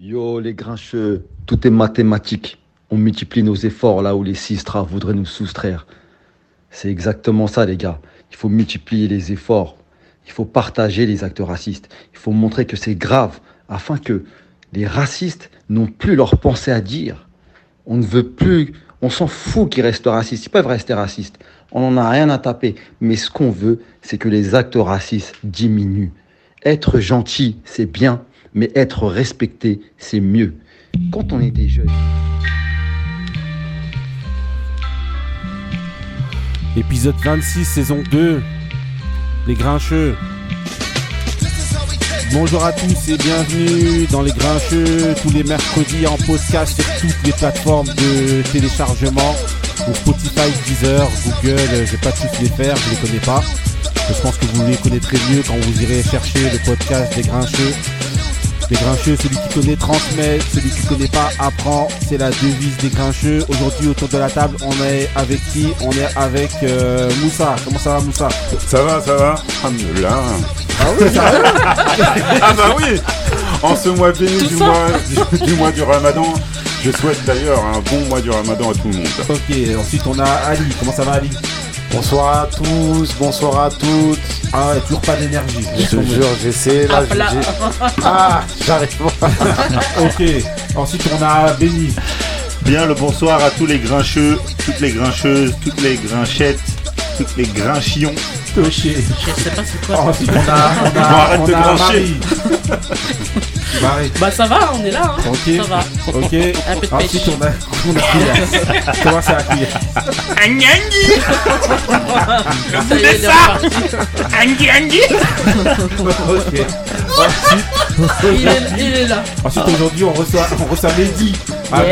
[0.00, 2.58] Yo les grincheux, tout est mathématique.
[2.88, 5.88] On multiplie nos efforts là où les sistras voudraient nous soustraire.
[6.70, 8.00] C'est exactement ça les gars.
[8.30, 9.76] Il faut multiplier les efforts.
[10.24, 11.88] Il faut partager les actes racistes.
[12.12, 14.22] Il faut montrer que c'est grave afin que
[14.72, 17.26] les racistes n'ont plus leur pensée à dire.
[17.84, 20.46] On ne veut plus, on s'en fout qu'ils restent racistes.
[20.46, 21.40] Ils peuvent rester racistes.
[21.72, 22.76] On n'en a rien à taper.
[23.00, 26.12] Mais ce qu'on veut, c'est que les actes racistes diminuent.
[26.64, 28.22] Être gentil, c'est bien,
[28.54, 30.54] mais être respecté, c'est mieux.
[31.12, 31.90] Quand on est des jeunes.
[36.76, 38.42] Épisode 26, saison 2.
[39.46, 40.14] Les Grincheux.
[42.32, 47.26] Bonjour à tous et bienvenue dans Les Grincheux, tous les mercredis en podcast sur toutes
[47.26, 49.34] les plateformes de téléchargement.
[49.86, 53.42] Donc Spotify, Deezer, Google, je vais pas tous les faire, je les connais pas.
[54.08, 57.74] Je pense que vous les connaîtrez mieux quand vous irez chercher le podcast des Grincheux.
[58.70, 61.88] Les Grincheux, celui qui connaît transmet, celui qui connaît pas apprend.
[62.06, 63.42] C'est la devise des Grincheux.
[63.48, 65.68] Aujourd'hui, autour de la table, on est avec qui?
[65.80, 67.56] On est avec euh, Moussa.
[67.64, 68.28] Comment ça va, Moussa?
[68.66, 69.34] Ça va, ça va.
[70.80, 71.74] Ah oui, ça va
[72.42, 73.00] Ah bah oui
[73.62, 74.86] En ce mois béni du mois
[75.32, 76.34] du, du mois du Ramadan,
[76.84, 79.08] je souhaite d'ailleurs un bon mois du Ramadan à tout le monde.
[79.30, 80.64] Ok, ensuite on a Ali.
[80.78, 81.30] Comment ça va, Ali?
[81.92, 84.18] Bonsoir à tous, bonsoir à toutes.
[84.52, 85.64] Ah ouais, toujours pas d'énergie.
[85.78, 87.02] Je te jure, j'essaie là.
[87.08, 89.28] je- j'ai- Ah, j'arrive pas.
[90.00, 90.22] ok,
[90.76, 91.94] ensuite on a Benny.
[92.62, 96.60] Bien le bonsoir à tous les grincheux, toutes les grincheuses, toutes les grinchettes,
[97.16, 98.14] toutes les grinchions.
[98.64, 100.00] Je sais pas c'est quoi.
[100.00, 100.40] Ensuite on a,
[100.84, 102.20] on a, arrête de a.
[104.20, 105.14] Bah ça va, on est là.
[105.18, 105.22] Hein.
[105.28, 105.38] Ok.
[105.56, 105.78] Ça va.
[106.08, 106.34] Ok.
[106.34, 107.28] Un peu de Ensuite pêche.
[107.28, 107.50] on a,
[107.86, 108.00] on a.
[109.02, 109.36] Comment ça
[116.28, 117.56] est, il est reparti.
[118.00, 118.08] Ok.
[118.34, 119.22] Il est, il est là.
[119.44, 121.34] Ensuite aujourd'hui on reçoit, on reçoit Mehdi.
[121.72, 121.82] Ah,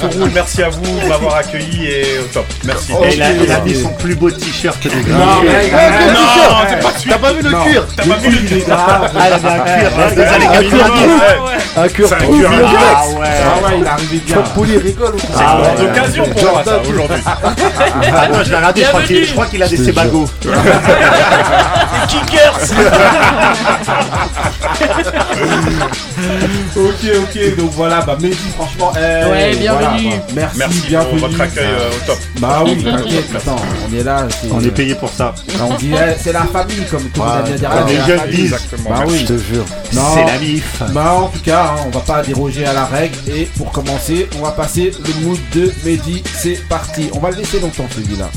[0.00, 2.46] tout roule, merci à vous de m'avoir accueilli et au top.
[2.64, 2.92] Merci.
[3.04, 5.42] Et il a, il a mis son plus beau t-shirt des Non,
[6.68, 9.10] c'est pas T'as pas vu le cuir T'as pas vu le grave.
[9.16, 10.68] Ah, un cuir des années un 80.
[10.68, 10.86] cuir
[11.76, 12.50] Un cuir C'est cuir.
[12.52, 12.54] Ah
[13.08, 13.16] ouais.
[13.18, 13.20] Ah
[13.66, 14.36] ouais, il est arrivé bien.
[14.54, 17.22] Poli rigole ou C'est quoi une grande occasion pour moi ça aujourd'hui.
[17.26, 17.32] Ah
[18.28, 20.28] non, je l'ai regardé, je crois qu'il je crois qu'il a des sébagots.
[26.76, 30.08] Ok, ok, donc voilà, bah Mehdi, franchement, eh, Ouais, bienvenue.
[30.08, 30.80] voilà, merci, Merci
[31.10, 32.18] pour votre accueil euh, au top.
[32.40, 33.56] Bah oui, t'inquiète, attends,
[33.88, 35.34] on est là, On est payé pour ça.
[35.60, 37.70] on dit, eh, c'est la famille, comme tout le monde Ouais, vient de dire.
[37.70, 38.36] comme c'est les la jeunes famille.
[38.36, 38.52] disent.
[38.52, 38.90] Exactement.
[38.90, 39.64] Bah Je oui, te jure.
[39.92, 40.82] non, C'est la mif.
[40.92, 44.28] bah en tout cas, hein, on va pas déroger à la règle, et pour commencer,
[44.38, 47.10] on va passer le mood de Mehdi, c'est parti.
[47.14, 48.28] On va le laisser longtemps celui-là.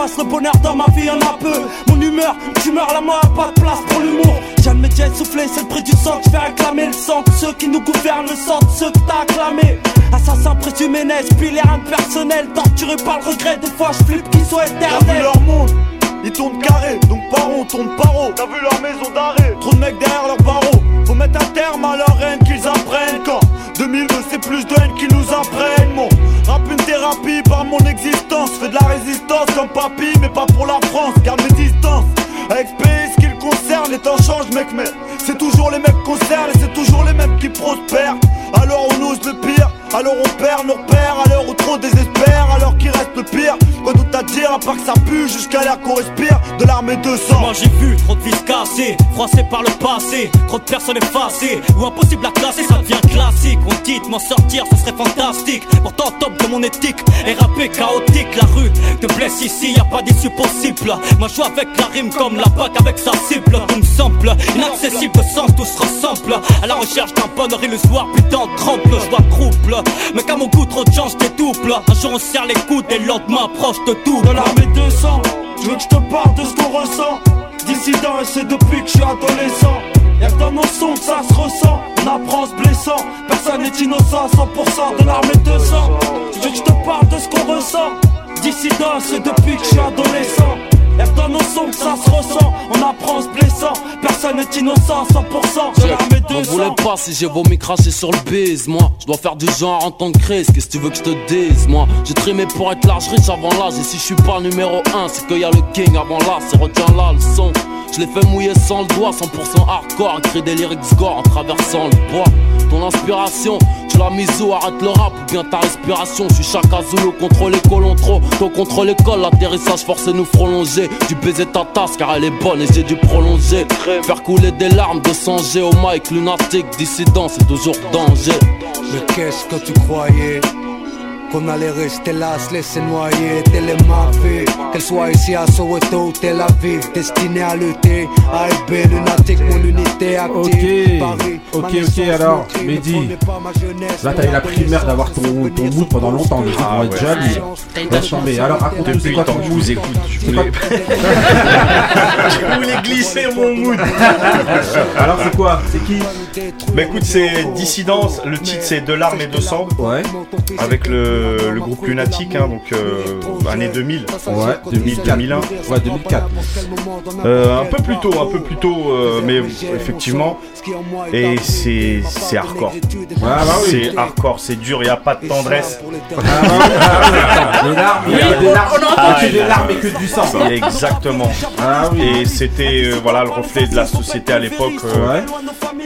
[0.00, 1.52] Le bonheur dans ma vie en a peu.
[1.88, 4.40] Mon humeur, tu meurs la mort, pas de place pour l'humour.
[4.62, 6.22] J'ai le métier essoufflé, c'est le prix du sang.
[6.24, 8.98] Je fais acclamer le sang de ceux qui nous gouvernent, le sang de ceux que
[9.06, 9.78] t'as acclamé.
[10.10, 12.48] Assassin présumé, rien de personnel.
[12.54, 15.22] Torturé par le regret, des fois je flippe qu'ils soient éternels.
[15.22, 15.70] leur monde,
[16.24, 18.10] ils tournent carré, donc par rond, tourne par.
[18.36, 20.82] T'as vu leur maison d'arrêt, trop de mecs derrière leurs barreaux.
[21.06, 23.40] Faut mettre un terme à leur haine qu'ils apprennent quand
[23.78, 25.94] 2002 c'est plus de haine qu'ils nous apprennent.
[25.94, 26.08] Mon
[26.46, 28.50] rap une thérapie par mon existence.
[28.60, 31.14] Fais de la résistance comme papy, mais pas pour la France.
[31.24, 32.04] Garde mes distances.
[32.50, 34.84] Avec ce pays, ce qui le concerne, les temps changent, mec, mais
[35.18, 38.16] c'est toujours les mecs concernés, c'est toujours les mêmes qui prospèrent.
[38.54, 42.48] Alors on ose le pire, alors on perd nos repères, à l'heure où trop désespère,
[42.54, 43.56] alors qu'il reste le pire.
[43.82, 46.96] Quoi d'autre à dire, à part que ça pue, jusqu'à l'air qu'on respire, de l'armée
[46.96, 47.40] de sang.
[47.40, 51.60] Moi j'ai vu trop de vis cassées, froissées par le passé, trop de personnes effacées,
[51.78, 53.58] ou impossible à classer, ça devient classique.
[53.66, 55.62] On dit m'en sortir, ce serait fantastique.
[55.82, 58.70] Pourtant, top de mon éthique, et rappé chaotique, la rue
[59.00, 60.94] te blesse ici, y a pas d'issue possible.
[61.18, 63.60] Moi je joue avec la rime comme la PAC avec sa cible.
[63.68, 66.34] Tout me semble inaccessible de sens, tout se ressemble.
[66.62, 69.79] À la recherche d'un bonheur illusoire, putain, trempe, je vois trouble.
[70.14, 71.74] Mais qu'à mon goût, trop de chance, dédouble.
[71.88, 74.20] Un jour on serre les coudes et le lendemain proche de tout.
[74.22, 75.22] De l'armée 200,
[75.62, 77.18] je veux que je te parle de ce qu'on ressent?
[77.66, 79.78] Dissident, c'est depuis que je suis adolescent.
[80.20, 81.80] Y'a que dans nos sons que ça se ressent.
[82.02, 82.96] On apprend blessant.
[83.28, 85.76] Personne n'est innocent à 100% de l'armée 200.
[86.34, 87.90] Je veux que je te parle de ce qu'on ressent?
[88.42, 90.56] Dissident, c'est depuis que je suis adolescent.
[91.30, 92.52] Nos sons que ça se ressent.
[92.70, 93.72] On apprend en se blessant.
[94.02, 95.80] Personne n'est innocent à 100%.
[95.80, 96.50] Je la mets M'en 200.
[96.52, 98.90] voulais pas si j'ai vomi cracher sur le bise, moi.
[98.98, 101.02] Je dois faire du genre en tant que crise, qu'est-ce que tu veux que je
[101.02, 101.86] te dise, moi?
[102.04, 105.06] J'ai trimé pour être large riche avant l'âge, et si je suis pas numéro 1,
[105.08, 107.52] c'est qu'il y a le king avant là, c'est retiens là le son.
[107.92, 111.86] Je l'ai fait mouiller sans le doigt, 100% hardcore, écrit des lyrics gore en traversant
[111.86, 112.24] le bois.
[112.70, 113.58] Ton inspiration,
[113.88, 114.52] tu l'as mise où?
[114.52, 116.26] Arrête le rap ou bien ta respiration.
[116.28, 118.20] Je suis Chaka Zulu contre les colons trop.
[118.38, 120.88] Toi contre l'école, l'atterrissage forcé nous prolonger.
[121.08, 123.66] Du baiser ta tasse car elle est bonne et j'ai dû prolonger.
[124.02, 128.32] Faire couler des larmes de songer au mic, lunatique, dissident, c'est toujours danger.
[128.92, 130.40] Mais qu'est-ce que tu croyais?
[131.30, 136.06] Qu'on allait rester là, se laisser noyer, t'es les mafies Qu'elle soit ici à Soweto
[136.08, 142.46] ou Tel Aviv Destinée à lutter, AFB, lunatique, mon unité active Paris, ok, ok, alors,
[142.64, 143.08] Mehdi.
[144.04, 146.98] Là, t'as eu la primaire d'avoir ton, mood pendant longtemps, Ah vont être ouais.
[146.98, 147.18] jeunes.
[147.74, 148.38] T'as mais- été Laisse tomber.
[148.40, 150.68] Alors, raconte-nous, c'est quoi le ton mood vous écoute, je voulais, quoi-
[152.30, 153.78] je voulais glisser mon mood.
[154.96, 155.98] Alors, c'est quoi C'est qui
[156.74, 160.02] Bah écoute, c'est Dissidence, le titre c'est De larmes et de sang, Ouais,
[160.58, 163.20] avec le, le groupe Lunatique, hein, donc euh,
[163.50, 164.06] année 2000.
[164.28, 165.38] ouais, 2000, 2001.
[165.38, 166.26] Ouais, 2004.
[167.24, 169.38] Euh, un peu plus tôt, un peu plus tôt, euh, mais
[169.74, 170.38] effectivement,
[171.12, 172.72] et c'est c'est hardcore.
[173.22, 173.68] Ah, bah oui.
[173.70, 175.80] C'est hardcore, c'est dur, il n'y a pas de tendresse.
[175.82, 175.96] Ah, oui.
[176.18, 179.38] Attends, Les larmes, il y a Oui, des larmes, on entend pas que que- des
[179.46, 180.22] larmes et que du sang.
[180.50, 181.30] Exactement.
[181.60, 182.02] Ah oui.
[182.20, 184.72] Et c'était euh, voilà le reflet de la société à l'époque.
[184.84, 185.24] euh, Ouais.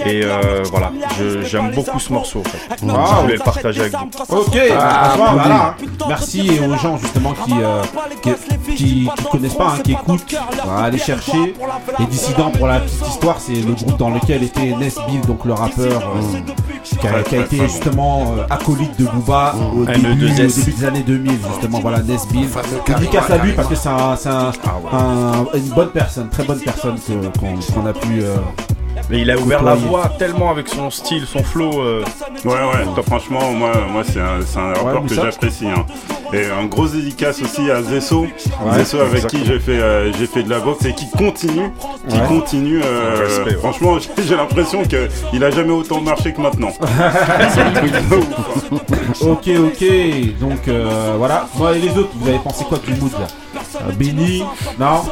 [0.06, 2.41] Et euh, voilà, Je- j'aime beaucoup ce morceau.
[2.41, 2.85] En fait.
[2.85, 3.05] Donc, Wow.
[3.17, 4.37] Je voulais le partager avec vous.
[4.37, 5.55] Ok, Ah, franchement, voilà.
[5.55, 5.75] hein.
[6.09, 7.83] Merci et aux gens justement qui, euh,
[8.23, 8.31] qui,
[8.75, 8.75] qui,
[9.17, 10.35] qui connaissent pas, hein, qui écoutent.
[10.79, 11.55] Allez chercher.
[11.99, 15.52] Les dissidents pour la petite histoire, c'est le groupe dans lequel était Nesbill, donc le
[15.52, 16.38] rappeur, euh,
[16.82, 20.56] qui, a, qui a été justement euh, acolyte de Booba au, début, au E2S.
[20.64, 21.81] début des années 2000, justement.
[21.81, 22.49] Voilà, Nesbill.
[22.87, 24.52] Dédicace à lui parce que c'est un- c'est un-
[24.93, 28.23] un- une bonne personne, très bonne personne qu'on qu'on a pu.
[29.11, 31.81] Mais il a ouvert la voie tellement avec son style, son flow.
[31.81, 32.03] euh,
[32.45, 35.67] Ouais, ouais, toi, franchement, moi, moi c'est un, c'est un rappeur que j'apprécie.
[35.69, 35.85] hein.
[36.33, 38.29] Et un gros dédicace aussi à Zesso, Ouais,
[38.79, 41.71] Zesso avec qui j'ai fait, euh, j'ai fait de la boxe et qui continue,
[42.09, 42.27] qui Ouais.
[42.27, 42.81] continue.
[42.83, 43.56] euh, Respect, ouais.
[43.59, 43.97] Franchement,
[44.27, 46.73] j'ai l'impression qu'il a jamais autant marché que maintenant.
[47.51, 49.23] C'est un truc de ouf.
[49.23, 51.47] Ok, ok, donc euh, voilà.
[51.56, 53.27] Moi et les autres, vous avez pensé quoi du mood là?
[53.87, 54.43] Euh, Benny
[54.81, 55.03] Non?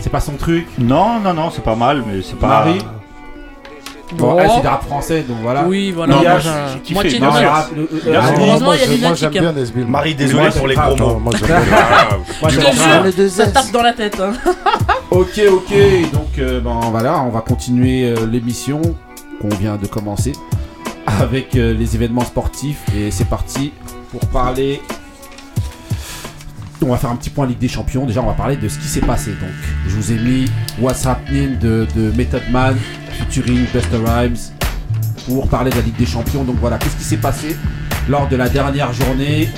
[0.00, 0.66] C'est pas son truc?
[0.78, 2.46] Non, non, non, c'est pas mal, mais c'est pas.
[2.46, 2.78] Marie?
[4.14, 4.38] Bon, Bon.
[4.38, 5.64] elle c'est du rap français, donc voilà.
[5.66, 6.14] Oui, voilà.
[6.14, 6.40] Non, moi, moi,
[6.84, 7.44] j'ai moitié Non, rap.
[7.44, 8.12] rap, le- euh, euh, sûr.
[8.12, 9.52] moi, Heureusement, il y a moi, j'aime bien hein.
[9.52, 9.86] Nesbill.
[9.86, 11.18] Marie, Moi, désolé pour les gros mots.
[11.18, 11.58] moi, j'aime bien.
[12.40, 12.70] Moi, Je j'aime
[13.12, 14.20] te jure, ça tape dans la tête.
[14.20, 14.32] hein.
[15.10, 15.74] Ok, ok,
[16.12, 18.80] donc euh, ben voilà, on va continuer euh, l'émission
[19.40, 20.32] qu'on vient de commencer
[21.06, 23.72] avec euh, les événements sportifs et c'est parti
[24.10, 24.80] pour parler.
[26.84, 28.06] On va faire un petit point Ligue des Champions.
[28.06, 29.30] Déjà, on va parler de ce qui s'est passé.
[29.30, 29.50] Donc,
[29.86, 30.46] je vous ai mis
[30.80, 31.86] What's Happening de,
[32.16, 32.76] Method Man
[33.18, 34.36] featuring Buster Rhymes
[35.26, 36.44] pour parler de la Ligue des Champions.
[36.44, 37.56] Donc voilà, qu'est-ce qui s'est passé
[38.08, 39.48] lors de la dernière journée?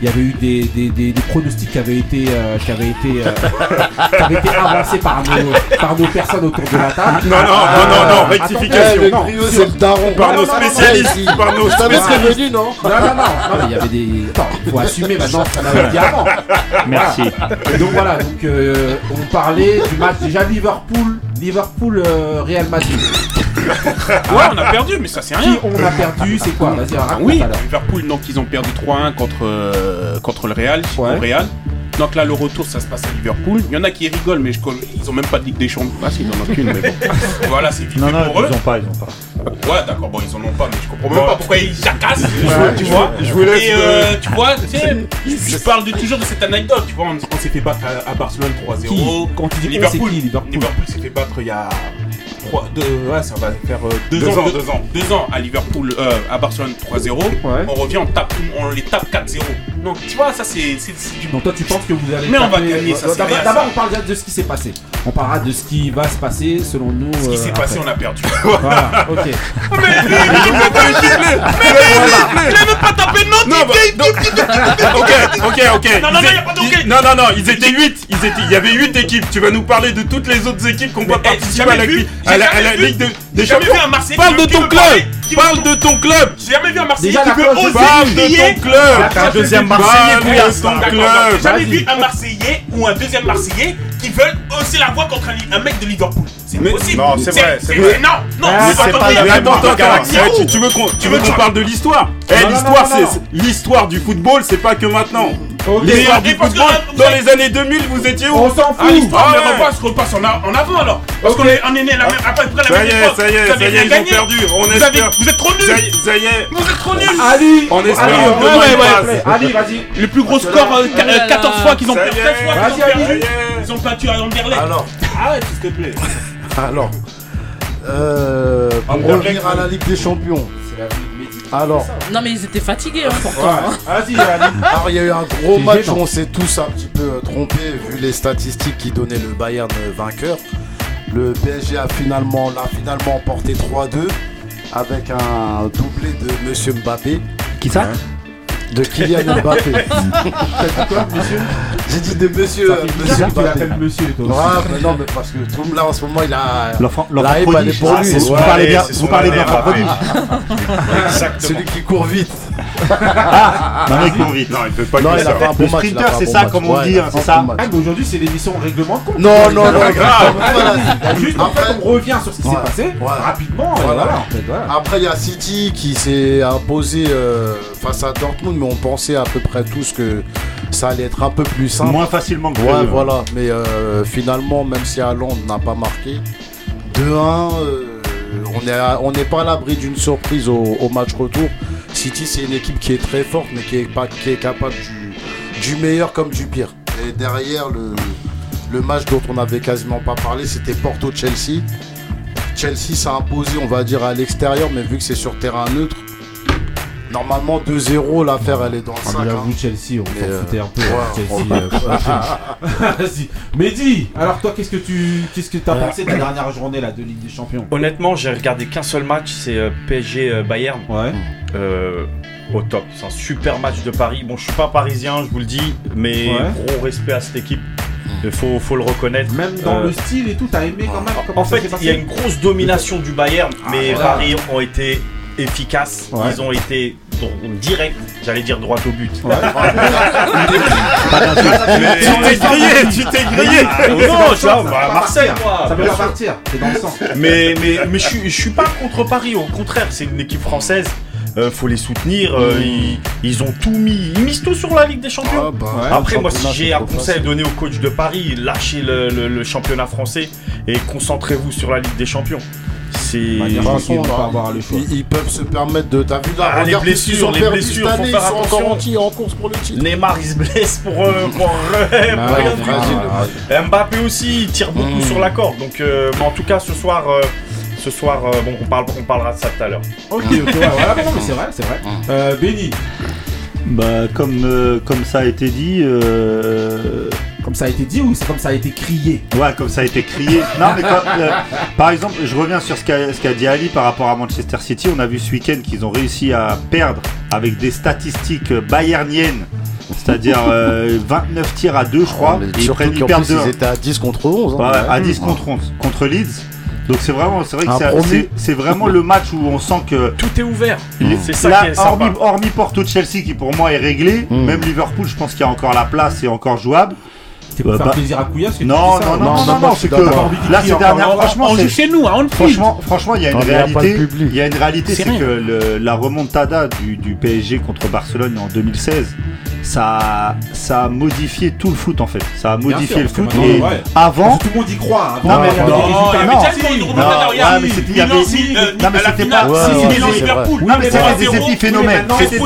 [0.00, 2.88] Il y avait eu des, des, des- des pronostics qui avaient été, euh, qui avaient
[2.88, 3.32] été, euh,
[4.16, 7.18] qui avaient été avancés par nos, par nos personnes autour de la table.
[7.24, 9.02] Non, non, non, non, non, rectification.
[9.10, 10.12] non, c'est le daron.
[10.16, 12.06] Par nos spécialistes, par nos spécialistes.
[12.06, 14.24] prévenu, non Non, non, non, il y avait des.
[14.30, 16.24] Attends, faut assumer maintenant ce qu'on avait dit avant.
[16.86, 17.22] Merci.
[17.74, 22.98] Et donc voilà, donc euh, on parlait du match déjà Liverpool, Liverpool euh, Real Madrid.
[24.32, 25.56] Ouais, on a perdu, mais ça c'est Qui rien.
[25.62, 27.56] on a perdu, c'est quoi Vas-y, raconte Oui, alors.
[27.62, 31.16] Liverpool, donc ils ont perdu 3-1 contre, euh, contre le Real, Ouais.
[31.16, 31.46] au Real.
[31.98, 33.60] Donc là, le retour, ça se passe à Liverpool.
[33.68, 34.60] Il y en a qui rigolent, mais je,
[35.02, 35.90] ils ont même pas de Ligue des Champions.
[36.04, 36.94] Ah, si, ils en ont qu'une, mais bon.
[37.48, 38.46] voilà, c'est vite Non, non, pour eux.
[38.48, 39.08] ils ont pas, ils ont pas.
[39.68, 42.22] Ouais, d'accord, bon, ils en ont pas, mais je comprends même pas pourquoi ils jacassent.
[42.76, 46.18] tu vois je vous laisse, Et euh, tu vois, tu sais, je parle de, toujours
[46.18, 46.84] de cette anecdote.
[46.86, 48.86] Tu vois, on, on s'est fait battre à, à Barcelone 3-0.
[48.86, 49.04] Qui?
[49.36, 51.68] Quand tu dis Liverpool, qui Liverpool Liverpool s'est fait battre il y a
[52.48, 54.82] trois, deux, ouais, ça va faire euh, deux, Deux ans, ans, deux, deux ans.
[54.94, 57.12] deux ans à Liverpool, euh, à Barcelone 3-0.
[57.16, 57.64] Ouais.
[57.68, 59.40] On revient, on tape, on les tape 4-0.
[59.88, 60.76] Donc tu vois, ça c'est
[61.18, 63.64] du Donc toi tu penses que vous allez Mais on va taper- gagner, ça, D'abord
[63.68, 64.74] on parle déjà de ce qui s'est passé.
[65.06, 67.10] On parlera de ce qui va se passer selon nous.
[67.14, 68.20] Ce qui euh, s'est passé, on a perdu.
[68.44, 69.18] Voilà, ok.
[69.72, 69.80] Je
[72.50, 74.04] même pas tapé non, Non, bah, non.
[75.00, 75.10] ok,
[75.46, 76.02] ok, ok.
[76.02, 76.54] Non, non, Ils non, pas
[76.86, 78.06] Non, non, non, ils étaient 8.
[78.10, 78.32] Ils étaient...
[78.44, 79.24] Il y avait 8 équipes.
[79.30, 81.64] Tu vas nous parler de toutes les autres équipes qui n'ont pas Mais, eh, participé
[81.64, 81.70] j'ai
[82.30, 82.76] à la.
[82.76, 84.82] Ligue de- J'ai jamais vu un Marseillais Parle de ton club.
[85.36, 86.34] Parle de ton club.
[86.38, 88.36] J'ai jamais vu un Marseillais qui de oser Parle crier.
[88.36, 89.10] de ton club.
[89.16, 90.16] Un deuxième Parle Marseillais,
[90.48, 91.10] de ton club.
[91.36, 95.28] J'ai jamais vu un Marseillais ou un deuxième Marseillais qui veulent hausser la voix contre
[95.28, 96.24] un, un mec de Liverpool.
[96.46, 96.96] C'est possible.
[97.02, 97.98] Non, c'est vrai, c'est vrai.
[98.02, 98.08] Non,
[98.40, 99.14] non, Ah, c'est pas pas vrai.
[99.14, 100.02] la même attends, attends.
[100.10, 103.86] Eh, tu, tu veux qu'on tu veux qu'on parle de l'histoire Eh, l'histoire, c'est l'histoire
[103.88, 105.28] du football, c'est pas que maintenant.
[105.82, 108.36] L'histoire du football, vous dans les années 2000, vous étiez où?
[108.36, 108.76] On s'en fout.
[108.80, 110.14] Ah, l'histoire, Ah, mais repasse.
[110.14, 110.24] en,
[110.54, 111.02] avant alors.
[111.22, 113.16] Parce qu'on est, on né la même, à peu près la même époque.
[113.18, 114.36] ça y est, ça y est, ils ont perdu.
[114.56, 114.88] On vous, espère.
[114.88, 115.88] avez- vous êtes trop nuls.
[115.88, 116.48] y- ça y est.
[116.50, 117.20] Vous êtes trop nuls.
[117.30, 118.08] Ali On espère.
[119.26, 120.00] Ali, vas-y.
[120.00, 122.18] Le plus gros score, euh, qu- euh, 14 fois qu'ils ont perdu.
[122.18, 122.22] est.
[122.22, 123.20] 13 fois qu'ils ont Vas-y, Ali.
[123.72, 124.60] Ont battu à Anderlecht.
[124.60, 124.86] Alors,
[125.20, 125.94] Arrête, s'il te plaît.
[126.56, 126.90] alors.
[127.88, 130.46] Euh, pour Anderlecht, revenir à la Ligue des Champions.
[131.50, 133.48] Alors, Non, mais ils étaient fatigués, hein, pourtant.
[133.48, 133.72] hein.
[134.62, 135.96] Alors, il y a eu un gros match gênant.
[135.96, 139.28] où on s'est tous un petit peu euh, trompés vu les statistiques qui donnaient le
[139.34, 140.36] Bayern euh, vainqueur.
[141.14, 144.08] Le PSG a finalement, l'a finalement emporté 3-2
[144.74, 147.18] avec un doublé de Monsieur Mbappé.
[147.60, 147.88] Qui ça?
[148.72, 149.72] De Kylian Mbappé.
[151.90, 154.26] J'ai dit de Monsieur, Ça euh, fait monsieur tu l'appelles monsieur, toi.
[154.26, 156.72] Ouais, mais non, mais parce que tout le monde là en ce moment il a.
[156.80, 157.22] L'enfant pour
[157.60, 157.70] lui.
[157.70, 159.86] Vous parlez bien, vous parlez bien prodige.
[161.38, 162.30] Celui qui court vite.
[162.80, 164.50] Non, mais court vite.
[164.50, 165.86] Non, il peut pas Non, il a fait un bon Le match.
[165.86, 166.52] sprinter, c'est bon ça, match.
[166.52, 167.44] comme on Ouais, dit, hein, c'est ça.
[167.58, 169.18] Ah, mais aujourd'hui, c'est l'émission règlement de compte.
[169.18, 171.16] Non, non, non, grave.
[171.18, 173.74] Juste, en fait, on revient sur ce qui s'est passé rapidement.
[174.76, 179.16] Après, il y a City qui s'est imposé euh, face à Dortmund, mais on pensait
[179.16, 180.22] à peu près tous que
[180.70, 181.90] ça allait être un peu plus simple.
[181.92, 182.86] Moins facilement que Ouais, prévu.
[182.88, 183.22] voilà.
[183.34, 186.20] Mais euh, finalement, même si Haaland n'a pas marqué,
[186.94, 187.00] 2-1,
[187.62, 188.00] euh,
[188.54, 191.48] on n'est on pas à l'abri d'une surprise au, au match retour.
[191.98, 195.14] City, c'est une équipe qui est très forte, mais qui est, capable du,
[195.60, 196.72] du meilleur comme du pire.
[197.04, 197.96] Et derrière, le,
[198.70, 201.60] le match dont on n'avait quasiment pas parlé, c'était Porto-Chelsea.
[202.54, 205.96] Chelsea s'est imposé, on va dire, à l'extérieur, mais vu que c'est sur terrain neutre,
[207.12, 209.16] normalement 2-0, l'affaire, elle est dans le Ah, sac.
[209.18, 209.34] mais hein.
[209.34, 210.80] j'avoue, Chelsea, on Mais, s'en euh, foutait un peu.
[210.80, 211.68] ouais, hein,
[213.00, 213.56] Chelsea, euh.
[213.58, 216.92] Mehdi, alors toi, qu'est-ce que tu qu'est-ce que as pensé de la dernière journée là,
[216.92, 217.66] de Ligue des Champions?
[217.70, 220.80] Honnêtement, j'ai regardé qu'un seul match, c'est euh, PSG euh, Bayern.
[220.88, 221.12] Ouais.
[221.54, 222.04] Euh,
[222.54, 222.84] au top.
[222.94, 224.22] C'est un super match de Paris.
[224.26, 226.66] Bon, je suis pas parisien, je vous le dis, mais Ouais.
[226.66, 227.60] gros respect à cette équipe.
[228.24, 229.32] Il faut, faut le reconnaître.
[229.34, 231.86] Même dans Euh, le style et tout, t'as aimé quand même comment En fait, il
[231.86, 234.10] y a une grosse domination du Bayern, mais voilà.
[234.12, 235.00] Paris ont été
[235.38, 236.08] efficaces.
[236.12, 236.26] Ouais.
[236.32, 236.96] Ils ont été
[237.60, 239.10] directs, j'allais dire droit au but.
[242.00, 243.60] Tu t'es grillé, tu t'es grillé.
[243.70, 243.96] Ah, non,
[244.36, 245.64] je bah, à Marseille, moi.
[245.68, 246.94] Ça peut bien pas partir, c'est dans le sang.
[247.16, 250.42] Mais, mais, mais je, suis, je suis pas contre Paris, au contraire, c'est une équipe
[250.42, 250.86] française.
[251.36, 254.86] Euh, faut les soutenir, euh, ils, ils ont tout mis, ils misent tout sur la
[254.86, 255.48] Ligue des Champions.
[255.48, 255.88] Ah, bah, Ouais.
[255.92, 259.28] Après, moi, si j'ai un conseil à donner au coach de Paris, lâchez le, le-
[259.28, 260.28] le championnat français
[260.66, 262.38] et concentrez-vous sur la Ligue des Champions.
[263.10, 263.18] C'est.
[263.18, 266.02] toute Ils ils, ils peuvent se permettre de.
[266.02, 268.56] T'as vu là, Ah, les blessures, les blessures, cette faut année, faire ils sont attention.
[268.96, 269.82] encore en, en course pour le titre.
[269.82, 271.02] Neymar, il se blesse pour.
[271.04, 273.52] euh, pour Ah, rien ouais, du ouais, tout.
[273.54, 273.62] ouais.
[273.68, 275.02] Mbappé aussi, il tire beaucoup Mm.
[275.02, 275.56] sur la corde.
[275.58, 277.20] Donc, euh, mais en tout cas, ce soir, euh,
[277.78, 279.80] ce soir, euh, bon, on, parle, on parlera de ça tout à l'heure.
[280.10, 281.80] Ok, ok, ouais, voilà, c'est vrai, c'est vrai.
[282.10, 282.70] Euh, Benny,
[283.66, 287.10] Bah, comme, euh, comme ça a été dit, euh,
[287.48, 289.22] comme ça a été dit ou c'est comme ça a été crié?
[289.34, 290.40] Ouais, comme ça a été crié.
[290.60, 291.30] non, mais euh,
[291.78, 294.86] par exemple, je reviens sur ce qu'a dit Ali par rapport à Manchester City.
[294.94, 297.00] On a vu ce week-end qu'ils ont réussi à perdre
[297.30, 299.46] avec des statistiques bayerniennes.
[299.96, 302.38] C'est-à-dire euh, 29 tirs à 2, je crois.
[302.42, 304.56] et ils, prennent, qu'en perdent plus, 2 ils étaient à 10 contre 11.
[304.60, 304.70] hein.
[304.70, 306.42] Ouais, à 10 contre 11 contre Leeds.
[306.86, 310.28] Donc c'est vraiment, c'est vrai que c'est- vraiment le match où on sent que Tout
[310.38, 310.76] est ouvert.
[311.22, 311.88] C'est ça là, qui est sympa.
[311.92, 314.44] hormis, hormis Porto Chelsea qui pour moi est réglé, Mm.
[314.44, 316.94] même Liverpool, je pense qu'il y a encore la place et encore jouable.
[317.58, 319.96] C'est pour Euh, faire bah- plaisir à tu Non, non, non, Non, non, c'est que
[319.96, 323.32] là ces dernières, On- franchement, on c'est- joue chez nous, franchement, franchement, il y a
[323.32, 323.96] une réalité.
[324.20, 327.88] Il y a une réalité, C'est c'est que le- la remontada du, du PSG contre
[327.88, 329.08] Barcelone en 2016,
[329.64, 332.22] ça, ça a modifié tout le foot en fait.
[332.36, 333.82] Ça a modifié sûr, le foot et ouais.
[333.96, 334.36] avant.
[334.38, 335.14] Tout le monde y croit.
[335.16, 335.54] Avant, Non, mais non,
[337.60, 340.20] mais c'était- il y avait- euh, non, mais c'était pas- c'est.
[340.20, 340.60] Liverpool.
[340.64, 341.32] Non, mais c'était 3-0.
[341.32, 342.06] des épiphénomènes.
[342.18, 342.38] C'était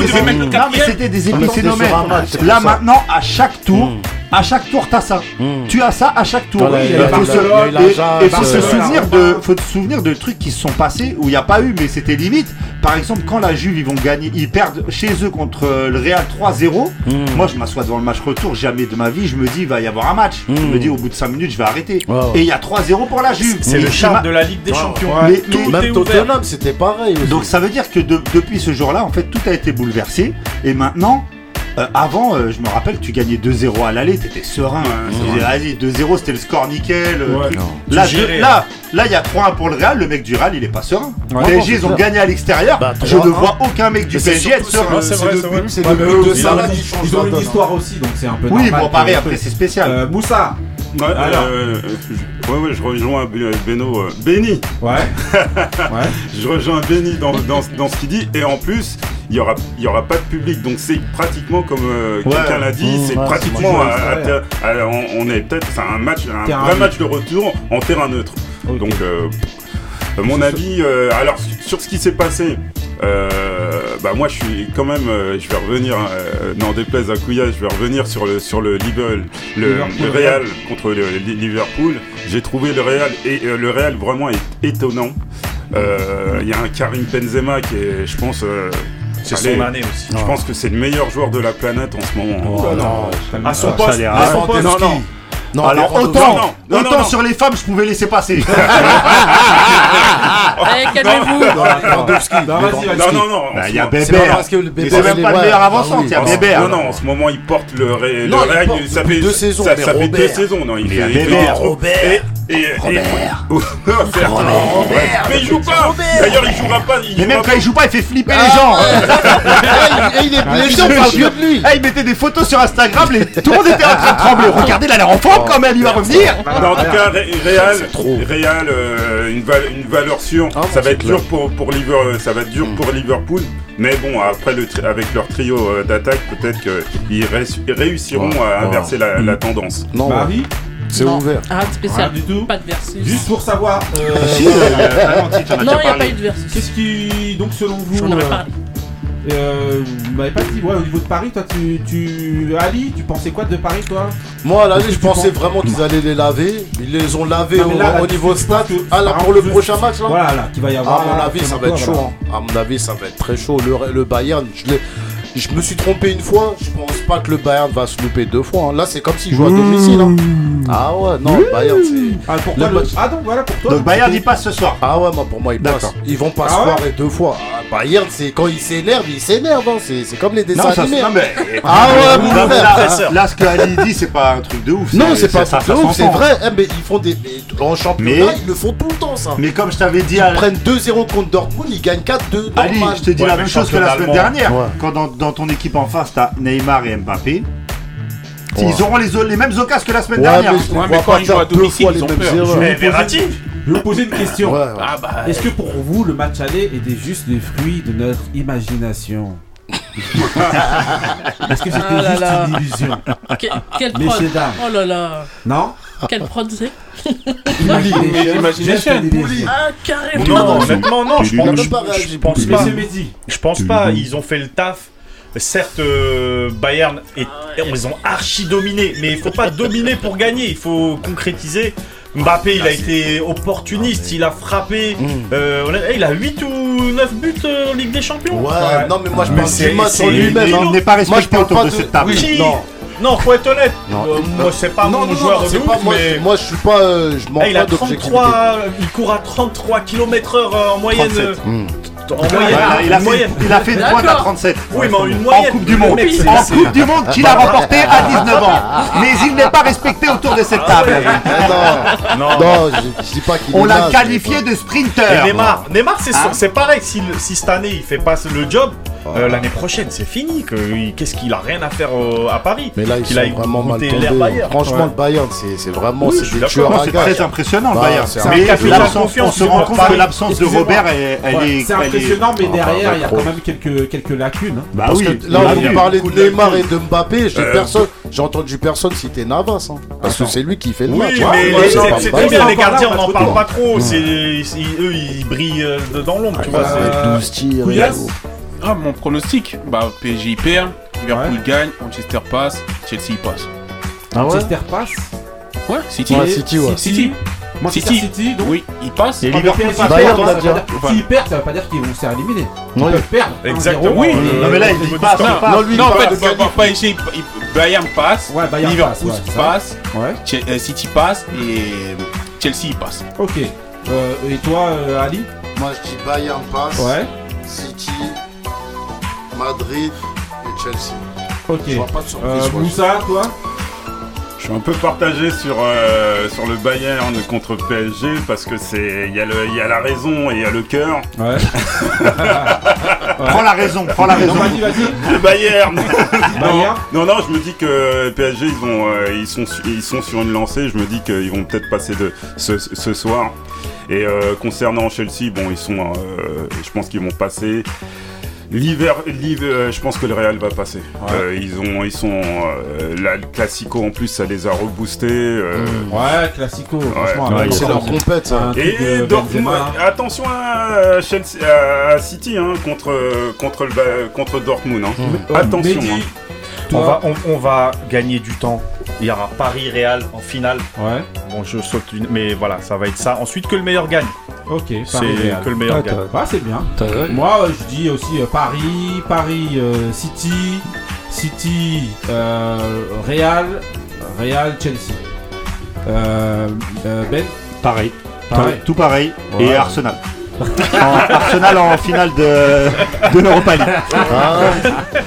[1.09, 1.29] des épiphénomènes.
[1.53, 3.97] C'était Ah, c'était c'est Là maintenant, à chaque tour, Mm.
[4.33, 5.21] À chaque tour, t'as ça.
[5.39, 5.67] Mm.
[5.67, 6.61] Tu as ça à chaque tour.
[8.23, 11.23] Il faut se- souvenir de, faut se souvenir de trucs qui se sont passés où
[11.25, 12.47] il n'y a pas eu, mais c'était limite.
[12.81, 15.99] Par exemple, quand la Juve ils vont gagner, ils perdent chez eux contre euh, le
[15.99, 16.91] Real 3-0.
[17.07, 17.11] Mm.
[17.37, 18.55] Moi, je m'assois devant le match retour.
[18.55, 20.35] Jamais de ma vie, je me dis il va y avoir un match.
[20.49, 21.99] Je me dis au bout de 5 minutes, je vais arrêter.
[22.35, 23.57] Et il y a 3-0 pour la Juve.
[23.61, 25.09] C'est le charme de la Ligue des Champions.
[25.27, 25.93] Mais- Tout mais- Même.
[25.93, 27.27] Tottenham, c'était pareil aussi.
[27.27, 30.33] donc ça veut dire que de- depuis ce jour-là, en fait, tout a été bouleversé.
[30.63, 31.25] Et maintenant,
[31.77, 34.83] euh, avant, euh, je me rappelle que tu gagnais 2-0 à l'aller, t'étais serein.
[34.85, 35.39] hein.
[35.39, 37.21] Vas-y, 2-0, c'était le score nickel.
[37.21, 37.49] euh, Ouais.
[37.89, 39.97] Là, il y a 3-1 pour le Real.
[39.97, 41.13] Le mec du Real, il est pas serein.
[41.33, 42.77] Ouais, PSG, ils ont gagné à l'extérieur.
[42.79, 43.27] Bah, je ne 3-1.
[43.29, 45.01] vois aucun mec du PSG être serein.
[45.01, 45.63] c'est c'est vrai, vrai.
[47.03, 49.89] Ils ont une- histoire aussi, donc c'est un peu Oui, bon, pareil, après, c'est spécial.
[49.89, 50.55] Euh, Moussa
[50.99, 51.45] Ouais, Alors.
[51.49, 54.01] euh, je- ouais, ouais, je rejoins euh, Beno.
[54.01, 54.91] euh, Benny Ouais.
[55.33, 56.09] ouais.
[56.39, 58.29] Je rejoins Benny dans, dans, dans ce qu'il dit.
[58.35, 58.97] Et en plus,
[59.29, 60.61] il y aura, il y aura pas de public.
[60.61, 62.31] Donc c'est pratiquement comme euh, Ouais.
[62.35, 63.85] quelqu'un l'a dit, Mmh, c'est ouais, pratiquement à-
[64.65, 67.79] à à- on, est peut-être, c'est un match, un Terrain vrai match de retour en
[67.79, 68.33] terrain neutre.
[68.67, 68.93] Donc
[70.23, 72.57] mon avis, alors sur ce qui s'est passé.
[73.01, 73.69] Euh,
[74.03, 77.45] bah moi je suis quand même euh, je vais revenir euh, n'en déplaise à Kouya
[77.47, 79.25] je vais revenir sur le sur le Liverpool
[79.57, 81.95] le, Liverpool, le Real contre le, Li- Liverpool
[82.27, 85.09] j'ai trouvé le Real et euh, le Real vraiment est étonnant
[85.75, 88.69] Euh, il y a un Karim Benzema qui est je pense euh,
[89.23, 90.09] C'est son année aussi.
[90.11, 93.09] je pense que c'est le meilleur joueur de la planète en ce moment Oh, non.
[93.49, 94.63] À son poste, à son poste.
[94.63, 95.01] non non
[95.53, 97.03] Non, Alors autant, non, non, non, autant non.
[97.05, 98.43] sur les femmes, je pouvais laisser passer.
[100.65, 101.39] Allez, calmez-vous.
[101.43, 102.35] Lewandowski.
[102.47, 102.61] Non,
[103.13, 104.23] non non Bah, Il ce y a Bébert.
[104.27, 106.05] pas parce que le Mais bébé c'est même pas le meilleur Ah avançant, oui.
[106.07, 106.61] il y a Bébert.
[106.61, 109.85] Non, non, en ce moment, il porte le, porte ça fait deux saisons, Ça, fait
[109.85, 110.29] deux Robert.
[110.35, 110.65] saisons.
[110.65, 111.53] Non, il Mais fait, Bébert.
[111.55, 112.21] trop- Et,
[112.53, 113.45] et, et- Robert.
[115.29, 115.93] Mais il joue pas.
[116.19, 116.95] D'ailleurs, il jouera pas.
[117.07, 118.75] Il Mais même quand il joue pas, il fait flipper Ah, les gens.
[120.21, 121.61] Et il est que de lui.
[121.63, 123.25] Ah, il mettait des photos sur Instagram, les...
[123.25, 124.47] tout le monde était en train de trembler.
[124.55, 126.35] Regardez, a l'air en forme quand même, il va revenir.
[126.61, 127.77] Non, en tout cas, Ré- Real.
[128.27, 130.49] Real, euh, une, val- une valeur sûre.
[130.55, 132.19] Ah, ça va être dur pour pour Liverpool.
[132.19, 133.41] Ça va être dur pour Liverpool.
[133.77, 138.61] Mais bon, après le avec leur trio euh, d'attaque, peut-être qu'ils ré- réussiront Ouais, à
[138.61, 138.67] ouais.
[138.67, 139.85] inverser la, la tendance.
[139.93, 140.15] Non, ouais.
[140.15, 140.43] Marie,
[140.89, 141.17] c'est Non.
[141.17, 141.41] ouvert.
[141.49, 142.11] Rien de spécial.
[142.13, 142.45] rien du tout.
[142.45, 143.03] Pas de versus.
[143.03, 146.09] Juste pour savoir, euh, Si, euh, a Non, il n'y a pas parlé.
[146.09, 146.53] eu de versus.
[146.53, 148.25] qu'est-ce qui, donc selon vous, J'en aurais
[149.31, 153.03] euh, vous m'avez pas dit, ouais, au niveau de Paris, toi, tu, tu, Ali, tu
[153.03, 154.09] pensais quoi de Paris, toi?
[154.43, 156.65] Moi, là, je pensais penses vraiment qu'ils allaient les laver.
[156.81, 158.67] Ils les ont lavés Non, au, là, niveau stade.
[158.67, 161.01] que- Ah, là, pour le prochain match, là Voilà, là, qui va y Ah, avoir.
[161.01, 161.93] à mon avis, ça va être chaud.
[161.97, 162.27] hein.
[162.35, 163.57] À mon avis, ça va être très chaud.
[163.65, 164.81] Le, le Bayern, je, l'ai-
[165.35, 166.55] je me suis trompé une fois.
[166.61, 168.69] Je pense pas que le Bayern va se louper deux fois.
[168.69, 168.73] hein.
[168.75, 169.99] Là, c'est comme s'il joue à domicile.
[170.01, 170.15] hein.
[170.69, 172.17] Ah ouais, non, le Bayern, c'est.
[172.27, 173.71] Ah, pour Le toi, le- match- ah, donc voilà, pour toi.
[173.71, 174.77] Donc Bayern, il passe ce soir.
[174.81, 175.79] Ah ouais, moi, pour moi, ils D'accord.
[175.81, 175.93] passent.
[176.05, 177.35] Ils vont pas Ah se ouais foirer deux fois.
[177.37, 179.67] Ah, Bayern, c'est quand ils s'énervent, ils s'énervent.
[179.67, 179.77] hein.
[179.83, 181.01] C'est c'est comme les dessins Non, ça, animés.
[181.01, 181.11] non, hein.
[181.13, 181.33] mais...
[181.65, 182.87] Ah ouais, mon Non, mais frère.
[183.01, 184.93] là, là, ce que Ali dit, c'est pas un truc de ouf.
[184.93, 186.17] Non, c'est pas ça, ça ouf, c'est s'entend.
[186.17, 186.37] vrai.
[186.45, 187.17] Eh, mais ils font des.
[187.21, 189.31] mais en championnat, Mais- ils le font tout le temps, ça.
[189.37, 192.51] Mais comme je t'avais dit, Ils prennent 2-0 contre Dortmund, ils gagnent 4-2.
[192.55, 194.53] Ali, je te dis Ouais, la même chose que la championnat semaine dernière.
[194.55, 194.65] Ouais.
[194.79, 197.43] Quand dans, dans ton équipe en face, t'as Neymar et Mbappé.
[198.57, 198.65] Ouais.
[198.69, 200.53] Ils auront les, les mêmes occasions que la semaine Ouais, dernière.
[200.53, 201.91] mais je ne Ouais, mais crois quand pas ils jouent à faire deux domicile, fois
[201.91, 202.33] ils les ont mêmes peur.
[202.35, 202.57] erreurs.
[202.57, 203.17] Mais Verratti
[203.65, 204.51] Je vais vous poser une question.
[204.51, 204.65] Ouais, ouais.
[204.79, 205.23] Ah bah.
[205.27, 209.37] Est-ce que pour vous, le match aller était juste le fruit de notre imagination
[211.49, 212.45] Est-ce que c'était Ah juste là.
[212.47, 212.97] une illusion
[213.39, 213.47] Que-
[213.79, 214.23] Quelle prod.
[214.67, 215.25] Oh là là.
[215.45, 215.73] Non
[216.09, 216.71] Quelle prod c'est
[217.61, 219.01] Imagination.
[219.47, 220.25] Ah, carrément.
[220.27, 222.65] Non, honnêtement, non, je pense, pas je, pense pas.
[223.27, 223.91] Je pense pas.
[223.91, 224.89] Ils ont fait le taf.
[225.39, 227.25] Certes, euh, Bayern, est,
[227.67, 230.47] ils ont archi dominé, mais il faut pas dominer pour gagner.
[230.49, 231.73] Il faut concrétiser.
[232.15, 234.95] Mbappé, il a été opportuniste, il a frappé.
[235.33, 238.39] euh, on a- il a 8 ou 9 buts euh, en Ligue des Champions.
[238.39, 239.37] Ouais, non, mais moi je Mais
[239.71, 240.47] du match c'est- lui-même.
[240.47, 240.71] Il hein.
[240.71, 242.11] n'est pas Moi je respecté autour pas de de cette table.
[242.15, 242.57] Oui, non.
[243.01, 243.71] Non, faut être honnête.
[243.89, 244.05] Non.
[244.07, 246.35] Euh, moi, c'est pas non, mon non, joueur non, de ouf, pas moi, mais moi
[246.35, 248.01] je suis pas, euh, je m'en Ah, il a pas d'objectivité.
[248.11, 251.07] 33, il court à 33 km/h en moyenne.
[251.09, 251.39] 37.
[252.11, 253.31] En moyenne, Il a, il a une fait, moyenne.
[253.41, 254.55] il a fait une pointe à 37.
[254.73, 255.51] Oui, mais en une En moyenne.
[255.51, 255.95] Coupe du Monde.
[255.95, 258.59] Mec, En Coupe du Monde qu'il a remporté à 19 ans.
[258.99, 260.93] Mais il n'est pas respecté autour de cette table.
[261.25, 262.39] Ah, non, Non.
[262.39, 265.03] non, je, je dis pas qu'il On l'a qualifié de sprinter.
[265.21, 268.49] Et Neymar, Neymar c'est Hein c'est pareil, si, si cette année il fait pas le
[268.49, 268.71] job,
[269.07, 270.43] euh, l'année prochaine c'est fini.
[270.43, 273.15] que- il- Qu'est-ce qu'il a rien à faire euh, à Paris Mais là, ils Qu'il
[273.15, 274.07] sont aille vraiment mal tombés.
[274.17, 274.49] Bayern.
[274.51, 274.83] Franchement, Ouais.
[274.83, 278.07] le Bayern, c'est vraiment Oui, c'est très impressionnant le Bah, Bayern.
[278.07, 280.45] c'est un Mais l'absence- confiance, on se rend compte que l'absence de.
[280.45, 281.63] Robert, elle, elle Ouais, est.
[281.65, 284.57] C'est impressionnant, mais Ah, derrière, il y a quand même quelques, quelques lacunes.
[284.59, 284.63] hein.
[284.73, 285.05] Bah Parce oui.
[285.05, 288.21] que là, il a parlez beaucoup de Neymar et de Mbappé, j'ai Euh, personne, j'ai
[288.21, 290.31] entendu personne citer Navas, hein, parce que Attends.
[290.31, 291.13] c'est lui qui fait le Oui, match.
[291.17, 291.31] mais hein.
[291.45, 293.79] les- Moi, je c'est très bien, les gardiens on n'en parle match pas trop.
[294.79, 296.63] Eux ils brillent euh, dans l'ombre, tu vois.
[296.65, 297.65] C'est- Euh, 12 tirs.
[298.63, 300.71] Ah, mon pronostic Bah, PSG il perd,
[301.01, 301.43] Liverpool Ouais.
[301.45, 302.57] gagne, Manchester passe,
[302.89, 303.47] Chelsea il passe.
[304.15, 304.89] Ah ouais Manchester passe.
[305.69, 306.15] Ouais, City.
[306.15, 306.77] Ouais, City, ouais.
[306.77, 307.11] City.
[307.61, 308.05] Manchester City.
[308.07, 308.47] City, donc.
[308.49, 309.23] Oui, il passe.
[309.23, 309.87] Et Ah, mais Liverpool PSG passe.
[309.87, 310.47] perd, Bayern, on ça l'a veut dit.
[310.47, 312.45] pas dire- S'ils perdent, ça veut pas dire qu'ils vont se faire éliminer.
[312.75, 313.35] Ils peuvent perdre.
[313.43, 313.55] 1-0.
[313.55, 313.93] Exactement.
[313.95, 314.07] Oui.
[314.13, 315.51] Euh, Non, mais là, il dit passe, passe.
[315.51, 316.37] Non, lui, il non, en parle fait, de pas, gagner.
[316.37, 317.23] pas, pas essayer- il-
[317.55, 319.41] Bayern passe, Ouais, Bayern Liverpool passe, ouais, ça.
[319.41, 320.13] passe, Ouais.
[320.25, 321.95] Che- euh, City passe et
[322.41, 323.03] Chelsea il passe.
[323.19, 323.31] Ok.
[323.89, 325.21] Euh, et toi, euh, Ali
[325.59, 327.05] Moi, je dis Bayern passe, Ouais.
[327.45, 327.91] City,
[329.43, 329.91] Madrid
[330.45, 330.93] et Chelsea.
[331.49, 331.59] Ok.
[331.67, 332.31] Je vois pas de surprise.
[332.53, 332.59] Euh.
[332.59, 333.21] Moussa, toi
[334.39, 339.05] Je suis un peu partagé sur, euh, sur le Bayern contre PSG parce que c'est
[339.09, 341.01] il y, a le- il y a la raison et il y a le cœur.
[341.17, 341.35] Ouais.
[343.17, 344.33] Prends la raison, prends la raison.
[344.35, 344.83] Non, vas-y, vas-y.
[345.13, 345.75] Le Bayern
[346.41, 350.01] Bayern Non, non, je me dis que PSG, ils, ont, euh, ils, sont, ils sont
[350.01, 350.67] sur une lancée.
[350.69, 353.31] Je me dis qu'ils vont peut-être passer de ce, ce soir.
[353.89, 357.63] Et euh, concernant Chelsea, bon, ils sont, euh, je pense qu'ils vont passer.
[358.51, 360.79] L'hiver, l'hiver, euh, je pense que le Real va passer.
[361.11, 365.07] Euh, ils ont, ils sont, euh, là, le Classico en plus, ça les a reboostés.
[365.09, 367.35] euh, Ouais, classico, franchement.
[367.37, 368.51] Ouais, c'est leur compète, ça.
[368.55, 369.73] Et de Dortmund, Benzema.
[369.83, 372.93] attention à, Chelsea, à City hein, contre,
[373.39, 374.83] contre, le, contre Dortmund.
[374.85, 374.93] hein.
[375.31, 375.81] Euh, Attention.
[375.81, 376.19] Mehdi, hein.
[376.75, 378.61] On va, on, on va gagner du temps.
[378.99, 380.57] Il y aura Paris-Real en finale.
[380.79, 383.17] Ouais, Bon, je saute une, mais voilà, ça va être ça.
[383.21, 384.05] Ensuite, que le meilleur gagne.
[384.49, 384.73] Ok.
[384.85, 384.99] C'est
[385.43, 385.95] que le meilleur gagne.
[386.13, 386.61] Ouais, c'est bien.
[387.11, 390.59] Moi, je dis aussi euh, Paris, Paris, euh, City,
[391.09, 393.61] City, euh, Real,
[394.19, 394.93] Real, Chelsea.
[395.87, 396.47] Euh,
[396.85, 397.23] euh, ben,
[397.61, 397.91] Pareil.
[398.29, 398.61] Pareil.
[398.65, 399.13] Tout pareil.
[399.37, 399.45] Ouais.
[399.45, 399.95] Et Arsenal.
[400.39, 402.67] En- Arsenal en finale de,
[403.13, 403.67] de l'Europa League.
[403.93, 404.39] Ah,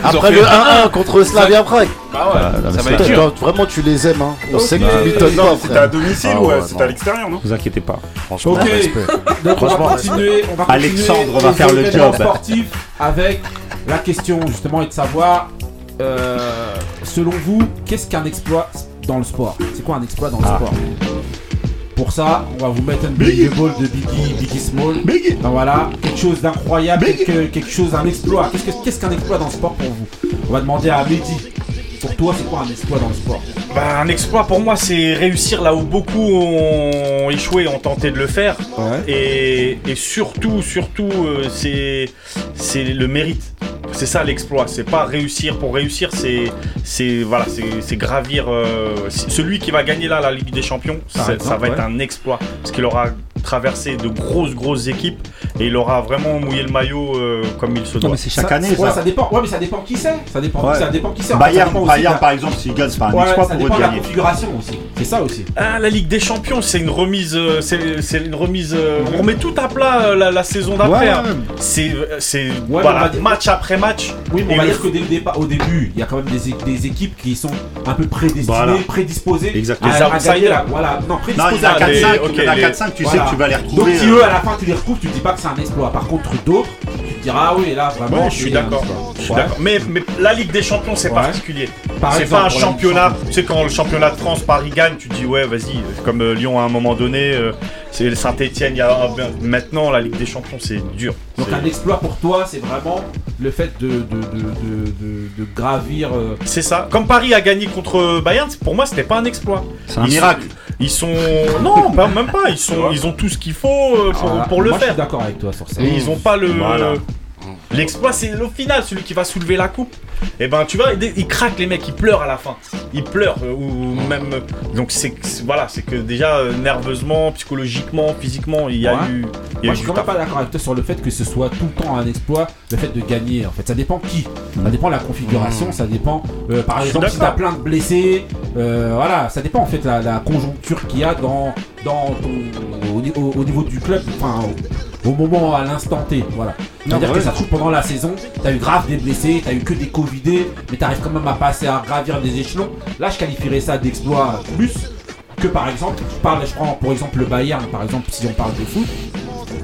[0.05, 1.89] Après le un 1-1 contre Slavia Prague.
[2.13, 3.35] Bah ouais, non, mais ça va c'est être Toi, dur.
[3.35, 4.23] toi, Vraiment, tu les aimes.
[4.23, 4.35] Hein.
[4.55, 5.91] On sait que Bah, tu m'étonnes pas, C'était à frère.
[5.91, 6.81] domicile Ah ou ouais, euh, c'était non.
[6.81, 7.99] à l'extérieur, non Vous inquiétez pas.
[8.27, 8.63] Franchement, Ok.
[8.63, 9.01] respect.
[9.45, 12.15] Donc on Franchement, va continuer, on va continuer Alexandre va faire le événements job.
[12.23, 12.69] sportifs
[13.01, 13.41] avec
[13.89, 15.49] la question justement est de savoir,
[16.01, 16.39] euh,
[17.03, 18.71] selon vous, qu'est-ce qu'un exploit
[19.07, 19.57] dans le sport?
[19.75, 20.57] C'est quoi un exploit dans le Ah.
[20.57, 20.73] sport?
[21.97, 24.97] Pour ça, on va vous mettre un big ball de Biggie, Biggie Small.
[25.43, 28.51] Donc voilà, quelque chose d'incroyable, quelque, quelque chose, un exploit.
[28.53, 30.07] Qu'est-ce que- qu'est-ce qu'un exploit dans le sport pour vous?
[30.49, 31.51] On va demander à Mehdi.
[32.03, 33.43] Pour toi, c'est quoi un exploit dans le sport?
[33.75, 38.19] Bah, un exploit pour moi, c'est réussir là où beaucoup ont échoué, ont tenté de
[38.19, 38.57] le faire.
[38.77, 39.01] Ouais.
[39.13, 42.11] Et, et surtout, surtout, euh, c'est
[42.55, 43.55] c'est le mérite.
[43.93, 44.67] C'est ça l'exploit.
[44.67, 46.11] C'est pas réussir pour réussir.
[46.13, 46.53] C'est
[46.85, 47.47] c'est voilà,
[47.81, 48.47] c'est gravir.
[48.49, 51.81] euh, celui qui va gagner là la Ligue des Champions, ça, exemple, ça va être
[51.81, 53.07] un exploit parce qu'il aura
[53.43, 55.19] traversé de grosses grosses équipes
[55.59, 58.11] et il aura vraiment mouillé le maillot euh, comme il se Non, doit.
[58.11, 58.95] mais c'est chaque Ça- année, ouais, ça.
[58.97, 59.29] ça dépend.
[59.33, 60.15] Ouais, mais ça dépend qui c'est.
[60.33, 60.69] Ça dépend.
[60.69, 60.79] Ouais.
[60.79, 61.33] Ça dépend qui c'est.
[61.33, 63.69] Ça Bayern, Bayern, par exemple, s'il gagne, c'est pas un Ouais, exploit ça pour eux
[63.69, 63.99] dépend de gagner.
[63.99, 64.79] configuration aussi.
[64.97, 65.45] C'est ça aussi.
[65.57, 67.35] Ah, la Ligue des Champions, c'est une remise.
[67.37, 68.75] euh, C'est une remise.
[68.79, 71.07] euh, on remet tout à plat la, la saison d'après.
[71.07, 71.23] Ouais, hein.
[71.57, 74.15] C'est c'est mais on voilà, va dire- match après match.
[74.33, 76.07] Oui, mais on va le- dire que dès le départ, au début, il y a
[76.07, 77.51] quand même des, équipes qui sont
[77.87, 78.75] un peu prédestinées, Voilà.
[78.87, 79.93] prédisposées Exactement.
[79.93, 80.51] à, Les à outsiders.
[80.51, 82.45] la- Voilà, non, Non, il prédisposées y en a à Ah, les- 4-5, ok, il
[82.45, 83.97] y en a les- 4-5, tu sais que tu vas les Donc retrouver.
[83.99, 85.61] si euh, eux, à la fin, tu les retrouves, tu te dis pas que c'est
[85.61, 85.93] un exploit.
[85.93, 86.69] Par contre, d'autres,
[87.07, 88.25] tu te diras, ah oui, là, vraiment.
[88.25, 88.85] Ouais, je suis d'accord.
[89.31, 89.37] Ouais.
[89.59, 91.15] Mais, mais la Ligue des Champions, c'est Ouais.
[91.15, 91.69] particulier.
[92.01, 93.15] Par C'est pas un championnat.
[93.27, 96.21] Tu sais, quand le championnat de France, Paris gagne, tu te dis, ouais, vas-y, comme
[96.21, 97.53] euh, Lyon à un moment donné, euh,
[97.91, 99.07] c'est le Saint-Etienne, il y a un-
[99.43, 101.15] Maintenant, la Ligue des Champions, c'est dur.
[101.39, 103.01] Donc un exploit pour toi, c'est vraiment
[103.41, 106.11] le fait de, de, de, de, de- de gravir.
[106.15, 106.89] euh, C'est ça.
[106.91, 109.65] Comme Paris a gagné contre Bayern, pour moi, c'était pas un exploit.
[109.87, 110.43] C'est un Ils miracle.
[110.43, 111.13] sont- Ils sont.
[111.63, 112.51] Non, pas- même pas.
[112.51, 112.91] Ils, sont...
[112.93, 114.45] ils ont tout ce qu'il faut euh, pour, voilà.
[114.45, 114.93] pour le Moi, Je faire.
[114.95, 115.81] suis d'accord avec toi sur ça.
[115.83, 116.49] Et ils ont pas le.
[116.49, 116.95] Voilà.
[117.73, 119.95] L'exploit, c'est au final, celui qui va soulever la coupe.
[120.41, 122.57] Et ben, tu vois, ils, craquent les mecs, ils pleurent à la fin.
[122.95, 124.31] Ils pleurent, euh, ou même.
[124.75, 125.13] Donc, c'est
[125.45, 128.99] voilà, c'est que déjà, euh, nerveusement, psychologiquement, physiquement, il y a Ouais.
[129.11, 129.27] eu.
[129.63, 131.11] Il y a Moi, eu je suis pas d'accord avec toi sur le fait que
[131.11, 133.45] ce soit tout le temps un exploit, le fait de gagner.
[133.47, 134.23] En fait, ça dépend qui.
[134.63, 136.23] Ça dépend de la configuration, ça dépend.
[136.51, 138.25] euh, par exemple, si t'as plein de blessés,
[138.57, 142.95] euh, voilà, ça dépend en fait la, la conjoncture qu'il y a dans, dans ton,
[142.97, 144.47] au, ni- au- au niveau du club, enfin
[145.07, 146.25] au, moment à l'instant T.
[146.31, 146.55] Voilà.
[146.85, 147.19] C'est-à-dire ouais.
[147.19, 149.75] que ça se trouve pendant la saison, t'as eu grave des blessés, t'as eu que
[149.75, 152.71] des covidés, mais t'arrives quand même à passer à gravir des échelons.
[152.99, 154.73] Là, je qualifierais ça d'exploit plus
[155.37, 158.33] que par exemple, je parle, je prends pour exemple le Bayern, par exemple, si on
[158.33, 158.87] parle de foot,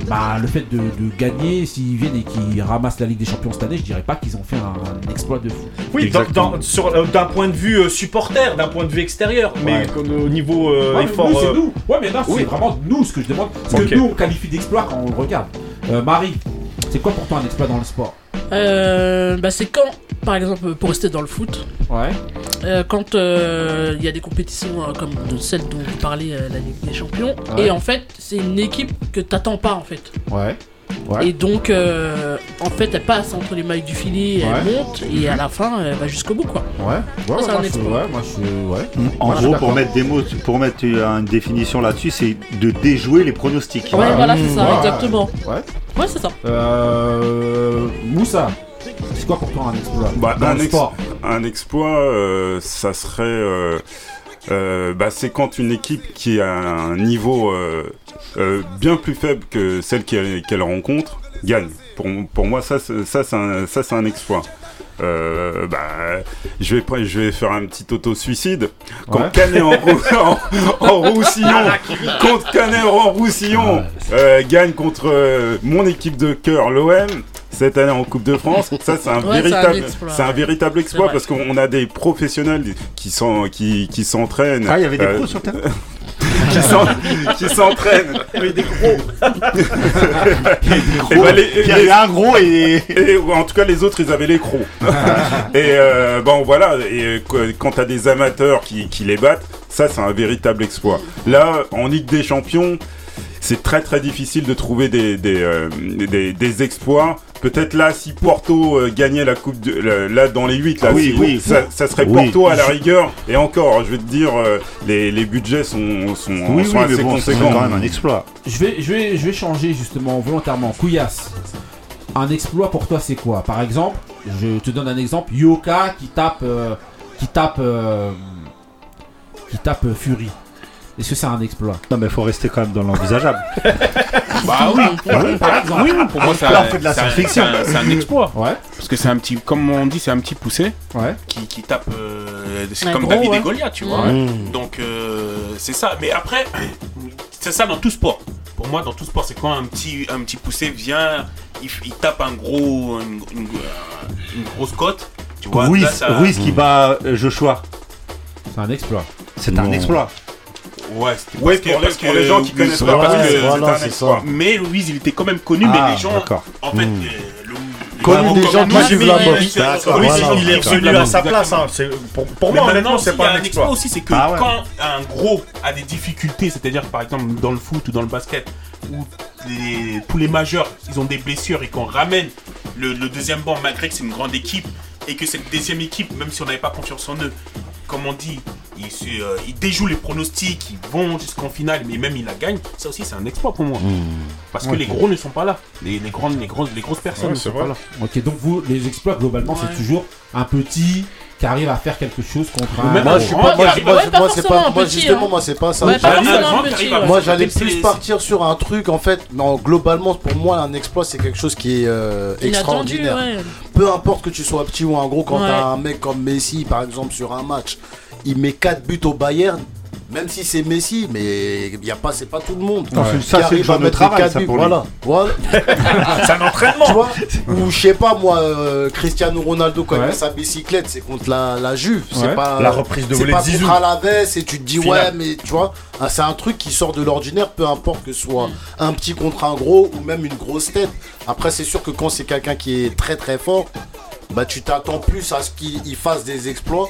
[0.09, 3.53] bah le fait de, de gagner, s'ils viennent et qu'ils ramassent la Ligue des Champions
[3.53, 4.75] cette année, je dirais pas qu'ils ont fait un,
[5.07, 5.69] un exploit de fou.
[5.95, 9.87] Oui, euh, d'un point de vue euh, supporter, d'un point de vue extérieur, mais Ouais.
[9.95, 11.29] comme au niveau euh, Ouais, mais effort.
[11.31, 11.73] nous, c'est euh, nous.
[11.89, 12.45] Ouais, mais non, c'est oui.
[12.45, 13.49] vraiment nous ce que je demande.
[13.53, 13.89] Parce Ok.
[13.91, 15.47] que nous, on qualifie d'exploit quand on le regarde.
[15.91, 16.35] Euh, Marie,
[16.91, 18.15] c'est quoi pour toi un exploit dans le sport?
[18.53, 19.91] Euh, bah c'est quand,
[20.25, 22.11] par exemple, pour rester dans le foot, Ouais.
[22.65, 25.11] euh, quand euh, il y a des compétitions comme
[25.41, 27.67] celle dont vous parlez, la Ligue des Champions, Ouais.
[27.67, 30.13] et en fait, c'est une équipe que t'attends pas en fait.
[30.31, 30.57] Ouais.
[31.09, 31.29] Ouais.
[31.29, 34.73] Et donc, euh, en fait, elle passe entre les mailles du filet, elle Ouais.
[34.79, 36.63] monte, et à la fin, elle va jusqu'au bout quoi.
[36.81, 36.95] Ouais.
[37.29, 37.91] Ouais, un moi, je, exploit.
[38.03, 38.73] ouais, moi je.
[38.73, 38.89] Ouais.
[39.21, 43.25] En Voilà, gros, pour mettre des mots, pour mettre une définition là-dessus, c'est de déjouer
[43.25, 43.93] les pronostics.
[43.93, 44.77] Ouais, voilà, c'est ça, Ouais.
[44.79, 45.29] exactement.
[45.47, 45.63] Ouais.
[45.99, 46.29] Ouais, c'est ça.
[46.47, 47.87] Euh.
[48.07, 48.51] Moussa,
[49.15, 50.11] c'est quoi pour toi un exploit?
[50.17, 53.23] Bah, un, le ex- sport un exploit, euh, ça serait.
[54.51, 57.93] Euh, bah, c'est quand une équipe qui a un niveau euh,
[58.37, 61.69] euh, bien plus faible que celle qu'elle rencontre gagne.
[61.97, 64.43] Pour, moi, ça, ça, c'est un, ça, c'est un exploit.
[65.01, 65.79] Euh, bah,
[66.61, 68.69] je vais, je vais faire un petit auto-suicide.
[69.11, 69.31] Quand Ouais.
[69.33, 70.01] Canet en, rou-
[70.81, 71.65] en- en Roussillon,
[72.21, 77.07] contre Canet en Roussillon, euh, gagne contre euh, mon équipe de cœur, l'OM,
[77.51, 80.33] cette année en Coupe de France, ça c'est un Ouais, c'est un véritable, c'est un
[80.33, 82.65] véritable exploit parce qu'on a des professionnels
[82.97, 84.67] qui sont, qui, qui s'entraînent.
[84.69, 85.59] Ah, il y avait des Euh, pros sur le terrain?
[86.51, 86.87] qui s'en-
[87.37, 88.19] qui s'entraînent.
[88.35, 88.97] Mais des gros.
[91.11, 92.83] Et bah, les- Il y avait un gros et.
[92.89, 94.61] Et, en tout cas, les autres, ils avaient les crocs.
[95.55, 96.77] et euh, bon, voilà.
[96.91, 100.65] Et euh, qu- quand t'as des amateurs qui, qui les battent, ça, c'est un véritable
[100.65, 101.01] exploit.
[101.27, 102.79] Là, en Ligue des Champions,
[103.41, 107.17] c'est très très difficile de trouver des, des, euh, des, des exploits.
[107.43, 110.89] Peut-être là, si Porto euh, gagnait la Coupe, de, le- là dans les 8, là,
[110.91, 111.41] Ah oui, si- oui.
[111.45, 112.25] ça, ça serait Oui.
[112.31, 113.13] Porto à la rigueur.
[113.29, 116.85] Et encore, je vais te dire, euh, les, les budgets sont, sont, Oui, sont oui,
[116.85, 117.51] assez mais bon, c'est conséquents.
[117.53, 118.25] quand même un exploit.
[118.47, 120.71] Je vais, je, vais, je vais changer justement volontairement.
[120.79, 121.33] Couillasse,
[122.15, 123.43] un exploit pour toi c'est quoi?
[123.43, 123.97] Par exemple,
[124.41, 126.77] je te donne un exemple Yoka qui tape, euh,
[127.19, 128.13] qui tape, euh,
[129.51, 130.29] qui tape euh, Fury.
[130.99, 131.77] Est-ce que c'est un exploit?
[131.91, 133.39] Non, mais faut rester quand même dans l'envisageable.
[134.45, 135.83] Bah oui, Oui, par exemple.
[135.85, 137.45] oui, pour moi, c'est un- science-fiction.
[137.53, 138.33] c'est un- C'est un exploit.
[138.35, 141.15] Ouais, Parce que c'est un petit, comme on dit, c'est un petit poussé ouais.
[141.29, 141.85] qui, qui tape.
[141.97, 143.37] euh, c'est comme gros, David ouais.
[143.37, 144.07] et Goliath, tu vois.
[144.07, 144.51] Mmh.
[144.53, 145.97] Donc euh, c'est ça.
[146.01, 146.45] Mais après,
[147.41, 148.19] c'est ça dans tout sport.
[148.57, 151.27] Pour moi, dans tout sport, c'est quand un petit, un petit poussé vient,
[151.63, 155.09] il, il tape un gros, une, une- euh, une grosse cote.
[155.41, 157.63] Tu vois, Ruiz, là, ça- Ruiz qui bat Joshua.
[158.53, 159.05] C'est un exploit.
[159.37, 160.11] C'est un exploit.
[160.95, 163.83] Ouais, c'était Ouais, parce que- pour les- pour les gens qui connaissent pas, parce que-
[163.83, 164.23] un exploit.
[164.25, 166.45] Mais Louise, il était quand même connu, Ah, mais les gens, d'accord.
[166.63, 167.03] en fait, Mm.
[167.03, 167.09] euh,
[168.03, 169.55] Connu des gens qui suivent la boxe.
[169.55, 171.53] Il est revenu à sa place.
[171.53, 171.67] Hein.
[171.71, 173.69] C'est- Pour, pour moi, maintenant, honnêtement, c'est pas a un un exploit exploit.
[173.71, 174.39] aussi, c'est que Ah ouais.
[174.41, 178.09] quand un gros a des difficultés, c'est-à-dire par exemple dans le foot ou dans le
[178.09, 178.51] basket,
[178.93, 179.05] où
[179.49, 182.29] les- tous les majeurs ils ont des blessures et qu'on ramène
[182.77, 184.67] le, le deuxième banc malgré que c'est une grande équipe
[185.07, 187.33] et que cette deuxième équipe, même si on n'avait pas confiance en eux,
[187.93, 188.41] comme on dit,
[188.79, 192.33] ils, se- euh, ils déjouent les pronostics, ils vont jusqu'en finale, mais même ils la
[192.33, 193.79] gagnent, ça aussi c'est un exploit pour moi.
[194.51, 195.61] Parce que les gros ne sont pas là.
[195.83, 197.63] Les, les grandes, les, grosses, les grosses personnes Ouais, ne sont vrai.
[197.65, 197.77] pas là.
[198.03, 199.59] Ok, donc vous, les exploits globalement, Ouais.
[199.71, 201.05] c'est toujours un petit
[201.43, 203.03] qui arrive à faire quelque chose contre un.
[203.03, 205.29] Moi, je suis pas, moi, moi, c'est pas, moi, petit, justement, hein.
[205.29, 205.87] moi, c'est pas ça.
[207.05, 209.19] Moi, j'allais plus partir sur un truc, en fait.
[209.33, 213.17] Non, globalement, pour moi, un exploit, c'est quelque chose qui est euh, extraordinaire.
[213.17, 213.39] ouais.
[213.75, 215.49] Peu importe que tu sois petit ou un gros, quand Ouais.
[215.49, 217.77] t'as un mec comme Messi, par exemple, sur un match,
[218.25, 219.59] il met 4 buts au Bayern.
[220.13, 222.87] Même si c'est Messi, mais y a pas, c'est pas tout le monde.
[222.93, 224.57] Non, c'est- ça, c'est le travail, ça, pour.
[224.57, 225.33] Voilà, voilà.
[226.27, 226.85] C'est un entraînement.
[226.87, 227.09] tu vois
[227.49, 230.07] Ou je sais pas moi, euh, Cristiano Ronaldo quand il Ouais.
[230.09, 232.19] met sa bicyclette, c'est contre la, la Juve, Ouais.
[232.21, 235.13] c'est pas La reprise de c'est volée pas contre Alaves et tu te dis ouais
[235.15, 238.23] mais tu vois, ah, c'est un truc qui sort de l'ordinaire, peu importe que ce
[238.23, 240.91] soit un petit contre un gros ou même une grosse tête.
[241.27, 243.67] Après c'est sûr que quand c'est quelqu'un qui est très très fort,
[244.35, 246.89] bah tu t'attends plus à ce qu'il il fasse des exploits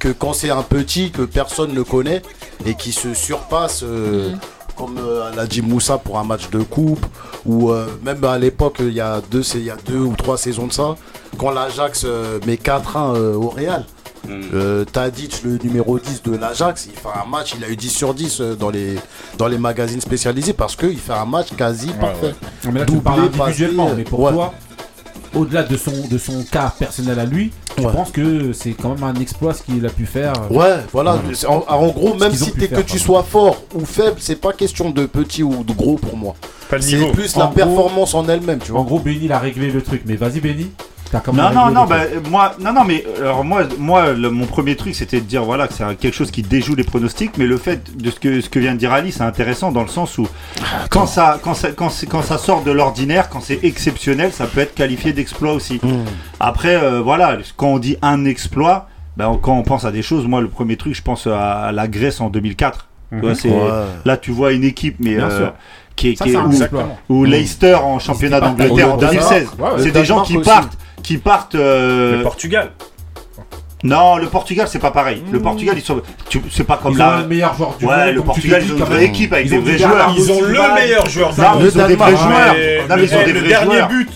[0.00, 2.22] que quand c'est un petit que personne ne connaît
[2.66, 3.82] et qui se surpasse.
[3.84, 4.32] euh,
[4.76, 7.04] Comme euh, l'a dit Moussa pour un match de coupe,
[7.44, 10.14] ou euh, même à l'époque, il y, a deux, c'est- il y a deux ou
[10.16, 10.94] trois saisons de ça,
[11.36, 12.06] quand l'Ajax
[12.46, 13.84] met 4-1 euh, au Real.
[14.54, 17.90] Euh, Tadic, le numéro 10 de l'Ajax, il fait un match, il a eu 10
[17.90, 18.96] sur 10 euh, dans les,
[19.36, 22.34] dans les magazines spécialisés parce qu'il fait un match quasi parfait.
[22.64, 24.32] Non, mais là, tu Doublé, parles individuellement, passé, mais pour ouais.
[24.32, 24.54] toi,
[25.34, 27.92] au-delà de son, de son cas personnel à lui, tu Ouais.
[27.92, 31.14] penses que c'est quand même un exploit ce qu'il a pu faire Ouais, voilà.
[31.14, 31.34] Ouais.
[31.34, 34.52] C'est- En, en gros, même si faire, que tu sois fort ou faible, c'est pas
[34.52, 36.34] question de petit ou de gros pour moi.
[36.80, 38.84] C'est plus En la gros- performance en elle-même, tu En vois.
[38.84, 40.02] gros, Benny, il a réglé le truc.
[40.06, 40.70] Mais vas-y, Benny.
[41.32, 44.94] Non, non, non, bah, moi, non, non, mais alors moi, moi le- mon premier truc,
[44.94, 47.96] c'était de dire voilà que c'est quelque chose qui déjoue les pronostics, mais le fait
[47.96, 50.26] de ce que, ce que vient de dire Ali, c'est intéressant dans le sens où
[50.90, 54.46] quand ça, quand ça, quand, c'est- quand ça sort de l'ordinaire, quand c'est exceptionnel, ça
[54.46, 55.80] peut être qualifié d'exploit aussi.
[56.38, 60.26] Après, euh, voilà, quand on dit un exploit, ben, quand on pense à des choses,
[60.26, 62.86] moi, le premier truc, je pense à, à la Grèce en 2004.
[63.12, 63.68] Tu vois, c'est- Ouais.
[64.04, 65.52] Là, tu vois une équipe, mais Bien euh, sûr.
[65.96, 66.52] qui est, Ça, qui est- ou,
[67.08, 69.28] ou Leicester en championnat d'Angleterre en au Danemark.
[69.28, 69.48] 2016.
[69.58, 70.48] Ouais, ouais, c'est des gens qui aussi.
[70.48, 71.54] partent, qui partent.
[71.54, 72.70] euh, Le Portugal.
[73.82, 75.22] non, le Portugal, c'est pas pareil.
[75.32, 76.02] Le Portugal, ils sont.
[76.28, 77.18] tu- C'est pas comme Ils ont la.
[77.22, 77.94] le meilleur joueur du monde.
[77.94, 79.10] Ouais, le comme tu Portugal, l'as ils ont une quand vraie même.
[79.10, 80.14] équipe avec Ils des ont vrais du joueurs.
[80.16, 81.62] Ils ont le meilleur joueur du Non, monde.
[81.62, 82.54] ils ont des vrais Danemark, joueurs.
[82.54, 83.88] Mais Non, mais ils ont le- des le vrais dernier joueurs.
[83.88, 84.10] but,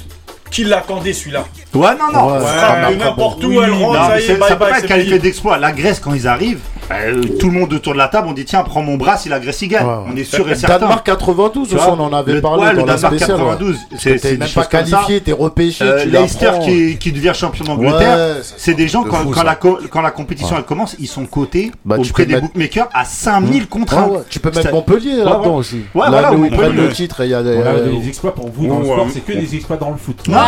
[0.51, 1.45] qui l'a accordé celui-là
[1.75, 2.27] Ouais, non, non.
[2.33, 4.49] Ouais, Ouais, mais n'importe où, oui, elle rentre, non, ça mais y est, c'est- bye
[4.49, 5.23] ça peut bye, pas être c'est qualifié fini.
[5.23, 5.59] d'exploit.
[5.59, 6.61] La Grèce, quand ils arrivent,
[6.93, 9.29] euh, tout le monde autour de la table, on dit tiens, prends mon bras si
[9.29, 9.87] la Grèce y gagne.
[9.87, 9.95] Ouais.
[10.13, 10.79] On est sûr et certain.
[10.79, 13.15] Danemark 92 Tu aussi, vois, on en avait le- parlé ouais, le dans la Danemark
[13.17, 13.37] spéciale.
[13.39, 13.45] ouais.
[13.53, 17.65] 92, Parce c'est- même pas qualifié, t'es repêché, Euh, tu Leicester qui, qui devient champion
[17.65, 19.45] d'Angleterre, c'est des gens de quand, fou, quand ça.
[19.45, 22.47] la, co- quand la compétition elle commence, ils sont cotés Bah, tu auprès des mettre-
[22.47, 24.03] bookmakers à 5000 contre 1.
[24.05, 24.23] Ouais, ouais.
[24.29, 25.49] Tu peux mettre Montpellier là-dedans ouais.
[25.57, 25.81] aussi.
[25.95, 27.59] Ouais, Là voilà, où ils prennent le titre et il y a des.
[28.09, 30.21] Exploits pour vous dans le sport, c'est que des exploits dans le foot.
[30.29, 30.35] Non.
[30.35, 30.47] Bah,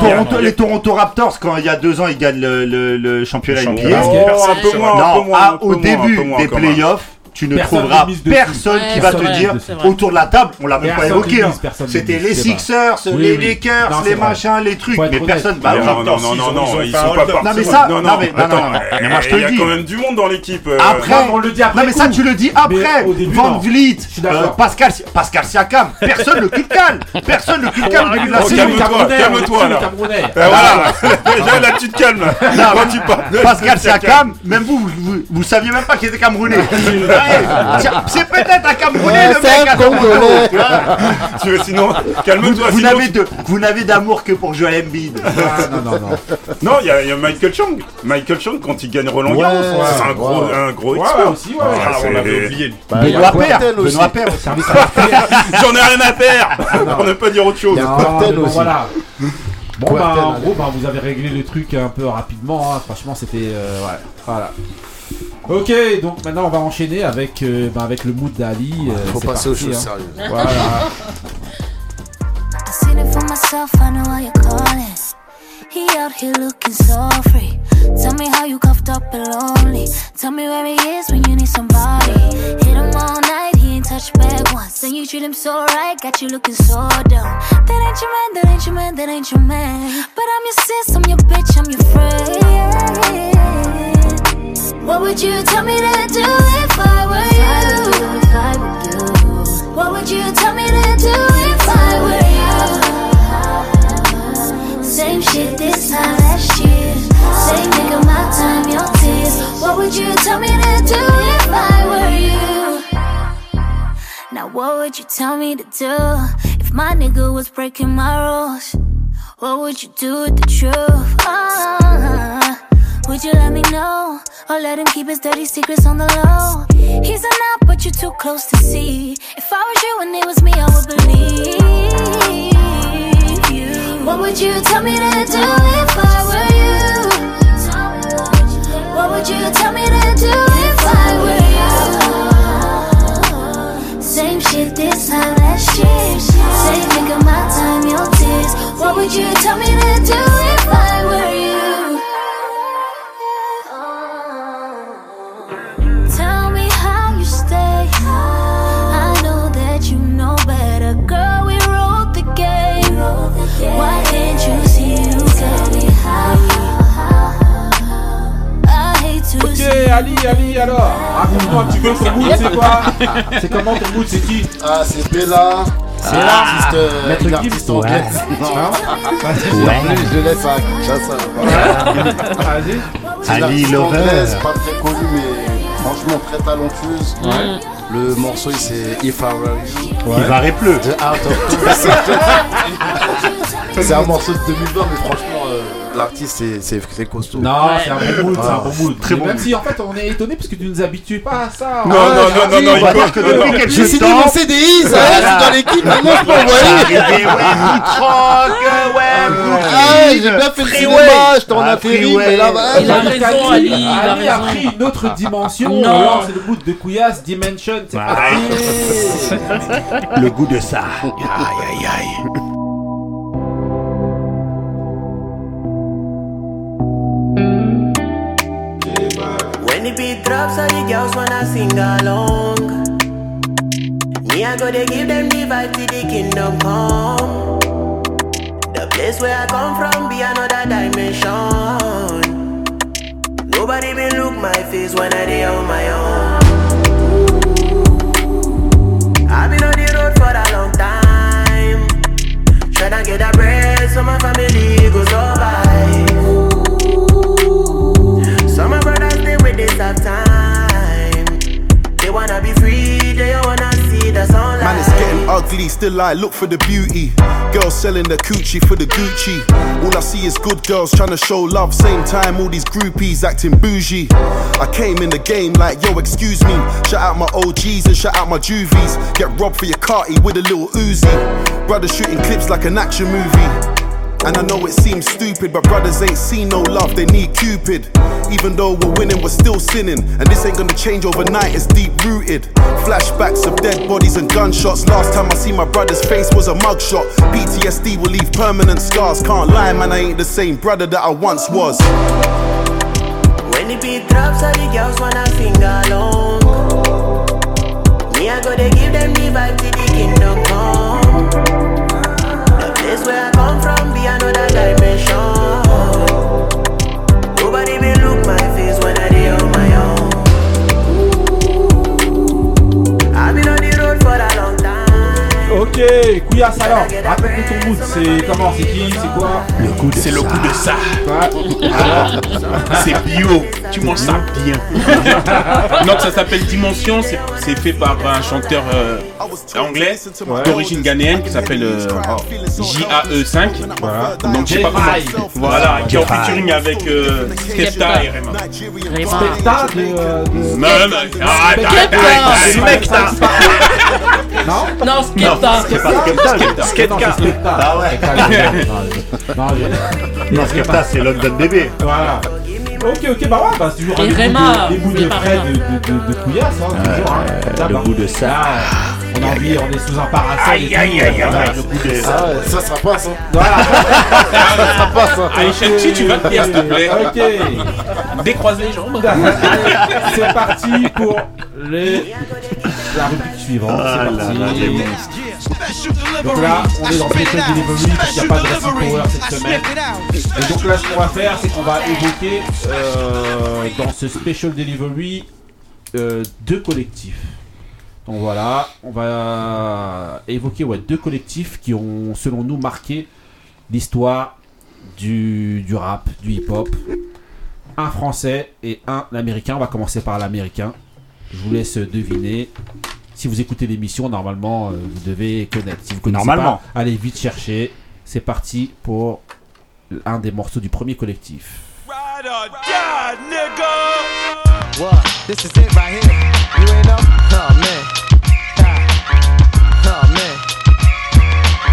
[0.00, 2.96] non, non, les Toronto Raptors, quand il y a deux ans, ils gagnent le, le,
[2.96, 4.00] le championnat Le NBA.
[4.04, 7.15] Oh, un peu moins, un peu Non, moins, à- peu au début moins, des playoffs,
[7.36, 10.78] tu ne Personne trouveras personne qui va te dire autour de la table, on l'a
[10.78, 11.42] même pas évoqué.
[11.42, 11.52] hein.
[11.86, 12.34] C'était les.
[12.34, 13.36] Sixers, Oui, les.
[13.36, 15.26] Lakers, les machins, les trucs, mais honnête.
[15.26, 15.58] personne.
[15.62, 17.44] Bah, Non, non, non, non, non, ils sont pas partis.
[17.44, 19.38] Non, mais ça- non, non, mais- non, attends, non, non, mais moi, je te il
[19.38, 19.56] y le a dis.
[19.58, 20.66] quand même du monde dans l'équipe.
[20.66, 22.76] euh, Après, Non, on le dit après Non mais ça tu le dis après.
[22.76, 23.58] Mais au début, Van.
[23.58, 27.00] Vliet, euh, Pascal, Pascal Siakam, personne ne calme.
[27.26, 28.62] Personne ne calme au début de la Oh, saison.
[28.78, 29.76] calme-toi, calme-toi, là.
[29.76, 30.24] Camerounais.
[30.36, 32.24] euh, voilà, déjà là tu te calmes.
[33.42, 36.56] Pascal Siakam, même vous, vous, vous, vous saviez même pas qu'il était Camerounais.
[38.06, 40.50] C'est peut-être un Camerounais Ouais, le c'est mec un à Congolais.
[41.42, 41.88] tu veux sinon,
[42.24, 42.68] calme-toi.
[42.70, 45.20] vous n'avez de- vous n'avez d'amour que pour Joel Embiid.
[45.24, 46.08] Ah, non, non, non.
[46.62, 47.78] Non, il y, a- il y a Michael Chang.
[48.04, 50.54] Michael Chang, quand il gagne Roland Garros, Ouais, c'est un gros, ouais.
[50.54, 51.30] un gros Ouais, expert.
[51.32, 51.60] aussi, ouais.
[51.62, 52.74] Ah, Ah, on c'est- l'avait oublié.
[52.90, 53.60] Bah, il y a Benoît Père.
[53.76, 54.26] Benoît Père.
[54.38, 56.56] Service à la J'en ai rien à faire
[56.96, 57.78] Pour ne pas dire autre chose.
[57.78, 58.54] Aussi.
[58.54, 58.86] Voilà.
[59.78, 62.74] Bon, bah, en gros, bah, vous avez réglé le truc un peu rapidement.
[62.74, 62.80] hein.
[62.84, 63.48] Franchement, c'était.
[63.52, 64.50] euh, ouais, voilà.
[65.48, 68.74] Ok, donc maintenant on va enchaîner avec, euh, bah, avec le mood d'Ali.
[68.90, 69.80] euh, Faut c'est passer aux choses hein.
[69.80, 70.08] sérieuses.
[70.28, 70.50] Voilà.
[70.50, 70.90] I
[72.72, 74.82] seen it for myself, I know why you're calling.
[75.70, 77.58] He out here looking so free.
[78.02, 79.86] Tell me how you cuffed up and lonely.
[80.18, 82.12] Tell me where he is when you need somebody.
[82.64, 84.82] Hit him all night, he ain't touched back once.
[84.84, 87.38] And you treat him so right, got you looking so dumb.
[87.66, 90.04] That ain't your man, that ain't your man, that ain't your man.
[90.16, 92.36] But I'm your sis, I'm your bitch, I'm your friend.
[94.86, 96.24] What would you tell me to do
[96.62, 97.54] if I were you?
[98.22, 99.02] If I were you.
[99.74, 101.14] What would you tell me to do
[101.52, 102.28] if I were
[104.78, 104.84] you?
[104.84, 106.94] Same shit this time last year.
[107.48, 109.34] Same nigga, my time, your tears.
[109.60, 111.02] What would you tell me to do
[111.36, 112.80] if I were you?
[114.32, 115.96] Now what would you tell me to do
[116.60, 118.76] if my nigga was breaking my rules?
[119.40, 121.16] What would you do with the truth?
[121.26, 122.25] Ah,
[123.08, 124.20] would you let me know?
[124.48, 126.64] Or let him keep his dirty secrets on the low?
[127.02, 129.16] He's a knob, but you're too close to see.
[129.36, 131.60] If I was you and it was me, I would believe
[133.52, 134.04] you.
[134.06, 135.44] What would you tell me to do
[135.82, 136.76] if I were you?
[138.96, 140.32] What would you tell me to do
[140.68, 141.46] if I were
[143.96, 144.02] you?
[144.02, 146.20] Same shit this time last year.
[146.20, 148.52] Same nigga, my time, your tears.
[148.80, 150.20] What would you tell me to do
[150.54, 151.45] if I were you?
[163.58, 166.36] Why can't you see you get me high?
[168.68, 168.70] I
[169.02, 172.82] hate to Ok, Ali, Ali, alors Raconte-moi un petit peu ton mood, c'est quoi?
[173.40, 174.46] C'est comment ton mood, c'est qui?
[174.64, 175.64] Ah, c'est Bella.
[175.98, 176.74] C'est l'artiste.
[176.74, 177.76] euh, Maître une artiste ouais.
[177.76, 178.22] anglaise.
[178.40, 178.70] Hein
[180.12, 181.16] Je laisse à Kinshasa.
[182.38, 183.42] Vas-y.
[183.42, 187.16] Ali anglaise, pas très connue, mais franchement très talentueuse.
[187.96, 189.88] Le morceau, il, c'est If I Were You.
[190.18, 190.78] Il va pleu.
[190.78, 191.32] The Art of
[193.80, 195.45] C'est un morceau de 2020, mais franchement,
[195.96, 197.38] l'artiste, c'est- c'est c'est costaud.
[197.38, 198.62] Non, c'est un bon mood, c'est un Ah.
[198.64, 199.00] bon mood.
[199.00, 201.44] Très bon Même si en fait on est étonné parce que tu nous habitues pas
[201.46, 201.82] à ça.
[201.86, 205.84] Non, Ouais, non, non, non, non, J'ai signé mon CDI, ça je suis dans l'équipe,
[205.84, 206.96] maintenant je peux envoyer.
[206.96, 207.24] ouais,
[207.98, 210.12] Ah, Brooklyn.
[210.12, 212.26] j'ai bien fait le cinéma, je t'en Ah, atterri, Freeway.
[212.26, 214.46] mais là, bah, Il a raison, Ali, il a Ali a raison.
[214.46, 215.68] pris une autre dimension.
[215.70, 215.88] Non.
[215.88, 217.82] Alors c'est le mood de Couillasse Dimension.
[217.88, 218.22] C'est parti.
[220.20, 220.84] Le goût de ça.
[221.02, 222.55] When
[229.90, 232.56] the beat drops, all the girls wanna sing along.
[234.28, 237.60] Me, I go to give them the vibe to the kingdom come.
[238.74, 242.64] The place where I come from be another dimension.
[243.48, 246.40] Nobody been look my face when I dey on my own.
[249.30, 251.86] I've been on the road for a long time.
[252.74, 255.65] Tryna get a bread so my family go survive.
[259.76, 261.26] This tough time.
[261.98, 264.60] They wanna be free, they wanna see the sunlight.
[264.60, 267.12] Man, it's getting ugly, still I look for the beauty.
[267.52, 269.42] Girls selling the coochie for the Gucci.
[269.84, 271.74] All I see is good girls trying to show love.
[271.74, 274.08] Same time, all these groupies acting bougie.
[274.12, 276.54] I came in the game like, yo, excuse me.
[276.88, 278.96] Shout out my OGs and shout out my juvies.
[279.14, 281.66] Get robbed for your carty with a little Uzi.
[281.66, 283.50] Brothers shooting clips like an action movie.
[284.24, 287.90] And I know it seems stupid, but brothers ain't seen no love, they need Cupid.
[288.30, 290.00] Even though we're winning, we're still sinning.
[290.18, 292.42] And this ain't gonna change overnight, it's deep rooted.
[292.84, 294.86] Flashbacks of dead bodies and gunshots.
[294.86, 297.06] Last time I see my brother's face was a mugshot.
[297.32, 299.22] PTSD will leave permanent scars.
[299.22, 301.80] Can't lie, man, I ain't the same brother that I once was.
[303.52, 306.40] When the beat drops, all the girls wanna finger long.
[308.18, 311.30] Me, I gotta give them the vibe to the kingdom come.
[312.60, 315.35] The place where I come from be another dimension.
[325.80, 325.82] Ok,
[326.60, 330.38] alors, raconte-nous ton mood, c'est comment, c'est qui, c'est quoi Le coup C'est le coup
[330.38, 330.72] de ça.
[331.62, 332.20] Alors,
[332.82, 333.44] c'est bio.
[333.70, 334.14] Tu manges ça
[334.44, 334.54] bien.
[335.86, 337.00] Donc ça s'appelle Dimension.
[337.02, 338.98] C'est fait par un chanteur euh,
[339.58, 339.98] anglais
[340.46, 341.86] d'origine ghanéenne qui s'appelle euh,
[342.58, 343.66] JAE5.
[344.32, 345.28] Donc je sais pas comment.
[345.34, 348.32] Voilà, qui est en featuring avec euh, Skepta et Rema.
[348.40, 349.80] Specta de.
[349.98, 350.96] euh, de- Non, non, non,
[351.26, 353.20] arrête, arrête, arrête, arrête.
[354.46, 355.65] Non Non, Skepta.
[355.66, 356.64] Skepta.
[356.64, 357.12] Skepta.
[357.12, 357.58] Skepta.
[357.60, 357.98] Ah ouais.
[360.32, 361.70] Non, Skepta, c'est London Bébé.
[361.80, 362.20] Voilà.
[362.84, 365.04] Ok, ok, bah ouais, bah c'est toujours Et un des bouts de- des bouts n'oubliez
[365.06, 367.12] de pas frais de, de, de, de Couillasse, hein, toujours.
[367.12, 367.24] Hein.
[367.58, 368.28] Là, le bah, goût de ça.
[369.18, 370.38] on a envie, on est sous un parasol.
[370.46, 371.96] Aïe, aïe, aïe, aïe.
[371.96, 372.26] ça.
[372.46, 373.06] Ça, ça passe.
[373.08, 373.16] Hein.
[373.32, 373.56] Voilà.
[374.78, 375.10] ça passe.
[375.18, 375.30] Hein.
[375.36, 376.90] Allez, Shanti, tu vas te taire, s'il te plaît.
[376.90, 378.22] Ok.
[378.24, 379.02] Décroise les jambes.
[380.14, 381.18] C'est parti pour
[381.68, 382.14] les...
[382.96, 383.80] la rubrique suivante.
[383.82, 384.38] Ah C'est parti.
[384.38, 386.22] là.
[386.22, 389.02] Donc là, on est dans Special Delivery parce qu'il n'y a pas de Racing Power
[389.08, 389.60] cette semaine.
[390.14, 394.54] Et donc là, ce qu'on va faire, c'est qu'on va évoquer euh, dans ce Special
[394.54, 395.24] Delivery
[395.94, 397.22] euh, deux collectifs.
[398.06, 403.08] Donc voilà, on va évoquer ouais, deux collectifs qui ont, selon nous, marqué
[403.70, 404.38] l'histoire
[404.96, 406.68] du, du rap, du hip-hop.
[407.76, 409.56] Un français et un américain.
[409.56, 410.72] On va commencer par l'américain.
[411.32, 412.48] Je vous laisse deviner.
[413.14, 415.80] Si vous écoutez l'émission, normalement, euh, vous devez connaître.
[415.82, 416.60] Si vous connaissez Normalement.
[416.74, 417.72] pas, allez vite chercher.
[418.04, 419.20] C'est parti pour
[420.04, 421.60] un des morceaux du premier collectif.
[424.78, 425.02] What?
[425.26, 426.12] This is it right here.
[426.60, 426.96] You ain't know?
[427.32, 427.82] Oh man.
[428.58, 428.78] Ah.
[429.86, 430.34] Oh man.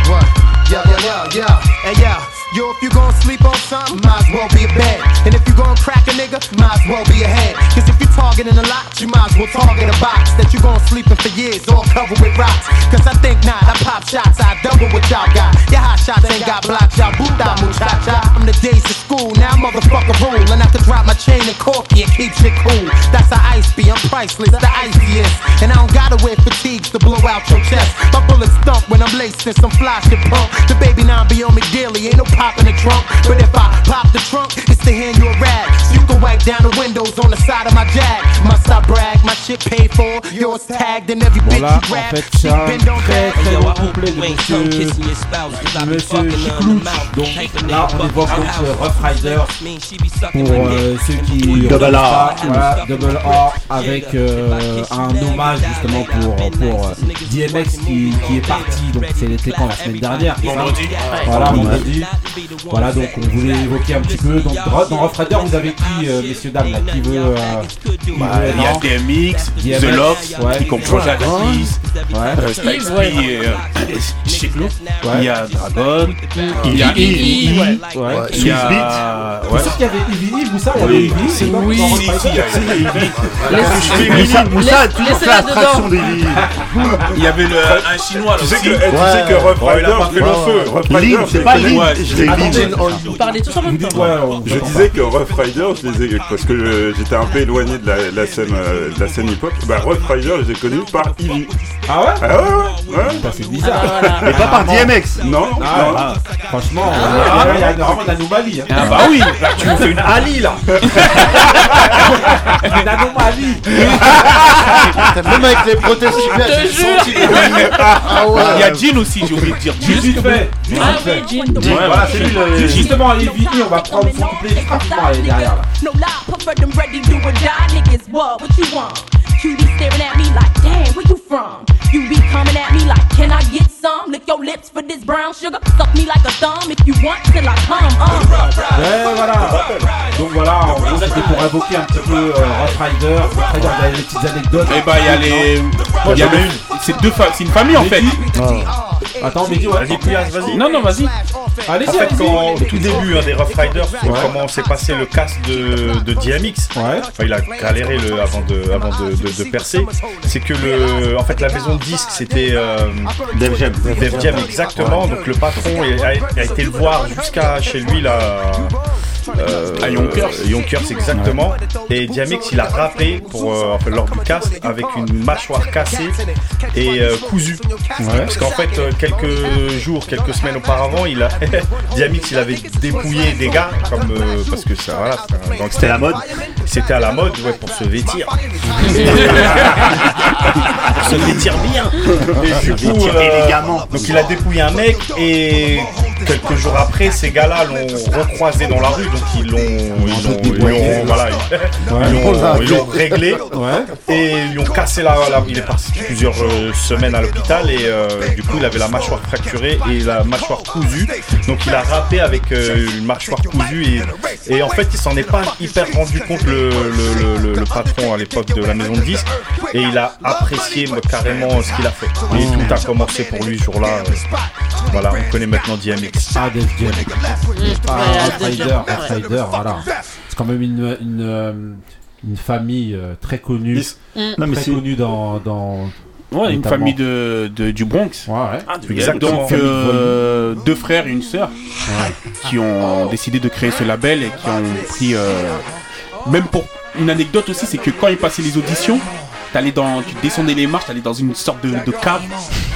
[0.09, 0.25] What?
[0.71, 1.47] Yo, yo, yo, yo.
[1.83, 2.32] Hey yo.
[2.53, 5.01] Yo, if you gon' sleep on something, might as well be a bed.
[5.25, 7.57] And if you gon' crack a nigga, might as well be a head.
[7.73, 10.61] Cause if you targeting a lot, you might as well target a box that you
[10.61, 12.69] gon' sleep in for years, all covered with rocks.
[12.93, 15.57] Cause I think not, I pop shots, I double what y'all got.
[15.73, 18.21] Your hot shots ain't got blocks, y'all boot out muchacha.
[18.37, 20.45] From the days of school, now motherfucker rule.
[20.53, 22.85] And I can drop my chain and corky and keep shit cool.
[23.09, 25.33] That's how ice be, I'm priceless, the iciest.
[25.65, 27.91] And I don't gotta wear fatigues to out your chest.
[28.13, 30.47] My bullets thump when I'm laced in some fly shit pump.
[30.67, 33.03] The baby now be on me daily, ain't no pop in the trunk.
[33.27, 35.67] But if I pop the trunk, it's to hand you a rag.
[35.83, 38.21] So you can wipe down the windows on the side of my jag.
[38.47, 39.02] Must I brag,
[39.43, 42.15] shit paid for, yours tagged, and every bitch you en grab.
[42.15, 44.57] fait, c'est un très très long couplet de monsieur,
[45.87, 46.83] monsieur Chiclouch.
[47.15, 47.27] Donc
[47.69, 49.37] là, on évoque donc euh, Rough Rider
[50.31, 56.35] pour euh, ceux qui Double pas, voilà, Double R avec euh, un hommage justement pour,
[56.35, 56.93] pour euh,
[57.31, 58.83] DMX qui, qui est parti.
[58.93, 60.87] Donc c'était quand la semaine dernière c'est ça Vendredi.
[61.25, 62.03] Voilà, vendredi.
[62.69, 64.39] Voilà, donc on voulait évoquer un petit peu.
[64.39, 64.55] Donc
[64.89, 67.17] dans Rough Rider, vous avez qui, euh, messieurs, dames, là, qui veut.
[67.17, 67.61] euh,
[68.03, 70.57] qui Bah, veut, Il y a DMX, The ouais.
[70.59, 71.79] qui comprend Jadis,
[72.15, 72.83] euh, Styles.
[72.83, 73.53] P euh.
[75.17, 76.13] Il y a Dragon,
[76.65, 76.87] il y a.
[76.87, 77.77] Ouais.
[78.33, 79.41] il y a.
[79.57, 81.81] Savez qu'il y avait ça Il y avait c'est Oui.
[84.11, 85.89] Moussa, Moussa a toujours fait abstraction.
[87.15, 88.65] Il y avait un chinois Tu sais aussi.
[88.65, 90.63] que, Rough Rider fait le feu.
[90.89, 91.55] Je c'est pas.
[93.05, 94.41] Vous parlez tous en même temps.
[94.43, 98.27] Disais que Rough Rider, je les ai, parce que j'étais un peu éloigné de la,
[98.27, 98.89] scène, euh,
[99.23, 99.53] scène hip-hop.
[99.67, 101.47] Bah, Rough Rider, je les ai connus par Ivy.
[101.89, 102.05] Ah ouais?
[102.21, 102.33] Ah ouais,
[102.89, 103.09] ouais, ouais.
[103.15, 103.81] Putain, C'est bizarre.
[104.03, 104.19] Ah.
[104.23, 105.19] Mais pas par DMX.
[105.25, 105.95] Non, Ah, non.
[105.97, 106.13] ah,
[106.49, 108.61] franchement, euh, il y a vraiment une anomalie.
[108.61, 108.65] hein.
[108.69, 110.53] Ah bah oui, là tu fais une Ali là.
[112.63, 113.61] Une anomalie.
[115.25, 117.13] Même avec les prothèses j'ai senti
[117.79, 118.41] Ah ouais.
[118.55, 119.73] Il y a Jean aussi, j'ai oublié de dire.
[119.81, 120.49] Juste vite fait.
[120.69, 121.23] Juste Ah vite fait.
[121.31, 121.71] oui, Jean.
[121.71, 122.67] Ouais, voilà, c'est lui le.
[122.67, 124.49] Justement, on va prendre son couplet
[125.23, 125.61] derrière là.
[126.33, 128.09] Them ready do or die niggas.
[128.11, 128.41] What?
[128.41, 128.99] What you want?
[129.39, 131.65] Cutie staring at me like, damn, where you from?
[131.93, 134.11] You be coming at me like, can I get some?
[134.11, 135.59] Lick your lips for this brown sugar.
[135.77, 137.95] Suck me like a thumb if you want till I come.
[137.99, 138.81] Uh.
[138.81, 139.33] Ouais, voilà.
[140.17, 143.17] Donc voilà, en gros, c'était pour évoquer un petit peu euh, Rough Rider.
[143.17, 144.67] Rough Rider, il y a les petites anecdotes.
[144.75, 145.61] Eh bah il y a les.
[146.11, 146.51] Il y en a une.
[146.81, 148.01] C'est deux fa- c'est une famille en fait.
[149.23, 149.85] Attends, mais dis, ouais.
[149.85, 150.57] Vas-y, vas-y.
[150.57, 151.07] Non, non, vas-y.
[151.67, 154.19] Allez-y, En fait, quand, au tout début hein, des Rough Riders, Ouais.
[154.21, 156.99] comment s'est passé le cast de, de DMX, Ouais.
[157.01, 159.85] Enfin, il a galéré le, avant, de, avant de, de- de percer,
[160.27, 162.87] c'est que le, en fait, la maison de disques c'était euh,
[163.35, 163.71] Def Jam.
[163.99, 165.07] Def Jam exactement.
[165.07, 166.07] Donc le patron a,
[166.39, 168.19] a été le voir jusqu'à chez lui là.
[169.39, 170.25] Euh, À Yonkers.
[170.45, 171.53] euh, Yonkers exactement.
[171.89, 176.09] Et DMX il a rappé pour euh, enfin, lors du cast avec une mâchoire cassée
[176.75, 177.57] et euh, cousue.
[178.17, 181.29] Parce qu'en fait euh, quelques jours, quelques semaines auparavant, il a
[181.97, 185.17] DMX il avait dépouillé des gars comme euh, parce que ça voilà,
[185.57, 185.71] gangster.
[185.71, 186.15] C'était la mode.
[186.65, 188.27] C'était à la mode ouais, pour se vêtir.
[191.09, 191.91] se l'étire bien.
[192.43, 193.85] Et du coup, L'étire euh, élégamment.
[193.91, 195.79] donc il a dépouillé un mec et
[196.25, 197.87] quelques jours après, ces gars-là l'ont
[198.19, 201.57] recroisé dans la rue, donc ils l'ont, ils l'ont, ils l'ont- voilà, ils,
[202.09, 203.35] ils l'ont- ils l'ont réglé.
[204.09, 207.69] Et ils lui ont cassé la, la- il est parti plusieurs euh, semaines à l'hôpital
[207.69, 211.07] et euh, du coup il avait la mâchoire fracturée et la mâchoire cousue,
[211.47, 214.01] donc il a rappé avec euh, une mâchoire cousue
[214.47, 216.73] et, et en fait il s'en est pas hyper rendu compte le, le,
[217.19, 219.27] le- le- le patron à l'époque de la maison de disques.
[219.73, 222.05] Et il a apprécié carrément ce qu'il a fait.
[222.05, 223.87] Et tout a commencé pour lui ce jour-là.
[224.91, 226.11] voilà, on connaît maintenant DMX.
[226.35, 226.91] Ah, Def Jam.
[227.87, 229.15] Ah, ouais, Rough Def Rider, Jam, Rough ouais.
[229.15, 229.77] Rider, voilà.
[230.29, 231.53] C'est quand même une, une, euh,
[232.27, 233.83] une famille euh, très connue.
[234.15, 234.19] Mm.
[234.37, 235.89] Non, mais très c'est- connue dans, dans.
[236.31, 238.09] Ouais, une notamment- famille de, de- du Bronx.
[238.27, 238.59] Ouais, ouais.
[238.67, 239.31] Ah, Exactement.
[239.43, 241.49] Donc, euh, deux frères et une sœur
[242.49, 245.13] qui ont décidé de créer ce label et qui ont pris.
[245.15, 245.51] euh,
[246.31, 246.63] Même pour
[246.99, 248.99] une anecdote aussi, c'est que quand ils passaient les auditions,
[249.53, 252.21] t'allais dans, tu descendais les marches, t'allais dans une sorte de, de cave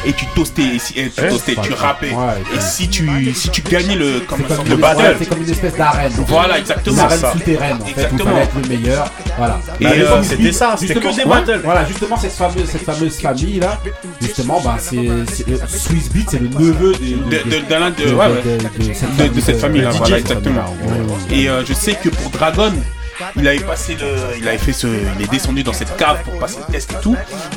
[0.05, 1.29] et tu toastais, et si- et tu, Ouais.
[1.29, 2.09] toastais, tu rappais.
[2.55, 6.11] et si tu, si tu gagnais le, comme, une- battle, c'est comme une espèce d'arène.
[6.27, 7.31] Voilà, exactement, Une arène ça.
[7.33, 8.29] souterraine, en fait, où il Exactement.
[8.31, 9.11] fallait être le meilleur.
[9.37, 9.59] Voilà.
[9.79, 11.61] Et, à euh, l'époque, c'était ça, c'était justement, que des ouais, battles.
[11.63, 13.81] Voilà, justement, cette fameuse, cette fameuse famille-là,
[14.21, 14.95] justement, bah, c'est,
[15.33, 19.27] c'est- euh, Swiss Beat, c'est le neveu de, de, de, de, ouais, ouais.
[19.27, 20.75] de, de cette famille là, de voilà, exactement.
[21.31, 22.71] Et euh, je sais que pour Dragon,
[23.35, 24.87] il avait passé le, il avait fait ce,
[25.17, 27.15] il est descendu dans cette cave pour passer le test et tout,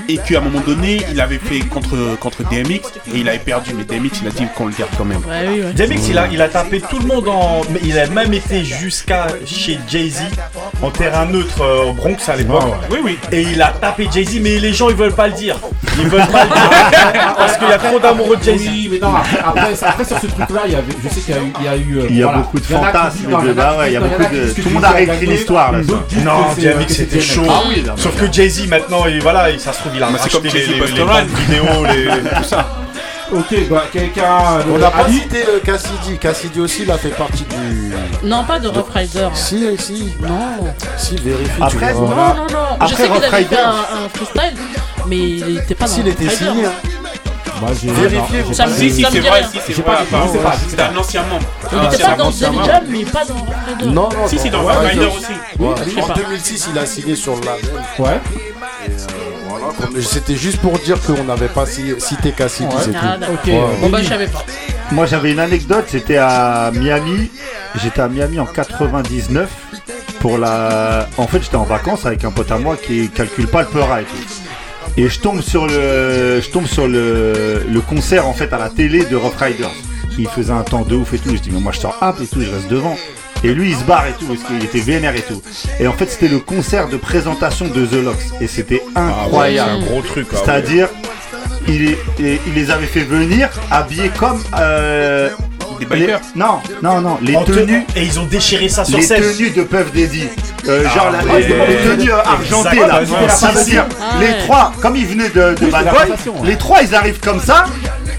[0.08, 2.80] et qu'à un moment donné, il avait fait contre contre DMX
[3.12, 5.18] et il avait perdu, mais DMX il a dit qu'on le garde quand même.
[5.28, 5.72] Ouais, oui, ouais.
[5.72, 7.62] DMX, il a, il a tapé tout le monde en.
[7.70, 10.22] mais Il a même été jusqu'à chez Jay-Z
[10.82, 12.62] en terrain neutre euh, au Bronx à l'époque.
[12.90, 13.18] Oui, oui.
[13.32, 15.58] Et il a tapé Jay-Z, mais les gens ils veulent pas le dire.
[15.98, 17.34] Ils veulent pas le dire.
[17.36, 18.62] Parce qu'il y a trop d'amoureux de Jay-Z.
[18.68, 21.40] Oui, mais non, après, sur ce truc-là, il y avait, je sais qu'il y a
[21.40, 21.52] eu.
[21.60, 22.38] Il y a, eu, euh, Il y a voilà.
[22.38, 24.82] beaucoup de fantasmes il y a bah il y a beaucoup de- tout le monde
[24.82, 25.86] Jay-Z a réécrit gagné, l'histoire, là, ça.
[25.88, 27.42] d'autres disent Non, c'était chaud.
[27.48, 30.06] Ah oui, non, Sauf que Jay-Z maintenant, il, voilà, il- ça se trouve, il a
[30.10, 31.28] Mais c'est racheté comme les, Jay-Z les, les Busta bandes Rhymes.
[31.28, 32.68] vidéo, les, tout ça.
[33.32, 34.24] Ok, bah quelqu'un.
[34.68, 36.18] On euh, n'a pas Ali cité euh, Cassidy.
[36.18, 38.26] Cassidy aussi, il a fait partie du.
[38.26, 39.28] Non, pas de Rough Rider.
[39.34, 40.14] Si, si.
[40.20, 40.74] Non.
[40.96, 41.48] Si, vérifie.
[41.56, 41.94] tu Après.
[41.94, 42.58] Non, non, non.
[42.80, 43.56] Après je sais qu'il Rough avait fait Rider.
[43.56, 44.56] un, un freestyle,
[45.06, 46.34] mais il était pas dans S'il Rough était Rider.
[46.44, 46.64] signé.
[46.66, 46.72] hein.
[47.60, 47.90] Bah, j'ai.
[47.90, 50.56] Vérifiez, vous Si, dit- si, ça me c'est vrai, si, c'est pas- vrai.
[50.68, 50.84] C'est pas.
[50.88, 51.46] un ancien membre.
[51.72, 52.30] Il Un était ancien pas dans.
[52.30, 53.86] Demi Jam, mais pas dans.
[53.86, 54.26] Non, non.
[54.28, 55.98] Si, si, dans Rider aussi.
[56.00, 56.14] En pas.
[56.14, 57.70] 2006, il a signé sur le label.
[57.98, 58.20] Ouais.
[59.48, 63.50] Voilà, comme- C'était juste pour dire qu'on n'avait pas ci- cité Cassidy, c'est Ah, tout.
[63.80, 64.44] Bon, bah, je savais pas.
[64.92, 67.30] Moi j'avais une anecdote, j'étais à Miami,
[67.80, 69.48] j'étais à Miami en 99
[70.18, 71.06] pour la...
[71.16, 74.00] En fait j'étais en vacances avec un pote à moi qui calcule pas le peura
[74.00, 74.16] et tout.
[74.96, 78.68] Et je tombe sur le, je tombe sur le, le concert en fait à la
[78.68, 79.70] télé de Rough Riders.
[80.18, 81.30] Il faisait un temps de ouf et tout.
[81.34, 82.96] Je dis mais moi je sors hop et tout, je reste devant.
[83.42, 85.40] Et lui il se barre et tout parce qu'il était vénère et tout.
[85.78, 89.70] Et en fait c'était le concert de présentation de The Lox et c'était incroyable.
[89.80, 90.26] C'est un gros truc.
[90.30, 90.40] ah ouais.
[90.44, 90.88] C'est-à-dire,
[91.68, 94.42] il, il les avait fait venir habillés comme.
[94.58, 95.30] euh,
[95.80, 96.20] Des bikers.
[96.34, 97.84] les- non, non, non, les En te- tenues.
[97.96, 99.22] Et ils ont déchiré ça sur Les scène.
[99.22, 100.24] tenues de Puff Daddy.
[100.68, 101.40] Euh, Ah genre la- ouais.
[101.40, 103.00] les, les tenues argentées là.
[103.00, 107.20] Ah Les trois, comme ils venaient de, de Oui, Bad Boy, les trois ils arrivent
[107.20, 107.64] comme ça.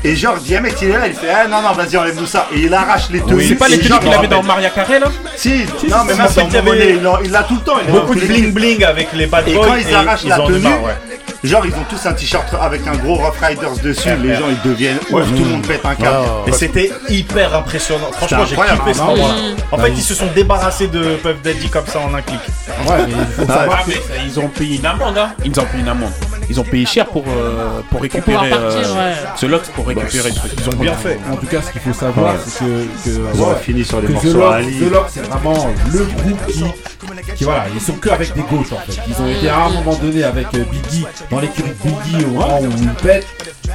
[0.04, 2.48] Et genre, DMX il est là, il fait Ah non, non, vas-y, enlève-nous ça.
[2.56, 3.46] Et il arrache les tenues.
[3.48, 4.42] C'est pas les Et tenues qu'il avait dans.
[4.42, 5.50] Maria Carré là Si,
[5.88, 7.74] non, mais même si, dans il l'a- tout le temps.
[7.86, 9.68] il Beaucoup de les bling bling avec les bad et boys.
[9.68, 10.96] quand ils arrachent la tenue, marre, ouais.
[11.44, 14.70] Genre ils ont tous un t-shirt avec un gros Rough Riders dessus, les gens ils
[14.70, 16.18] deviennent ouf, tout le monde pète un câble.
[16.48, 18.12] Et c'était hyper impressionnant.
[18.14, 19.34] Franchement, j'ai kiffé ce Ah, moment-là.
[19.72, 22.22] En Bah, fait, il- ils se sont débarrassés de Puff Daddy comme ça en un
[22.22, 22.40] clic.
[22.88, 23.92] Ouais, mais il faut Ah, savoir que.
[24.26, 25.32] ils ont payé une amende, hein.
[25.46, 26.12] Ils ont payé une amende.
[26.50, 29.14] Ils ont payé cher pour, euh, pour récupérer partir, euh, ouais.
[29.38, 30.52] ce Lox pour récupérer le truc.
[30.58, 31.18] Ils ont bien fait.
[31.32, 32.66] En tout cas, ce qu'il faut savoir, c'est que.
[32.66, 34.80] que Ils ont ouais, fini sur les que The morceaux Lock, à Ali.
[34.80, 36.64] The Lock, c'est vraiment le groupe qui,
[37.36, 39.00] qui, voilà, ils sont que avec des gauches en fait.
[39.08, 42.30] Ils ont été à un moment donné avec euh, Biggie dans l'écurie de Biggie au
[42.30, 43.28] moment où ils pètent.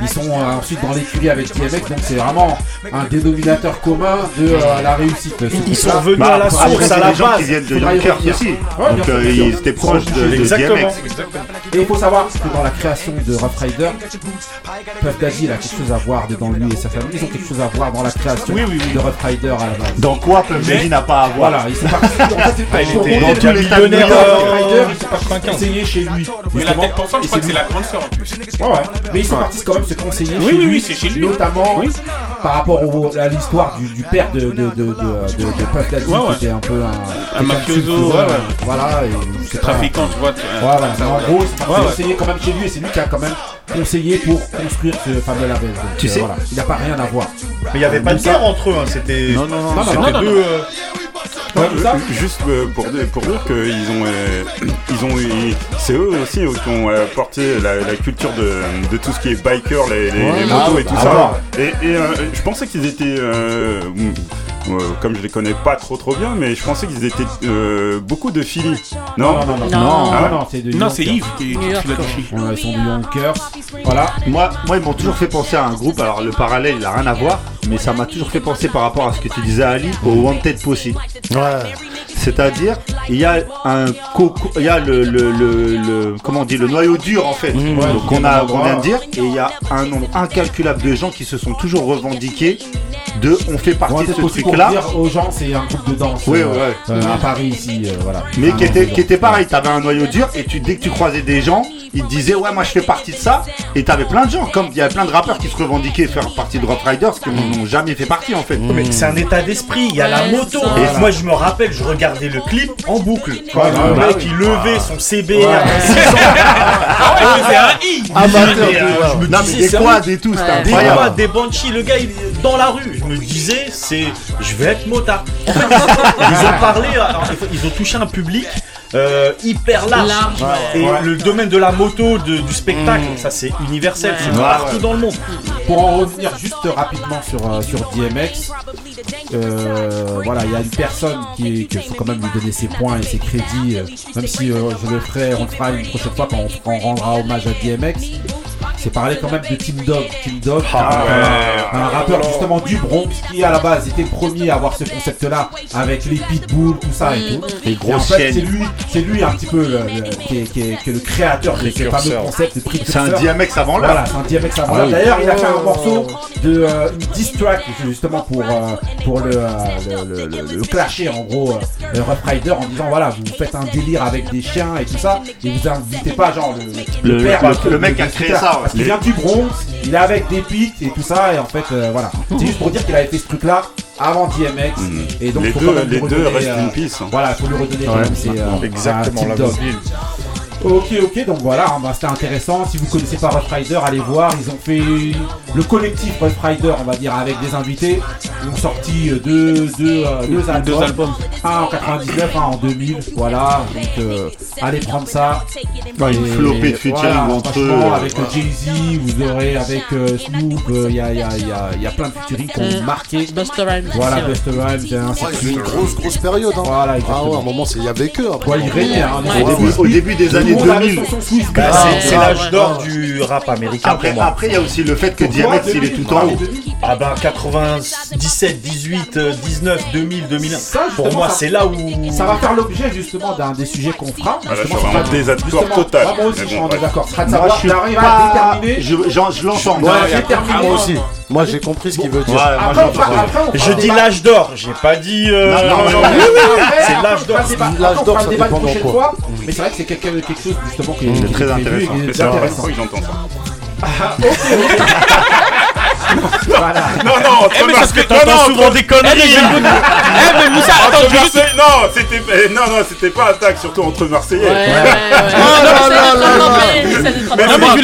[0.03, 2.59] Ils sont euh, ensuite dans l'écurie avec DMX, donc c'est vraiment
[2.93, 5.43] un dénominateur commun de euh, la réussite.
[5.67, 7.43] Ils sont revenus Bah, à la après, source, à la des gens qui base.
[7.49, 8.49] viennent de Yonkers aussi.
[8.49, 10.77] Ouais, Donc euh, ils étaient proches de, de Exactement.
[10.77, 10.93] DMX.
[11.75, 13.91] Et il faut savoir que dans la création de Rough Rider,
[15.01, 17.09] Puff Daddy il a quelque chose à voir dedans lui et sa famille.
[17.15, 19.93] Ils ont quelque chose à voir dans la création de Rough Rider à la base.
[19.97, 22.07] Dans quoi Puff Daddy n'a pas à voir Voilà, ils sont partis.
[22.23, 25.29] En fait, Ah, il était dans tous les millionnaires Rider, ils sont 95.
[25.31, 26.09] partis conseiller chez lui.
[26.55, 26.83] Mais la justement.
[26.83, 28.31] tête pensante, je Et crois que c'est la grande sœur en plus.
[28.61, 28.73] Ouais, ouais.
[29.13, 31.09] Mais ils sont partis quand même se conseiller Oui, chez oui, lui, oui, c'est chez
[31.09, 31.21] lui.
[31.27, 31.89] notamment Oui.
[32.43, 35.91] par rapport au- à l'histoire du, du père de, de, de, de, de, de Puff
[35.91, 36.25] Daddy, Ouais, ouais.
[36.39, 38.27] qui était un peu un, Un mafioso, ouais, ouais.
[38.65, 39.11] Voilà, et
[39.51, 40.33] c'est pas- Trafiquant, tu vois.
[40.33, 40.89] tu- Ouais, voilà.
[40.99, 41.85] Mais en gros, c'est Ouais, ouais.
[41.87, 43.35] conseiller quand même chez lui et c'est lui qui a quand même
[43.73, 45.71] conseillé pour construire ce fameux label.
[45.73, 46.37] Donc, Tu euh, sais- voilà.
[46.51, 47.27] Il n'a pas rien à voir.
[47.65, 49.33] Mais il n'y avait pas de guerre entre eux, hein, c'était.
[49.35, 50.27] Non, non, non, non, c'était non, non, deux.
[50.35, 50.41] non.
[50.47, 50.59] euh,
[51.83, 53.55] Ça euh, juste euh, pour, dire- pour dire qu'ils
[53.91, 54.45] ont, euh,
[54.91, 58.97] ils ont, c'est eux aussi euh, qui ont euh, porté la, la culture de, de
[58.97, 61.11] tout ce qui est biker, les, les- Ouais, les ah motos ouais, et tout ça.
[61.11, 61.41] alors.
[61.59, 63.81] Et, et, euh, je pensais qu'ils étaient, euh,
[65.01, 68.31] comme je les connais pas trop trop bien, mais je pensais qu'ils étaient euh, beaucoup
[68.31, 68.81] de Philly.
[69.19, 70.31] Non, Non, non, non, Ah non, ouais?
[70.31, 71.59] Non, c'est de Non, c'est Yves qui, l'a.
[71.81, 73.35] Ouais, ils sont du Yonkers.
[73.85, 74.07] Voilà.
[74.27, 76.01] Moi, moi, ils m'ont toujours fait penser à un groupe.
[76.01, 78.83] Alors, le parallèle, il a rien à voir, mais ça m'a toujours fait penser par
[78.83, 80.95] rapport à ce que tu disais, Ali, au Wanted Pussy.
[82.17, 82.77] C'est-à-dire,
[83.09, 86.57] il y a un coco, il y a le, le, le, le- comment on dit,
[86.57, 87.53] le noyau dur en fait.
[87.53, 87.79] Mmh.
[87.79, 89.85] Ouais, Donc, qui on vient a, on vient de dire, et il y a un
[89.87, 92.59] nombre incalculable de gens qui se sont toujours revendiqués
[93.23, 94.71] de, on fait partie Ouais, de ce aussi pour truc-là.
[94.91, 96.23] dire aux gens, c'est un groupe de danse.
[96.27, 96.77] Oui, euh, ouais.
[96.91, 98.25] euh, à Paris ici, euh, voilà.
[98.39, 100.83] Mais Un qui était, qui était pareil, t'avais un noyau dur et tu, dès que
[100.83, 101.63] tu croisais des gens,
[101.97, 103.43] ils te disaient ouais moi je fais partie de ça
[103.75, 106.07] et t'avais plein de gens comme il y avait plein de rappeurs qui se revendiquaient
[106.07, 108.59] faire partie de Rough Riders qui n'ont jamais fait partie en fait.
[108.59, 110.61] Mais c'est un état d'esprit, il y a la moto.
[110.77, 113.31] Et moi je me rappelle, je regardais le clip en boucle.
[113.33, 115.45] Le mec il levait son CB Ouais.
[115.47, 115.97] à 6 ans.
[116.99, 119.85] Ah ouais, c'est un i Amateur Mais, de euh, je me Non, mais disais, des
[119.85, 120.63] quads et tout, c'était.
[120.63, 120.99] Des incroyable.
[120.99, 122.99] quads, des Banshee, le gars il est dans la rue.
[123.01, 124.07] Je me disais, c'est,
[124.41, 125.25] je vais être motard.
[125.47, 128.47] En fait, ils ont parlé, alors, ils ont touché un public
[128.95, 130.09] euh, hyper large.
[130.09, 130.81] Large, ouais.
[130.81, 131.03] Et Ouais.
[131.03, 134.83] le domaine de la moto, de- du spectacle, ça c'est universel, c'est Ouais, partout ouais.
[134.83, 135.15] dans le monde.
[135.67, 138.53] Pour en revenir juste rapidement sur, euh, sur DMX,
[139.35, 142.69] euh, voilà, il y a une personne qui est- faut quand même lui donner ses
[142.69, 143.85] points et ses crédits, euh,
[144.15, 146.71] même si euh, je le ferai, on le fera une prochaine fois quand on, quand
[146.73, 147.95] on rendra hommage à DMX.
[148.79, 150.05] C'est parler quand même de Team Dog.
[150.23, 151.83] Team Dog, Ah un, ouais.
[151.83, 154.85] un rappeur justement du Bronx qui à la base était le premier à avoir ce
[154.85, 157.43] concept-là avec les pitbulls, tout ça et tout.
[157.65, 158.61] Les Et en fait, c'est lui,
[158.93, 161.57] c'est lui un petit peu le- le- qui, est, qui est- qui est le créateur
[161.57, 163.09] de ce fameux concept de C'est un.
[163.09, 164.05] DMX avant Voilà, là.
[164.07, 164.85] c'est un DMX avant Ah là.
[164.85, 164.91] oui.
[164.93, 166.07] D'ailleurs, il a fait un morceau
[166.45, 169.49] de euh, une diss track justement pour euh, pour le, euh,
[170.05, 173.25] le, le, le- le clasher en gros euh, le Rough Rider en disant voilà vous
[173.37, 176.55] faites un délire avec des chiens et tout ça et vous invitez pas genre
[177.03, 179.49] le, Le- père le mec de a créé ça, parce qu'il vient du Bronx
[179.85, 182.59] il est avec des pits et tout ça et en fait euh, voilà c'est juste
[182.59, 183.63] pour dire qu'il avait fait ce truc là
[183.99, 184.81] avant DMX
[185.21, 186.99] et donc les faut deux, les deux restent euh, in peace.
[187.01, 187.07] hein.
[187.11, 189.35] voilà faut lui redonner quand Ouais, même ses, euh, Exactement, la.
[190.65, 192.65] Ok, ok, donc voilà, bah, c'était intéressant.
[192.69, 194.33] Si vous connaissez pas Rough Rider, allez voir.
[194.41, 194.81] Ils ont fait
[195.55, 198.01] le collectif Rough Rider, on va dire, avec des invités.
[198.43, 200.83] Ils ont sorti euh, deux, deux, euh, deux albums.
[200.83, 201.15] albums.
[201.45, 202.97] Un en 99, un en 2000.
[203.17, 204.29] Voilà, donc euh,
[204.61, 205.45] allez prendre ça.
[206.01, 207.95] Ouais, une flopée de featuring voilà, entre franchement, eux.
[207.95, 211.87] Avec Jay-Z, vous aurez avec euh, Snoop, il y, a, y, a, y, a, y
[211.87, 213.27] a plein de featuring qui ont marqué.
[213.33, 213.91] Busta Rhymes.
[213.95, 214.21] Voilà.
[214.23, 216.53] Busta Rhymes, c'est Ouais, une grosse, grosse période.
[216.57, 216.63] Hein.
[216.65, 217.37] Voilà, ah ouais, exactement.
[217.37, 218.33] à un moment, c'est- il y avait que.
[218.35, 218.51] après.
[218.53, 219.43] Ouais, il régnait, hein, Ouais.
[219.43, 221.05] au Au début, au début des le années monde avait 2000.
[221.05, 222.01] son son Swiss Bah, Beats.
[222.01, 224.27] c'est l'âge d'or du rap américain Après, pour moi.
[224.27, 226.37] après, il y a aussi le fait que DMX il est 2000, tout en haut.
[226.39, 226.63] 2000.
[226.83, 230.59] Ah bah 97, 18, euh, 19, 2000, 2001.
[230.59, 231.75] Ça, Pour moi c'est là où...
[232.13, 234.39] Ça va faire l'objet justement d'un des sujets qu'on fera.
[234.45, 236.07] Ah, là, je suis vraiment désaccord total.
[236.11, 237.07] ah, moi aussi, je suis en désaccord.
[237.07, 238.61] De Moi, je suis pas.
[239.47, 239.79] l'entends.
[239.81, 240.75] Moi.
[240.75, 240.95] aussi.
[241.29, 242.35] Moi, j'ai compris ce qu'il veut dire.
[242.37, 242.41] Ouais,
[242.75, 245.29] moi, Après, après, Je dis l'âge d'or, j'ai pas dit...
[245.29, 246.09] euh, Non, non, non,
[246.87, 247.39] C'est l'âge d'or.
[247.81, 248.19] L'âge d'or,
[248.91, 249.13] fois.
[249.45, 250.05] Mais c'est vrai que c'est quelque, quelque chose justement qui.
[250.05, 250.05] Non, non, Eh, non, non.
[250.05, 250.23] Eh, non, eh, non, non, non, non, non, de non, non.
[250.23, 250.35] de Non,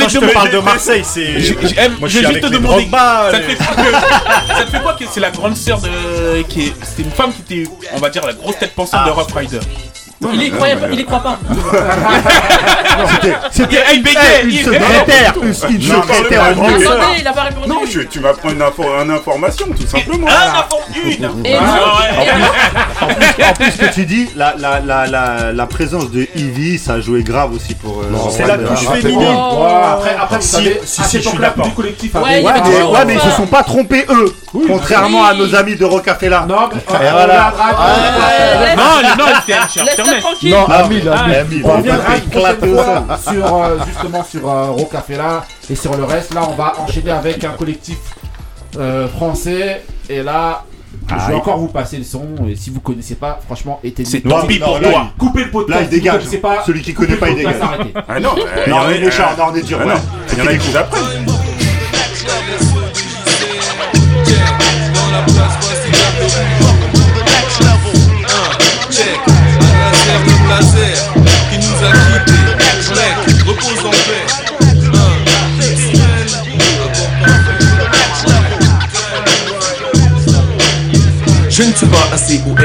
[0.09, 1.41] je te te parle demander- de Marseille, c'est...
[1.41, 2.83] Je- je- eh, Moi, je je suis vais avec juste te les demander.
[2.83, 3.93] Drogba, Ça les- te fait quoi que-
[4.57, 6.43] ça te fait quoi que c'est la grande sœur de.
[6.43, 9.11] qui est- C'était une femme qui était, on va dire, la grosse tête pensante de
[9.11, 9.61] Rough Rider.
[10.35, 11.39] Il y croyait pas, il y croit pas.
[13.51, 14.69] C'était, il bégayait, une il-.
[14.69, 16.03] Une non,
[16.79, 16.87] mieux.
[16.87, 17.69] Attendez, il a pas répondu.
[17.69, 20.27] Non, je- tu m'apprends une, info, une information, tout simplement.
[20.31, 20.67] Ah,
[21.21, 22.03] la Et Ah,
[23.51, 26.95] En plus, ce que tu dis, la, la, la, la, la présence de Ivy, ça
[26.95, 28.01] a joué grave aussi pour.
[28.03, 29.35] euh, Non, C'est la touche féminine.
[29.37, 29.65] Oh.
[29.95, 31.67] Après, après, vous Si, suis époque-là, d'accord.
[31.67, 34.33] du collectif Ouais, il mais, ils se sont pas trompés eux,
[34.67, 36.47] contrairement à nos amis de Rocafella.
[36.49, 36.69] Non,
[38.77, 39.25] Non, non,
[40.21, 40.51] tranquille.
[40.51, 41.35] Non, Amil, Ah, Amil.
[41.37, 45.75] Ami, On on reviendra va une prochaine fois sur, euh, justement sur euh, Rocafella et
[45.75, 46.35] sur le reste.
[46.35, 47.99] Là, on va enchaîner avec un collectif
[48.79, 49.83] euh, français.
[50.09, 50.65] Et là,
[51.09, 52.25] je vais encore vous passer le son.
[52.49, 54.09] Et si vous connaissez pas, franchement, éteignez.
[54.09, 55.09] C'est tant pis pour toi.
[55.19, 55.81] Coupez le podcast.
[55.81, 56.41] Là, il dégage.
[56.41, 57.55] pas, Celui qui connaît pas, il dégage.
[58.09, 59.79] Ah non, Non, y en a- on est méchant, non, on est dur.
[59.83, 59.95] Ah
[60.33, 61.42] il y en a qui
[70.53, 71.13] laser,
[71.51, 72.47] qui nous a quittés.
[72.95, 74.27] Mec, repose en paix.
[81.49, 82.57] Je ne suis pas COM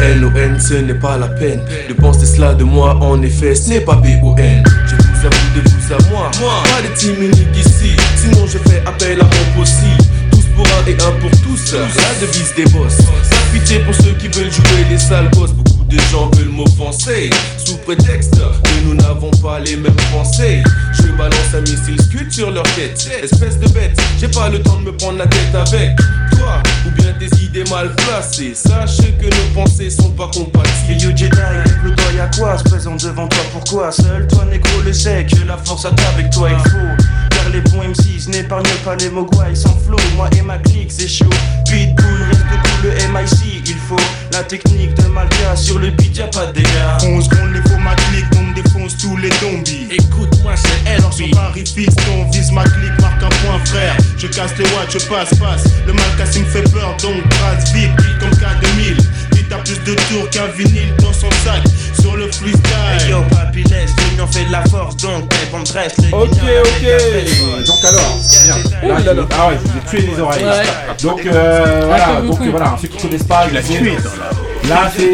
[0.00, 3.80] N-O-N, ce n'est pas la peine de penser cela de moi, en effet, ce n'est
[3.80, 4.64] pas B-O-N.
[4.86, 6.30] Je vous avoue de vous à moi,
[6.64, 10.02] pas de team unique ici, sinon je fais appel à mon possible.
[10.32, 12.96] Tous pour un et un pour tous, la devise des boss.
[12.96, 15.50] Pas pitié pour ceux qui veulent jouer les sales boss.
[15.88, 17.30] De gens veulent m'offenser,
[17.64, 20.62] sous prétexte que nous n'avons pas les mêmes pensées.
[20.92, 23.96] Je balance un missile scud sur leur tête, espèce de bête.
[24.20, 25.96] J'ai pas le temps de me prendre la tête avec
[26.32, 28.54] toi, ou bien des idées mal placées.
[28.54, 30.66] Sache que nos pensées sont pas compatibles.
[30.90, 31.36] Et yo Jedi,
[31.84, 32.58] le doigt y'a quoi?
[32.58, 33.92] Se présente devant toi, pourquoi?
[33.92, 36.76] Seul toi négro le sait que la force a avec toi il faut
[37.32, 41.08] Vers les bons MCs, n'épargne pas les mogwai sans flow Moi et ma clique c'est
[41.08, 41.24] chaud
[41.68, 42.30] Pitbull,
[42.82, 43.96] le MIC Il faut
[44.32, 46.66] la technique de Malka Sur le beat y'a pas de dégâts
[47.04, 49.88] 11 secondes, les faux ma clique, on me défonce tous les zombies.
[49.90, 53.96] Écoute-moi, c'est elle Dans son pari fiston, vise ma clique, marque un point frère.
[54.18, 55.64] Je casse les watts, je passe, passe.
[55.86, 58.96] Le Malcassim fait peur, donc brasse vite, vite comme K2000.
[59.52, 61.62] A plus de tours qu'un vinyle dans son sac.
[62.00, 62.62] Sur le freestyle.
[63.00, 66.30] Hey yo papy laisse, l'union fait de la force donc t'es bon dresse les Ok,
[66.30, 67.66] ok.
[67.66, 69.04] Donc alors, merde.
[69.06, 70.44] Là, là ah ouais, je vous ai tué les oreilles.
[70.44, 70.94] Ouais.
[71.02, 72.50] Donc euh, voilà, donc beaucoup.
[72.50, 73.96] voilà, ceux qui connaissent pas, la ils ont- tué,
[74.68, 75.06] Là, c'est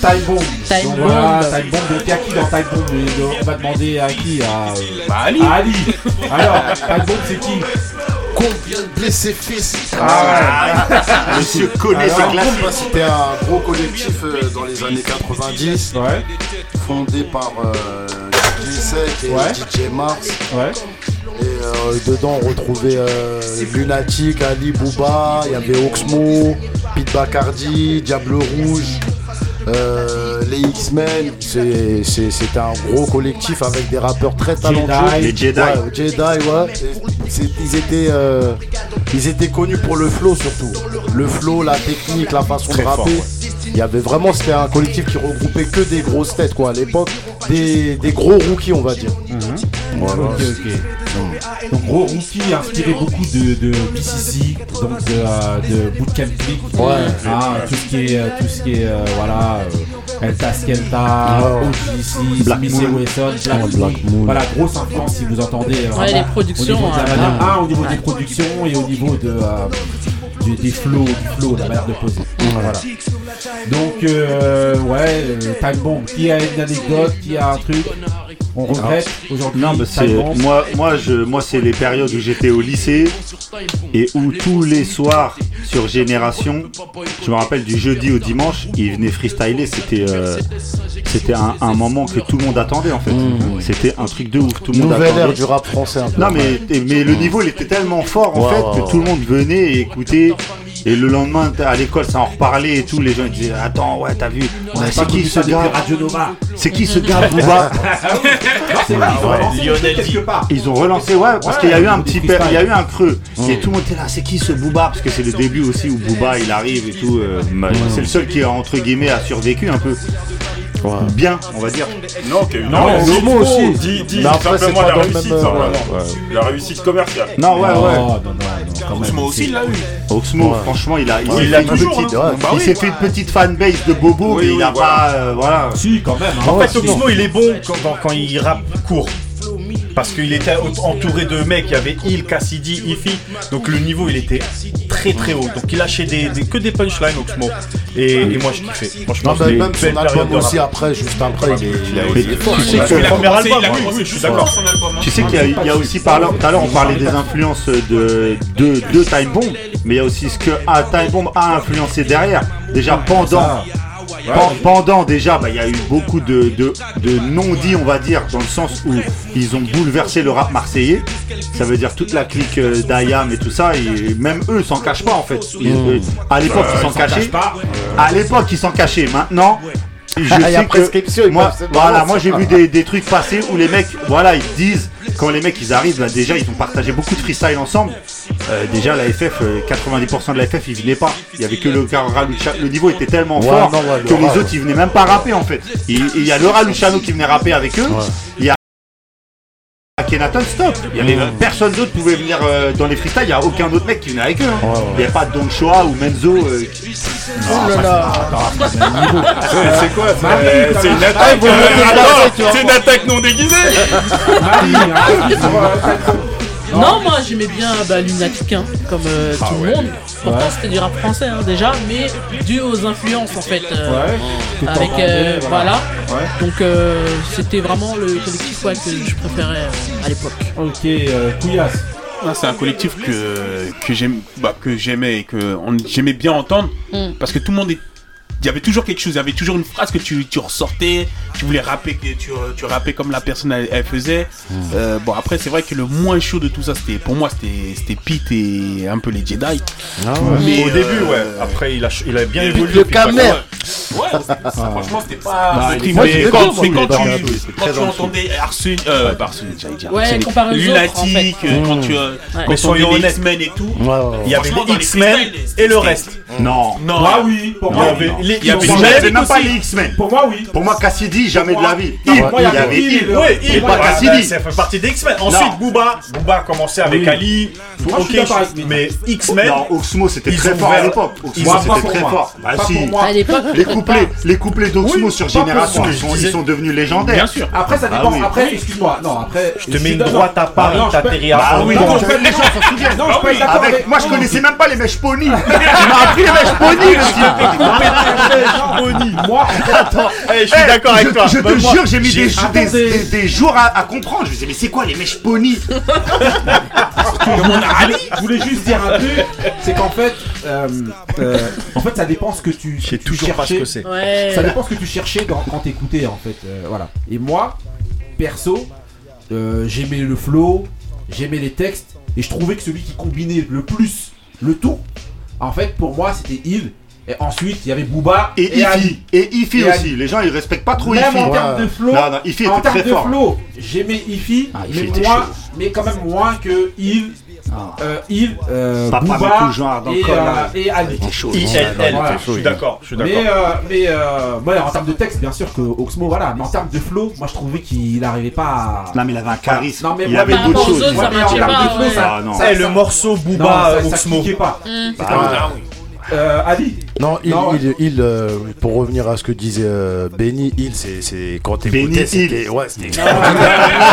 [0.00, 0.38] Time Bomb.
[0.38, 1.06] Time Donc Bomb.
[1.08, 1.80] voilà, Time Bomb.
[2.06, 2.84] Il a qui dans Time Bomb?
[2.98, 4.40] Et, euh, On va demander à qui?
[4.42, 4.74] À euh,
[5.08, 5.40] Bah, Ali.
[5.42, 5.72] à Ali.
[6.30, 7.60] Alors, Time Bomb, c'est qui?
[8.36, 11.38] Combien de blessés fils Ah ouais.
[11.38, 12.84] Monsieur connaît Alors, ses classiques.
[12.92, 15.94] C'était un gros collectif euh, dans les années 90,
[16.86, 18.06] fondé par euh,
[18.62, 19.54] DJ Sec et Ouais.
[19.54, 20.28] DJ Mars.
[20.52, 20.70] Ouais.
[21.40, 23.40] Et euh, dedans, on retrouvait euh,
[23.72, 26.54] Lunatic, Ali Bouba, il y avait Oxmo,
[26.94, 29.00] Pete Bacardi, Diable Rouge.
[29.68, 32.02] Euh, les X-Men, c'est-
[32.56, 34.92] un gros collectif avec des rappeurs très talentueux.
[35.20, 35.58] Les Jedi.
[35.60, 36.72] Ouais, Jedi, ouais.
[37.60, 38.52] Ils étaient, euh,
[39.12, 40.72] ils étaient connus pour le flow surtout.
[41.14, 43.10] Le flow, la technique, la façon Très de rapper.
[43.10, 43.24] fort,
[43.66, 46.72] Il y avait vraiment, c'était un collectif qui regroupait que des grosses têtes quoi à
[46.72, 47.10] l'époque,
[47.50, 49.10] des, des gros rookies on va dire.
[49.98, 50.22] Voilà.
[50.22, 50.72] Ok, ok.
[51.72, 55.58] Donc gros rookie inspiré beaucoup de, de BCC, donc de, euh,
[55.92, 56.60] de Bootcamp Click.
[56.78, 56.94] Ouais.
[57.26, 59.60] Ah, tout ce qui est, euh, tout ce qui est euh, voilà,
[60.22, 61.66] euh, Elta Skelta, Ouais.
[61.68, 62.60] OGC, Black.
[62.62, 63.68] Wesson, Black, Ouais, Moon.
[63.78, 64.24] Black Moon.
[64.24, 65.74] Voilà, grosse influence si vous entendez.
[65.86, 67.46] euh, Ouais, les productions, Au niveau de la manière- ouais.
[67.50, 67.88] un, au niveau Ouais.
[67.90, 69.66] des productions et au niveau de, euh,
[70.44, 72.20] du- des flows, du flow, la manière de poser.
[72.52, 72.72] Voilà.
[73.70, 77.84] Donc, euh, ouais, euh, Time Bomb, qui a une anecdote, qui a un truc?
[78.56, 79.60] On regrette aujourd'hui.
[79.60, 80.06] Non, bah, c'est
[80.42, 83.04] moi, moi, je, moi, c'est les périodes où j'étais au lycée
[83.92, 86.62] et où tous les soirs sur Génération,
[87.24, 89.66] je me rappelle du jeudi au dimanche, ils venaient freestyler.
[89.66, 90.38] C'était, euh,
[91.04, 93.12] c'était un, un moment que tout le monde attendait en fait.
[93.60, 94.62] C'était un truc de ouf.
[94.62, 95.20] Tout le monde Nouvelle attendait.
[95.22, 96.20] ère du rap français un peu.
[96.20, 99.20] Non mais, mais le niveau il était tellement fort en fait que tout le monde
[99.22, 100.32] venait et écoutait.
[100.84, 103.00] Et le lendemain à l'école ça en reparlait et tout.
[103.00, 106.32] Les gens ils disaient attends ouais t'as vu ouais, c'est qui ce gars Radio Nova.
[106.54, 107.70] C'est qui ce gars Booba
[108.86, 110.46] c'est vrai, ils ont relancé Lionel quelque part.
[110.50, 112.62] Ils ont relancé ouais parce Ouais, qu'il y a eu un petit il y a
[112.62, 113.18] eu un creux
[113.48, 114.90] et tout le monde était là c'est qui ce Booba?
[114.92, 117.18] Parce que c'est le début aussi où Booba il arrive et tout.
[117.18, 117.40] euh,
[117.90, 119.96] C'est le seul qui entre guillemets a survécu un peu.
[121.14, 121.86] Bien on va dire.
[122.28, 123.14] Non, a eu Non, une réussite.
[123.16, 123.70] Oxmo aussi.
[123.78, 126.04] Dis, dis Mais après, simplement c'est la pas le réussite, même, ça, euh, vraiment.
[126.32, 127.28] La réussite commerciale.
[127.38, 127.94] Non ouais Non, ouais.
[127.96, 128.16] non, non,
[128.90, 129.00] non.
[129.00, 129.68] Oxmo aussi, il l'a eu.
[130.10, 130.58] Oxmo, Ouais.
[130.64, 132.30] franchement, il a, il Ouais, s'est il fait l'a une toujours, petite, hein.
[132.36, 132.60] il Bah oui.
[132.60, 134.88] s'est fait une petite fanbase de Bobo, Oui, mais il oui, a voilà.
[134.88, 135.68] pas, euh, voilà.
[135.74, 136.30] Si, quand même.
[136.40, 136.44] hein.
[136.50, 139.08] En Ouais, fait, Oxmo, il est bon quand, quand- quand il rappe court.
[139.96, 143.16] Parce qu'il était entouré de mecs, il y avait Il, Cassidy, Ify,
[143.50, 144.40] donc le niveau il était
[144.90, 145.40] très très haut.
[145.54, 147.48] Donc il lâchait des, des- que des punchlines Oxmo.
[147.96, 149.04] Et, et moi je kiffais.
[149.04, 150.68] Franchement, Non, même son album aussi rap.
[150.70, 152.56] après, juste après, il est, il est- Mais il est fort.
[152.56, 154.54] tu sais Parce que- que le premier album, il a je suis d'accord.
[155.00, 156.68] Tu sais qu'il y a, il y a aussi par là, tout à l'heure on
[156.68, 159.50] parlait des influences de, de, de Time Bomb,
[159.86, 162.42] mais il y a aussi ce que ah, Time Bomb a influencé derrière.
[162.74, 163.72] Déjà pendant, pen-
[164.62, 168.22] pendant déjà, bah, il y a eu beaucoup de, de, de non-dits, on va dire,
[168.32, 168.94] dans le sens où
[169.34, 171.02] ils ont bouleversé le rap marseillais.
[171.54, 174.80] Ça veut dire toute la clique euh, d'Ayam et tout ça, et même eux s'en
[174.80, 175.40] cachent pas en fait.
[175.60, 175.98] Ils- euh,
[176.30, 177.28] à l'époque ils s'en cachent cachaient.
[177.28, 177.54] pas.
[177.98, 179.06] À l'époque ils s'en cachaient.
[179.12, 179.60] Maintenant.
[180.16, 183.40] Je Il y a sais que moi, voilà, moi j'ai vu des, des trucs passer
[183.52, 186.54] où les mecs, voilà, ils disent, quand les mecs ils arrivent, bah, déjà ils ont
[186.54, 187.92] partagé beaucoup de freestyle ensemble.
[188.48, 191.12] Euh, déjà la FF, euh, 90% de la FF ils venaient pas.
[191.34, 193.98] Il y avait que le Car- Ralucha- le niveau était tellement Ouais, fort non, ouais,
[194.02, 195.60] le que les autres ils venaient même pas rapper en fait.
[195.88, 197.88] Il il y a le Raluciano qui venait rapper avec eux.
[198.38, 198.54] Il y a
[200.08, 200.76] Kenaton stop.
[200.94, 203.22] Il y avait personne d'autre pouvait venir euh, dans les freestyles.
[203.24, 204.44] Il y a aucun autre mec qui venait avec eux.
[204.44, 204.74] hein.
[204.96, 206.36] Il n'y a pas de Don Choa ou Menzo.
[206.46, 206.94] euh, qui-
[207.50, 208.12] Oh là là.
[209.80, 212.48] C'est quoi c'est- euh, une attaque euh.
[212.52, 213.56] C'est une attaque non déguisée
[214.40, 215.28] Marie, hein,
[216.80, 219.70] Non, moi j'aimais bien bah, Lunatic, hein, comme euh, Ah tout ouais.
[219.70, 219.86] le monde.
[220.22, 220.44] Pourtant Ouais.
[220.54, 222.06] c'était du rap français hein, déjà, mais
[222.44, 223.62] dû aux influences en fait.
[223.72, 224.68] euh, Ouais.
[224.68, 225.78] Avec euh, voilà.
[226.06, 226.22] voilà.
[226.22, 226.28] Ouais.
[226.40, 230.32] Donc euh, c'était vraiment le collectif ouais, que je préférais euh, à l'époque.
[230.58, 231.78] Ok, euh, Couillasse.
[232.26, 235.56] Ah, c'est un collectif que, que j'aime bah, que j'aimais et que
[235.86, 237.12] j'aimais bien entendre Mm.
[237.18, 237.78] parce que tout le monde est
[238.42, 240.38] il y avait toujours quelque chose, il y avait toujours une phrase que tu, tu
[240.38, 244.28] ressortais, tu voulais rapper, que tu, tu rappais comme la personne elle, elle faisait.
[244.74, 247.28] Euh, bon après c'est vrai que le moins chaud de tout ça c'était pour moi
[247.30, 249.60] c'était c'était Pete et un peu les Jedi.
[250.44, 251.24] Mais au début, ouais.
[251.40, 252.74] Après, il a, il a bien évolué.
[252.74, 253.22] le Camer.
[253.22, 255.54] Ouais, c'était- franchement c'était pas.
[255.56, 258.76] Bah, mais quand, moi, l'ai quand- mais quand il est tu, quand tu entendais Arsène,
[258.86, 259.92] euh, pas Arsène, j'allais dire.
[259.92, 261.48] Ouais, autres, en Lunatic, fait.
[261.48, 262.16] euh, quand tu euh, Ouais.
[262.34, 263.16] quand Mais soyons honnêtes.
[263.16, 263.70] X-Men et tout.
[264.24, 265.18] Il y avait les X-Men
[265.58, 266.10] et le reste.
[266.38, 266.78] Non.
[266.86, 267.00] Non.
[267.00, 267.56] Moi, oui.
[267.58, 268.15] Pour Il y moi, avait non.
[268.20, 269.94] Les Il y Lunatic c'est même pas les X-Men.
[269.96, 270.46] Pour moi, oui.
[270.52, 271.94] Pour moi, Cassidy, jamais de la vie.
[272.06, 274.06] Il, y avait il, Oui, pas Cassidy.
[274.10, 275.16] bah, ça fait partie des X-Men.
[275.20, 275.58] Ensuite.
[275.58, 277.06] Booba, Booba a commencé avec.
[277.08, 277.50] Ali.
[277.86, 278.16] Ok,
[278.66, 279.46] mais X-Men.
[279.48, 281.14] Non, Oxmo, c'était très fort à l'époque.
[281.36, 282.34] Ils Oxmo, c'était très fort.
[282.42, 282.50] Bah
[282.90, 283.04] moi.
[283.04, 286.28] À l'époque, Les couplets, les couplets d'Oxmo sur Génération, ils sont, disais.
[286.28, 287.14] ils sont devenus légendaires.
[287.16, 287.48] Bien sûr.
[287.54, 288.22] Après, ça Ah dépend.
[288.22, 289.00] Après, excuse-moi.
[289.02, 289.54] Non, après.
[289.58, 291.64] Je te mets une droite à Paris, t'atterris à Bah fond.
[291.66, 292.96] oui, Non, donc je peux- les gens s'en souviennent.
[292.98, 295.26] Non, je peux être d'accord Avec, avec- moi, je connaissais même pas les mèches pony.
[295.26, 296.96] Il m'a appris les mèches pony,
[299.28, 301.26] Moi, Attends, eh, je suis d'accord avec toi.
[301.26, 302.66] Je te Bah, moi, jure, j'ai mis des, Attendez.
[302.66, 304.24] des, des- des jours à, à comprendre.
[304.24, 305.56] Je me disais, mais c'est quoi les mèches pony
[307.26, 309.10] je voulais juste dire un truc,
[309.62, 310.14] c'est qu'en fait,
[310.46, 310.68] euh,
[311.18, 311.38] euh,
[311.74, 313.58] en fait, ça dépend ce que tu, Je sais tu toujours pas ce cherchais.
[313.60, 313.86] que c'est.
[313.86, 314.32] Ouais.
[314.34, 316.88] Ça dépend ce que tu cherchais dans- quand t'écoutais en fait, euh, voilà.
[317.10, 317.58] Et moi,
[318.18, 318.66] perso,
[319.32, 320.66] euh, j'aimais le flow,
[321.10, 324.78] j'aimais les textes, et je trouvais que celui qui combinait le plus le tout,
[325.40, 326.72] en fait, pour moi, c'était Il.
[327.08, 328.58] Et ensuite, il y avait Booba Et.
[328.60, 328.98] Ifi.
[329.12, 329.70] Et Ifi aussi.
[329.80, 329.96] Ali.
[329.96, 331.18] Les gens, ils respectent pas trop Même Ifi.
[331.22, 333.06] en termes de flow, Non, non, Ifi en termes de fort.
[333.06, 335.26] flow, j'aimais Ifi, Ah, Ifi mais moins,
[335.56, 337.12] mais quand même moins que Il,
[337.80, 340.98] euh, Il, euh, Papa Booba genre et, col, euh, et Ali.
[340.98, 342.16] Voilà.
[342.18, 343.12] je suis d'accord, je suis d'accord.
[343.14, 343.32] Mais, euh,
[343.70, 346.34] mais euh, ouais, en termes de texte, bien sûr que Oxmo, voilà.
[346.36, 348.84] Mais en termes de flow, moi je trouvais qu'il n'arrivait pas à.
[348.96, 349.86] Non, mais il avait un charisme.
[349.86, 350.82] Non, mais il moi, avait d'autres choses.
[350.82, 352.16] autres, ça Ouais, en marchait termes de flow, ça.
[352.18, 354.16] Ah, ça- Eh, le ça- morceau Booba, ça, ça Oxmo.
[354.22, 354.58] cliquait pas.
[356.12, 358.28] Euh, Ali Non, il, Non, il, il, euh,
[358.60, 362.66] pour revenir à ce que disait euh, Benny, il, c'est, quand t'écoutais, Benny c'était, ouais,
[362.68, 363.32] c'était extraordinaire.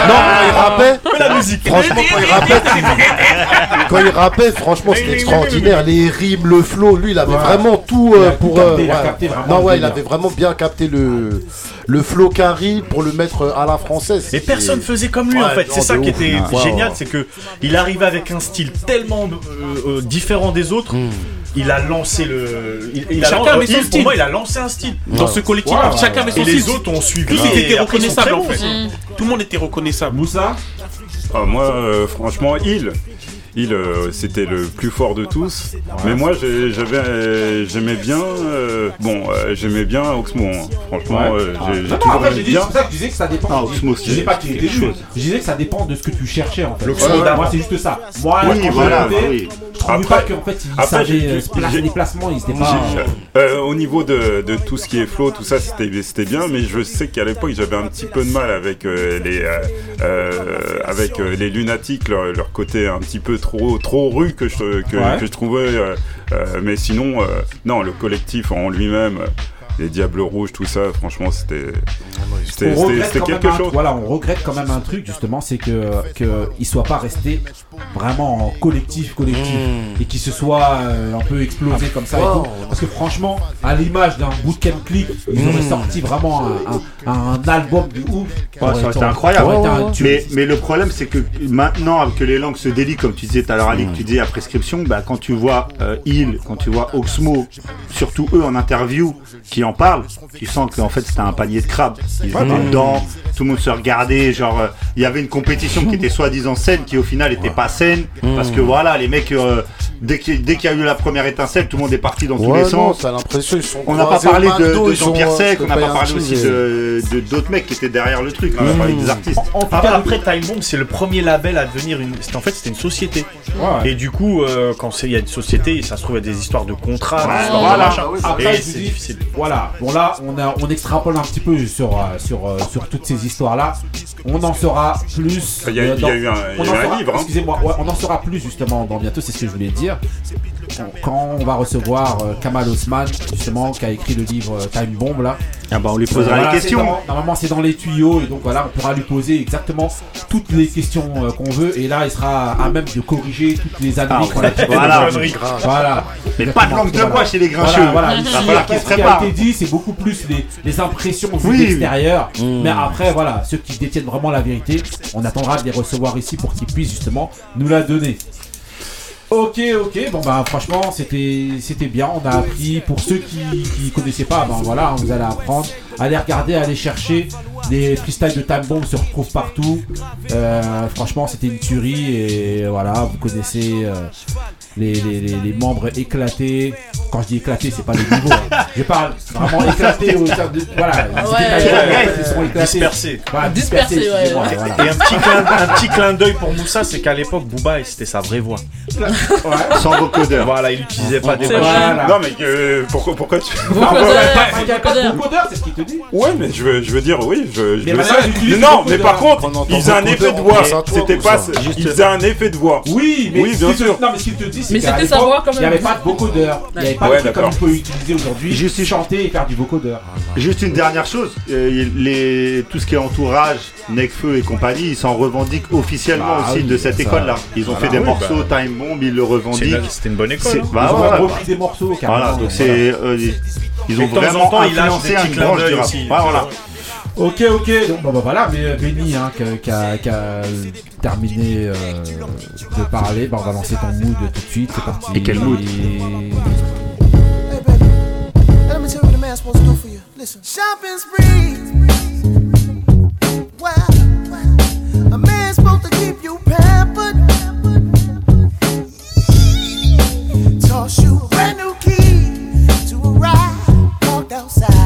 [0.08, 1.68] non, quand il rappait, la musique.
[1.68, 2.62] franchement, quand il rappait,
[3.90, 5.84] quand il rappait, franchement, c'était extraordinaire.
[5.84, 7.40] Les rimes, le flow, lui, il avait Ouais.
[7.40, 8.56] vraiment tout Il a tout pour.
[8.56, 9.04] capté, euh, il a ouais.
[9.04, 11.44] capté vraiment non, ouais, il avait vraiment bien capté le
[11.86, 14.30] le flow carry pour le mettre à la française.
[14.32, 15.68] Mais personne faisait comme lui Ouais, en fait.
[15.72, 16.34] C'est ça qui était
[16.64, 17.28] génial, c'est que
[17.64, 19.28] il arrivait avec un style tellement
[20.04, 20.96] différent des autres.
[21.56, 22.92] Il a lancé le.
[22.96, 24.04] Il, il a Chacun lan- avait son il- Pour style.
[24.04, 24.96] moi, il a lancé un style.
[25.06, 26.74] Dans ce collectif, chacun avait son Et les style.
[26.76, 27.26] autres ont suivi.
[27.36, 28.58] Tous étaient reconnaissables en fait.
[29.18, 30.16] Tout le monde était reconnaissable.
[30.18, 30.56] Moussa?
[31.34, 32.92] Ah, moi, euh, franchement, il.
[33.56, 35.74] Il, euh, c'était le plus fort de tous.
[36.06, 38.18] Mais moi, j'avais, euh, j'aimais bien.
[38.20, 40.46] euh, bon, euh, j'aimais bien Oxmo.
[40.48, 40.68] hein.
[40.88, 41.40] Franchement, Ouais.
[41.42, 41.72] euh, Ah.
[41.74, 42.62] j'ai non, toujours aimé j'ai dit- bien.
[42.62, 43.48] c'est pour ça que je disais que ça dépend.
[43.52, 44.96] Ah, Oxmo, je disais c'est- pas qu'il était chose.
[45.16, 46.88] Je disais que ça dépend de ce que tu cherchais en fait.
[46.88, 48.00] Moi, c'est juste ça.
[48.24, 49.50] Moi, Oui, quand voilà, je l'écoutais, oui.
[49.74, 52.78] je trouvais pas qu'en fait il savait se les placements, il était pas.
[53.38, 56.48] Euh, au niveau de, de tout ce qui est flow, tout ça, c'était c'était bien,
[56.48, 59.44] mais je sais qu'à l'époque, j'avais un petit peu de mal avec euh, les
[60.86, 64.82] avec euh, les lunatiques, leur, leur côté un petit peu trop trop rue que je
[64.82, 65.18] que, Ouais.
[65.20, 65.68] que je trouvais.
[65.68, 65.96] euh,
[66.32, 67.26] euh, mais sinon, euh,
[67.66, 69.20] non, le collectif en lui-même.
[69.80, 71.74] Les Diables Rouges, tout ça, franchement, c'était
[72.46, 73.70] c'était- quelque un- chose.
[73.74, 77.42] Voilà, on regrette quand même un truc justement, c'est que que il soit pas resté
[77.96, 80.02] vraiment en collectif, collectif, Hmm.
[80.02, 82.18] et qu'il se soit euh, un peu explosé comme ça.
[82.20, 82.44] et tout.
[82.70, 85.70] Parce que franchement, à l'image d'un bootcamp clip, ils auraient Hmm.
[85.70, 88.28] sorti vraiment un, un- un album de ouf.
[88.28, 89.48] Ouais, ça aurait été incroyable.
[90.02, 93.44] Mais, mais le problème, c'est que maintenant, que les langues se délient, comme tu disais
[93.44, 96.38] tout à l'heure, Ali, que tu disais à prescription, bah, quand tu vois euh, Il,
[96.46, 97.48] quand tu vois Oxmo,
[97.90, 99.16] surtout eux en interview,
[99.50, 100.04] qui en parlent,
[100.38, 101.98] tu sens qu'en fait c'était un panier de crabes.
[102.24, 102.46] Ils étaient Ouais.
[102.66, 103.06] dedans,
[103.36, 106.56] tout le monde se regardait, genre, euh, il y avait une compétition qui était soi-disant
[106.56, 108.06] saine, qui au final était pas saine,
[108.36, 109.62] parce que voilà, les mecs, euh,
[110.02, 112.44] dès qu'il y a eu la première étincelle, tout le monde est parti dans tous
[112.46, 113.04] Ouais, les non, sens.
[113.04, 113.58] l'impression
[113.88, 117.02] On n'a pas parlé de, de Jean-Pierre euh, Sec, on n'a pas parlé aussi euh,
[117.12, 119.40] de d'autres mecs qui étaient derrière le truc, on a parlé des artistes.
[119.54, 122.14] En tout Après, cas, après Time Bomb, c'est le premier label à devenir une.
[122.22, 123.26] c'était- En fait, c'était une société.
[123.58, 123.90] Ouais.
[123.92, 126.30] Et du coup, euh, quand il y a une société, ça se trouve, il y
[126.30, 127.84] a des histoires de contrats, Ouais, des histoires voilà.
[127.86, 128.04] de machin.
[128.24, 129.18] Après, c'est dis, difficile.
[129.36, 132.88] Voilà, bon là, on, a, on extrapole un petit peu sur, euh, sur, euh, sur
[132.90, 133.74] toutes ces histoires-là.
[134.26, 135.64] On en saura plus.
[135.68, 136.74] Il y a- euh, il y a dans- eu un- il y on a en
[136.74, 137.18] eu un saura- livre, hein.
[137.18, 139.98] Excusez-moi, ouais, on en saura plus justement dans bientôt, c'est ce que je voulais dire.
[141.02, 144.92] Quand on va recevoir euh, Kamal Osman, justement, qui a écrit le livre euh, Time
[144.92, 145.38] Bomb là.
[145.72, 146.80] Ah bah on lui posera Voilà, les questions.
[146.84, 149.88] dans- normalement c'est dans les tuyaux et donc voilà on pourra lui poser exactement
[150.30, 153.80] toutes les questions euh, qu'on veut et là il sera à même de corriger toutes
[153.80, 154.62] les Ah, années qu'on a dit.
[154.68, 155.10] voilà.
[155.64, 156.04] Voilà.
[156.38, 157.82] Mais pas de langue de bois chez les grincheux.
[157.92, 158.20] Voilà, voilà.
[158.22, 161.58] Ici, après, ce qui a été dit c'est beaucoup plus les, les impressions Oui.
[161.58, 162.30] d'extérieur.
[162.40, 162.62] Mmh.
[162.64, 164.82] Mais après voilà ceux qui détiennent vraiment la vérité
[165.16, 168.18] on attendra de les recevoir ici pour qu'ils puissent justement nous la donner.
[169.34, 173.90] Ok, ok, bon bah franchement c'était c'était bien, on a appris pour ceux qui, qui
[173.90, 175.68] connaissaient pas, ben voilà, hein, vous allez apprendre,
[176.00, 177.28] allez regarder, allez chercher,
[177.70, 179.82] les freestyles de Time Bomb se retrouvent partout,
[180.32, 183.94] Euh, franchement c'était une tuerie et voilà, vous connaissez euh,
[184.78, 186.74] les, les, les- les membres éclatés,
[187.12, 188.66] quand je dis éclatés c'est pas les niveaux, hein.
[188.76, 192.66] je parle vraiment éclatés au de, voilà, ils Ouais, ils sont éclatés.
[192.80, 193.22] dispersés.
[193.32, 194.56] Voilà, Dispersés, dispersés, ouais, excusez-moi, ouais.
[194.56, 194.86] voilà.
[194.86, 198.06] Et un petit, clin, un petit clin d'œil pour Moussa, c'est qu'à l'époque, Booba, c'était
[198.06, 198.58] sa vraie voix.
[199.82, 200.46] Sans vocodeur.
[200.46, 201.60] Voilà, il utilisait pas des vrai.
[202.08, 203.56] Non, mais que- pourquoi, pourquoi tu.
[203.70, 206.00] Vocodeur, c'est ce qu'il te dit.
[206.12, 207.92] Ouais, mais je veux, je veux dire, oui, je, je Mais
[208.26, 210.64] ils utilisent Non, mais par contre, il faisait un effet de- voix.
[210.94, 211.38] C'était pas.
[211.38, 212.82] ça Il faisait un effet de voix.
[212.88, 213.98] Oui, mais Oui, bien te- sûr.
[214.02, 215.56] Non, mais ce qu'il te dit, c'est Mais c'était sa l'époque, voix, quand même.
[215.56, 216.62] Il n'y avait pas de vocodeur.
[216.76, 218.54] Il n'y avait pas Ouais, de truc comme on peut utiliser aujourd'hui.
[218.54, 220.02] Juste- chanter et faire du vocodeur.
[220.36, 223.60] Juste une dernière chose, euh, les, tout ce qui est entourage,
[223.90, 227.36] Necfeu et compagnie, ils s'en revendiquent officiellement Bah aussi de cette ça- école-là.
[227.56, 229.76] Ils ont fait des oui, morceaux Time Bomb, ils le revendiquent.
[229.90, 230.62] C'était une bonne école.
[230.64, 230.68] Hein.
[230.74, 232.20] bah Ils ont repris des morceaux, carrément.
[232.22, 233.18] Voilà, donc c'est euh,
[233.90, 235.86] ils- ont vraiment temps, influencé clins branche d'œil du rap.
[235.86, 235.98] aussi.
[236.02, 236.48] Ouais, voilà.
[237.16, 237.88] Ok, ok.
[237.90, 239.32] Donc, bah, bah, voilà, mais euh, Benny, hein,
[239.62, 240.42] qui, a- a
[241.02, 241.74] terminé euh,
[242.78, 244.72] de parler, bah, on va lancer ton mood tout de suite.
[244.74, 245.12] C'est parti.
[245.16, 246.00] Et quel mood Hey,
[247.66, 247.86] baby,
[248.68, 249.90] let me tell you what a man's supposed to do for
[264.44, 264.83] ride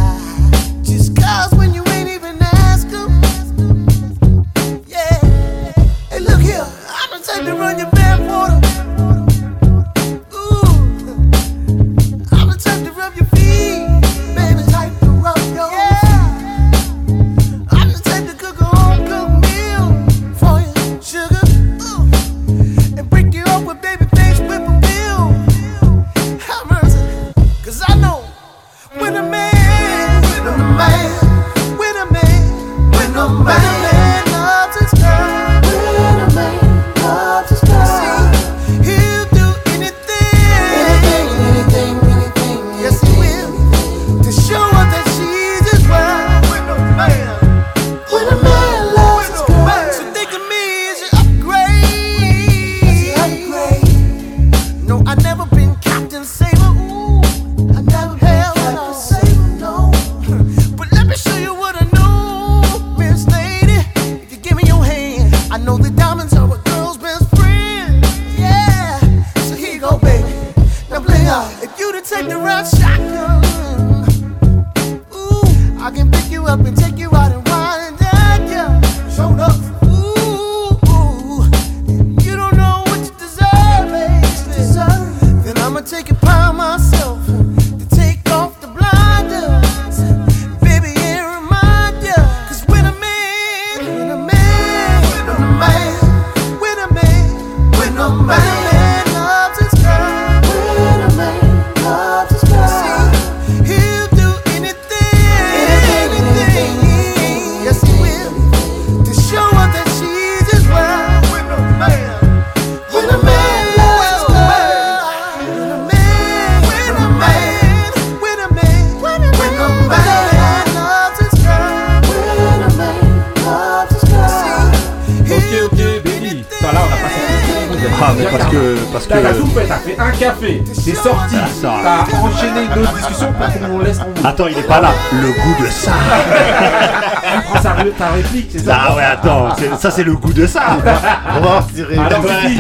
[137.98, 140.78] ta réplique, c'est ça Ah ouais, attends, c'est- ça c'est le goût de ça.
[141.38, 141.98] On va en tirer.
[141.98, 142.58] Alors, Ouais.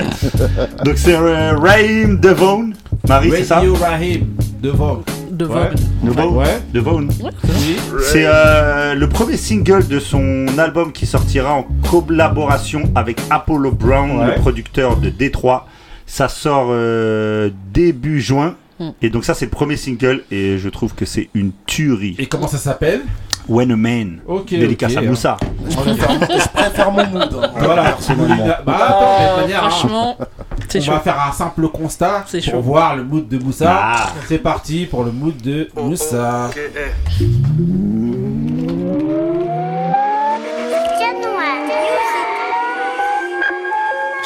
[0.84, 2.72] Donc c'est euh, Raheem Devon.
[3.08, 3.56] Marie, c'est ça?
[3.58, 4.28] Radio Rahim,
[4.62, 5.04] de Vogue.
[5.32, 5.54] De Ouais.
[5.54, 5.76] Vogue.
[6.04, 6.32] Devon?
[6.40, 6.62] Ouais.
[6.74, 7.08] Devon.
[7.44, 7.78] Oui.
[8.02, 14.20] C'est euh, le premier single de son album qui sortira en collaboration avec Apollo Brown,
[14.20, 14.28] Ouais.
[14.28, 15.68] le producteur de Détroit.
[16.06, 18.56] Ça sort euh, début juin.
[18.80, 18.90] Hmm.
[19.02, 22.16] Et donc ça c'est le premier single et je trouve que c'est une tuerie.
[22.20, 23.02] Et comment ça s'appelle?
[23.50, 24.20] When a Man.
[24.50, 25.38] Dédicace à Moussa.
[25.70, 27.52] Je préfère- je préfère mon mood, hein.
[27.58, 27.84] Voilà.
[27.84, 28.48] personnellement.
[28.66, 30.92] Bah, attends, de manière, hein, franchement, on chaud.
[30.92, 32.60] va faire un simple constat pour chaud.
[32.62, 33.66] voir le mood de Moussa.
[33.96, 34.08] Ah.
[34.28, 36.50] C'est parti pour le mood de Moussa.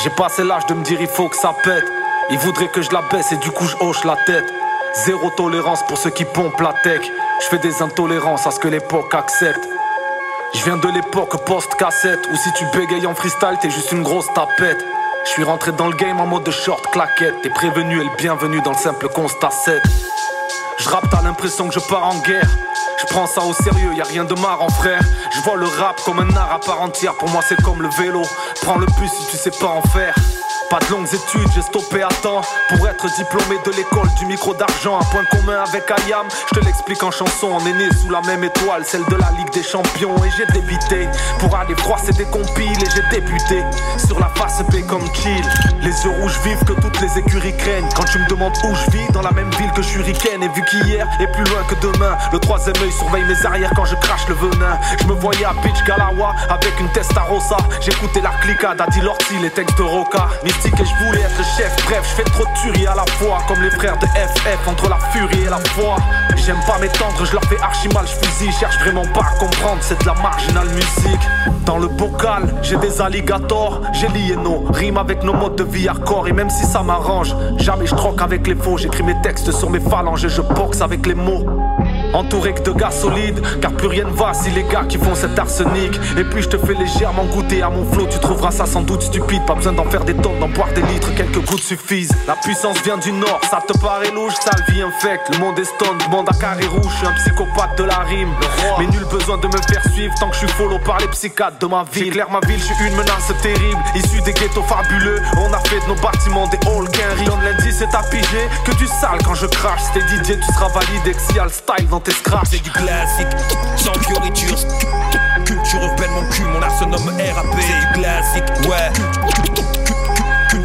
[0.04, 1.86] J'ai passé l'âge de me dire il faut que ça pète.
[2.32, 4.46] Il voudrait que je la baisse et du coup je hoche la tête.
[5.06, 7.02] Zéro tolérance pour ceux qui pompent la tech.
[7.42, 9.68] Je fais des intolérances à ce que l'époque accepte.
[10.54, 14.28] Je viens de l'époque post-cassette où si tu bégayes en freestyle t'es juste une grosse
[14.36, 14.86] tapette.
[15.26, 17.42] Je suis rentré dans le game en mode de short claquette.
[17.42, 19.82] T'es prévenu et le bienvenu dans le simple constat 7.
[20.78, 22.50] Je rappe, t'as l'impression que je pars en guerre.
[23.00, 25.02] Je prends ça au sérieux, y a rien de marrant frère.
[25.32, 27.16] Je vois le rap comme un art à part entière.
[27.16, 28.22] Pour moi c'est comme le vélo.
[28.62, 30.14] Prends le bus si tu sais pas en faire.
[30.72, 32.40] Pas de longues études, j'ai stoppé à temps.
[32.70, 36.66] Pour être diplômé de l'école du micro d'argent Un point commun avec Ayam, je te
[36.66, 39.64] l'explique en chanson On est né sous la même étoile, celle de la Ligue des
[39.64, 40.16] Champions.
[40.24, 41.10] Et j'ai débité
[41.40, 43.66] pour aller froisser des compiles Et j'ai débuté.
[43.98, 45.44] Sur la face B comme chill.
[45.82, 47.90] Les yeux rouges vivent que toutes les écuries craignent.
[47.94, 50.64] Quand tu me demandes où je vis, dans la même ville que Shuriken Et vu
[50.70, 54.26] qu'hier est plus loin que demain Le troisième œil surveille mes arrières quand je crache
[54.30, 54.80] le venin.
[55.02, 59.50] Je me voyais à Beach Galawa avec une Testarossa J'écoutais la clica d'Adi Lorty, les
[59.50, 60.30] textes de Roca
[60.64, 63.62] Et je voulais être chef Bref, je fais trop de tueries à la fois Comme
[63.64, 65.96] les frères de FF entre la furie et la foi
[66.36, 69.78] J'aime pas m'étendre, je leur fais archi mal, je fusille Cherche vraiment pas à comprendre,
[69.82, 71.22] c'est de la marginale musique
[71.66, 75.88] Dans le bocal, j'ai des alligators J'ai lié nos rimes avec nos modes de vie
[75.88, 79.52] hardcore Et même si ça m'arrange, jamais je troque avec les faux J'écris mes textes
[79.52, 81.46] sur mes phalanges et je boxe avec les mots
[82.14, 85.16] Entouré que de gars solides, car plus rien ne va si les gars qui font
[85.16, 85.98] cet arsenic.
[86.18, 89.02] Et puis je te fais légèrement goûter à mon flow, tu trouveras ça sans doute
[89.02, 89.46] stupide.
[89.46, 92.12] Pas besoin d'en faire des tonnes, d'en boire des litres, quelques gouttes suffisent.
[92.28, 95.30] La puissance vient du nord, ça te paraît louche, sale vie infecte.
[95.34, 98.34] Le monde est stone, demande à carré rouge, je suis un psychopathe de la rime.
[98.80, 101.60] Mais nul besoin de me faire suivre tant que je suis follow par les psychiatres
[101.60, 102.06] de ma ville.
[102.06, 105.22] J'éclaire ma ville, je suis une menace terrible, issue des ghettos fabuleux.
[105.38, 106.88] On a fait de nos bâtiments des halls
[107.18, 107.26] riz.
[107.26, 109.82] Donne lundi, c'est à piger que tu sales quand je crache.
[109.94, 112.50] C'était DJ, tu seras validé que s'il y a le style dans tes scratchs.
[112.52, 113.28] C'est du classique,
[113.76, 114.58] sans fioriture.
[115.46, 117.46] Culture urbaine, mon cul, mon art se nomme RAP.
[117.60, 119.41] C'est du classique, ouais.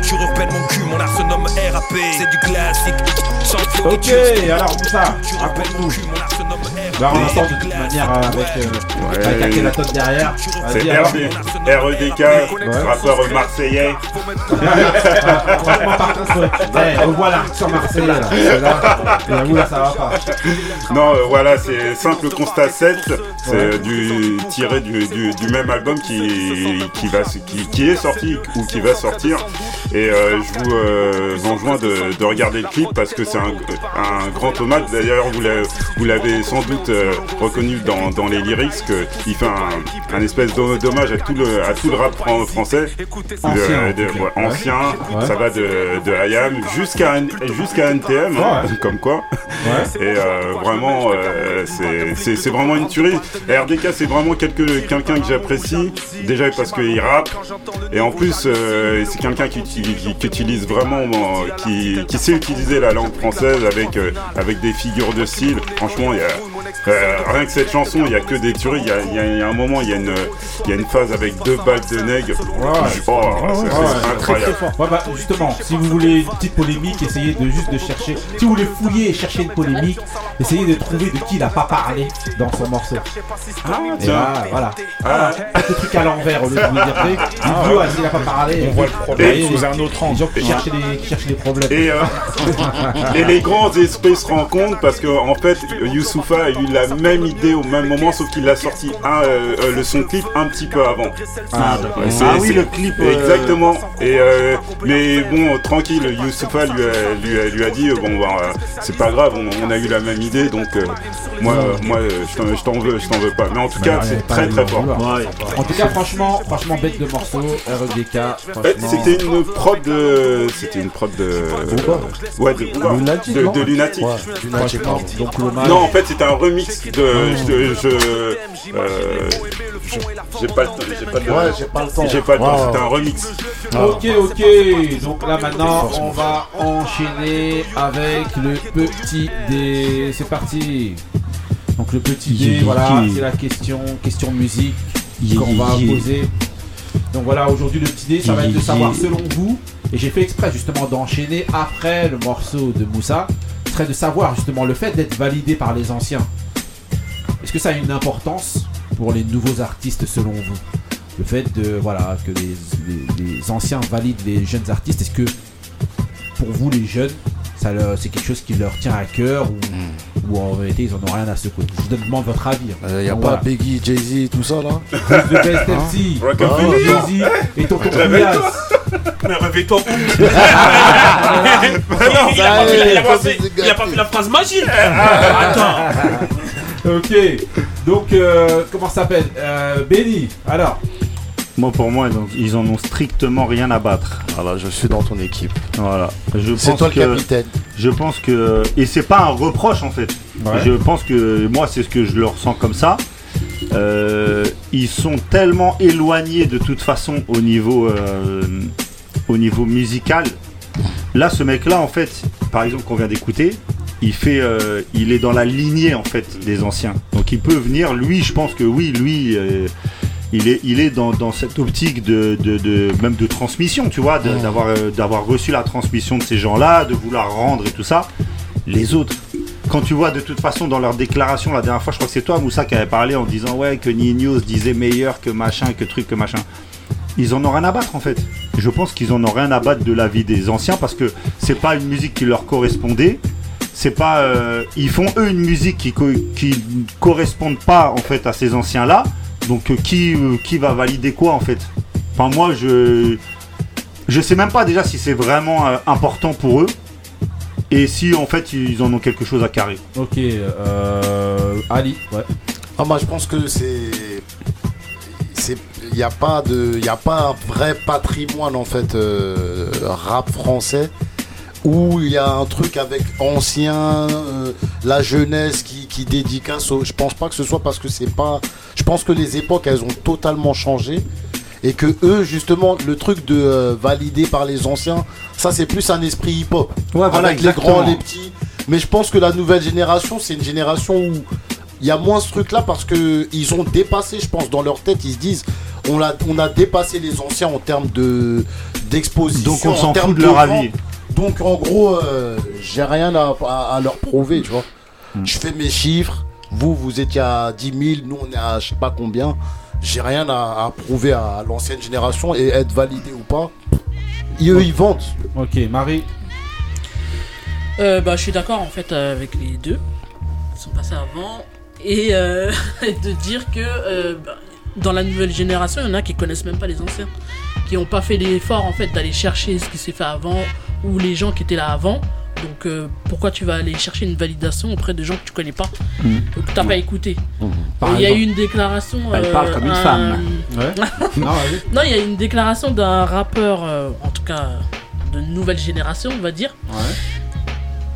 [0.07, 1.95] Culture urbaine, mon cul, mon art se nomme RAP.
[2.17, 2.95] C'est du classique,
[3.43, 4.09] sans Ok,
[4.49, 5.91] alors Moussa, raconte-nous.
[6.99, 10.35] Bah, on entend de toute manière euh, avec, euh, avec Akhenaton derrière.
[10.69, 10.81] C'est.
[10.81, 11.31] RD,
[11.67, 12.25] REDK,
[12.87, 13.95] rappeur marseillais.
[14.49, 16.51] Franchement, par contre, ouais.
[16.75, 18.21] Ouais, voit l'accent marseillais là.
[18.21, 19.19] Là.
[19.29, 20.11] Et j'avoue, là, ça va pas.
[20.95, 22.97] Non, euh, voilà, c'est simple constat 7.
[23.45, 27.97] C'est euh, du tiré du, du, du même album qui, qui, va, qui, qui est
[27.97, 29.39] sorti ou qui va sortir.
[29.93, 33.53] Et euh, je vous euh, enjoins de, de regarder le clip parce que c'est un,
[33.97, 34.85] un grand hommage.
[34.91, 35.27] D'ailleurs,
[35.99, 38.85] vous l'avez sans doute euh, reconnu dans, dans les lyrics
[39.25, 42.45] qu'il fait un, un espèce d'ho- d'hommage à tout le, à tout le rap fran-
[42.47, 42.87] français.
[43.43, 44.31] Ancien, de- ouais,
[45.15, 45.27] Ouais.
[45.27, 45.67] ça va de,
[46.05, 49.23] de IAM jusqu'à NTM, hein, comme quoi.
[50.01, 53.19] Et euh, vraiment, euh, c'est- vraiment une tuerie.
[53.49, 55.93] Et RDK, c'est vraiment quelqu'un que j'apprécie.
[56.25, 57.29] Déjà parce qu'il rappe.
[57.93, 61.07] Et en plus, c'est quelqu'un qui, qui- qui- qui utilise vraiment,
[61.59, 63.99] qui, qui sait utiliser la langue française avec,
[64.37, 65.57] avec des figures de style.
[65.77, 66.27] Franchement, il y a.
[66.89, 68.83] euh, rien que cette chanson, il y a que des tueries.
[68.83, 70.15] Il y a, y y un moment, il y a une,
[70.65, 72.35] il y a une phase avec deux balles de nègre.
[72.63, 73.01] Oh, c'est-
[73.71, 74.57] c'est incroyable.
[74.79, 78.17] Ouais, bah, justement, si vous voulez une petite polémique, essayez de juste de chercher.
[78.39, 79.99] Si vous voulez fouiller et chercher une polémique,
[80.41, 82.09] essayez de trouver de qui il a pas parlé
[82.39, 82.97] dans son morceau.
[83.65, 84.13] Ah, et tiens.
[84.13, 84.71] là, voilà.
[85.05, 85.31] Ah.
[85.69, 87.85] Le truc à l'envers au lieu de vous dire, tu sais, Ah, il ouais.
[87.95, 88.67] s'il a pas parlé.
[88.69, 90.13] On voit le problème sous un autre angle.
[90.15, 91.73] Les gens qui cherchent les, qui cherchent les problèmes.
[91.73, 92.03] Et, euh,
[93.15, 97.25] et les grands esprits se rencontrent parce que en fait Youssoufa a eu la même
[97.27, 100.47] idée au même moment sauf qu'il a sorti un, euh, euh, le son clip un
[100.47, 101.11] petit peu avant.
[101.53, 101.89] Ah, Ah
[102.39, 103.75] oui, c'est- le clip, Exactement.
[104.01, 108.53] Et euh, mais bon tranquille Youssoufa lui a, lui a, lui a dit bon bah,
[108.81, 110.87] c'est pas grave on, on a eu la même idée donc euh,
[111.41, 112.45] moi euh, moi euh, je t'en-
[112.79, 114.85] veux je t'en veux pas mais en tout cas c'est très très fort.
[115.57, 118.15] En tout cas, franchement, franchement, bête de morceau, REDK.
[118.15, 118.89] Eh, franchement.
[118.89, 120.47] C'était une prod de.
[120.59, 121.43] C'était une prod de.
[122.39, 122.93] Ouais, de Booba.
[122.95, 124.05] Lunatic, de, non de Lunatic.
[124.05, 124.11] Ouais,
[124.45, 125.01] Lunatic, pardon.
[125.19, 126.93] Donc, l'hommage- Non, en fait, c'était un remix de.
[127.47, 127.75] Je.
[127.75, 128.35] je euh,
[129.31, 130.77] je- j'ai pas le temps.
[130.89, 132.07] J'ai pas, le- Ouais, j'ai pas le temps.
[132.09, 133.27] J'ai pas le temps, c'était un remix.
[133.75, 135.01] Ok, ok.
[135.03, 140.13] Donc là maintenant, on va enchaîner avec le petit dé.
[140.13, 140.95] C'est parti.
[141.77, 143.15] Donc le petit dé, Yeah, voilà, yeah.
[143.15, 144.75] c'est la question, question musique
[145.23, 145.95] Yeah, qu'on va yeah.
[145.95, 146.23] poser.
[147.13, 149.03] Donc voilà, aujourd'hui le petit dé, ça va être de savoir yeah.
[149.03, 149.59] selon vous,
[149.93, 153.27] et j'ai fait exprès justement d'enchaîner après le morceau de Moussa,
[153.71, 156.27] serait de savoir justement le fait d'être validé par les anciens.
[157.45, 158.65] est-ce que ça a une importance
[158.97, 160.57] pour les nouveaux artistes selon vous
[161.19, 162.57] Le fait de voilà que les,
[163.19, 165.25] les- les anciens valident les jeunes artistes, est-ce que
[166.39, 167.11] pour vous les jeunes,
[167.57, 169.57] ça leur- c'est quelque chose qui leur tient à cœur ou,
[170.31, 172.73] ou en vérité ils en ont rien à secouer Je vous demande votre avis.
[172.73, 172.89] hein.
[173.01, 173.43] Il y a Donc, pas voilà.
[173.43, 174.81] Biggie, Jay-Z, tout ça là?
[174.91, 176.85] The Best MC, Rockabilly.
[176.85, 177.25] Jay-Z
[177.57, 177.91] et Tonton.
[179.29, 179.81] Mais réveille-toi.
[181.29, 182.41] Ah, non, il
[182.99, 184.65] a pas fait- il il a pas la phrase magique.
[184.69, 185.77] Attends.
[186.87, 187.15] Ok,
[187.87, 189.25] donc euh, comment ça s'appelle?
[189.37, 190.81] Euh, Benny, alors
[191.59, 194.23] Moi, pour moi, ils, ont- ils en ont strictement rien à battre.
[194.35, 195.53] Voilà, je suis dans ton équipe.
[195.79, 196.11] Voilà.
[196.35, 197.47] Je C'est pense toi le que- capitaine.
[197.79, 200.15] Je pense que et c'est pas un reproche en fait.
[200.45, 200.61] Ouais.
[200.65, 202.97] Je pense que moi c'est ce que je le ressens comme ça.
[203.73, 208.43] Euh, ils sont tellement éloignés de toute façon au niveau euh,
[209.29, 210.25] au niveau musical.
[211.15, 212.11] Là, ce mec-là, en fait,
[212.53, 213.57] par exemple, qu'on vient d'écouter,
[214.03, 216.95] il fait, euh, il est dans la lignée en fait des anciens.
[217.13, 217.95] Donc, il peut venir.
[217.95, 219.67] Lui, je pense que oui, lui, euh,
[220.33, 224.01] il est, il est dans, dans cette optique de, de- de- même de transmission, tu
[224.01, 227.85] vois, d'avoir, euh, d'avoir reçu la transmission de ces gens-là, de vouloir rendre et tout
[227.85, 228.09] ça.
[228.67, 229.15] Les autres.
[229.69, 232.13] Quand tu vois de toute façon dans leur déclaration la dernière fois, je crois que
[232.13, 235.29] c'est toi Moussa qui avait parlé en disant ouais que Nino se disait meilleur que
[235.31, 236.39] machin, que truc, que machin
[237.19, 238.17] ils en ont rien à battre en fait.
[238.59, 241.13] Je pense qu'ils en ont rien à battre de la vie des anciens parce que
[241.39, 243.19] c'est pas une musique qui leur correspondait.
[243.79, 247.99] C'est pas, euh, ils font eux une musique qui co- qui ne correspondent pas en
[247.99, 249.05] fait à ces anciens là.
[249.49, 251.59] Donc euh, qui euh, qui va valider quoi en fait?
[252.15, 253.19] Enfin moi je
[254.09, 256.67] je sais même pas déjà si c'est vraiment euh, important pour eux
[257.71, 259.79] et si en fait ils en ont quelque chose à carrer.
[259.95, 262.25] Ok, euh, Ali, ouais.
[262.79, 263.91] Ah, moi, je pense que c'est.
[265.35, 265.59] c'est-
[265.93, 270.31] Il n'y a, pas de- y a pas un vrai patrimoine en fait euh, rap
[270.31, 270.91] français
[271.67, 274.53] où il y a un truc avec ancien, euh,
[274.85, 276.71] la jeunesse qui, qui dédicace.
[276.71, 278.41] au- Je pense pas que ce soit parce que c'est pas.
[278.77, 281.03] Je pense que les époques elles ont totalement changé
[281.65, 285.05] et que eux justement le truc de euh, valider par les anciens,
[285.37, 286.73] ça c'est plus un esprit hip-hop.
[286.95, 288.33] Ouais, voilà, avec les grands, les petits.
[288.69, 291.13] Mais je pense que la nouvelle génération, c'est une génération où
[291.81, 294.81] il y a moins ce truc-là parce que ils ont dépassé, je pense, dans leur
[294.81, 295.45] tête, ils se disent,
[295.91, 298.45] on a, on a dépassé les anciens en termes de
[298.91, 300.71] d'exposition, Donc on en s'en termes fout de leur avis.
[301.17, 304.65] Donc en gros, euh, j'ai rien à, à- à leur prouver, tu vois.
[305.15, 305.25] Hmm.
[305.27, 306.25] Je fais mes chiffres.
[306.53, 309.37] Vous, vous étiez à 10 000, nous on est à je sais pas combien.
[309.83, 313.51] J'ai rien à, à prouver à l'ancienne génération et être validé ou pas.
[314.41, 315.03] Et eux, ils vendent.
[315.35, 316.05] Ok, Marie.
[317.79, 319.79] Euh, bah, je suis d'accord en fait euh, avec les deux
[320.55, 321.45] qui sont passés avant
[321.85, 322.51] et euh,
[323.05, 324.37] de dire que euh, bah,
[324.77, 327.09] dans la nouvelle génération, il y en a qui connaissent même pas les anciens,
[327.69, 330.39] qui n'ont pas fait l'effort en fait d'aller chercher ce qui s'est fait avant
[330.87, 332.01] ou les gens qui étaient là avant.
[332.43, 335.53] Donc euh, pourquoi tu vas aller chercher une validation auprès de gens que tu connais
[335.53, 335.65] pas,
[336.05, 336.21] Mhm.
[336.37, 337.17] ou que tu n'as pas écouté
[337.81, 338.99] Par Il y a eu une déclaration.
[339.15, 340.19] Elle parle comme une un- femme.
[340.57, 340.75] Ouais.
[341.17, 341.75] Non, vas-y.
[341.75, 344.51] non, il y a une déclaration d'un rappeur, euh, en tout cas
[345.15, 346.55] de nouvelle génération, on va dire.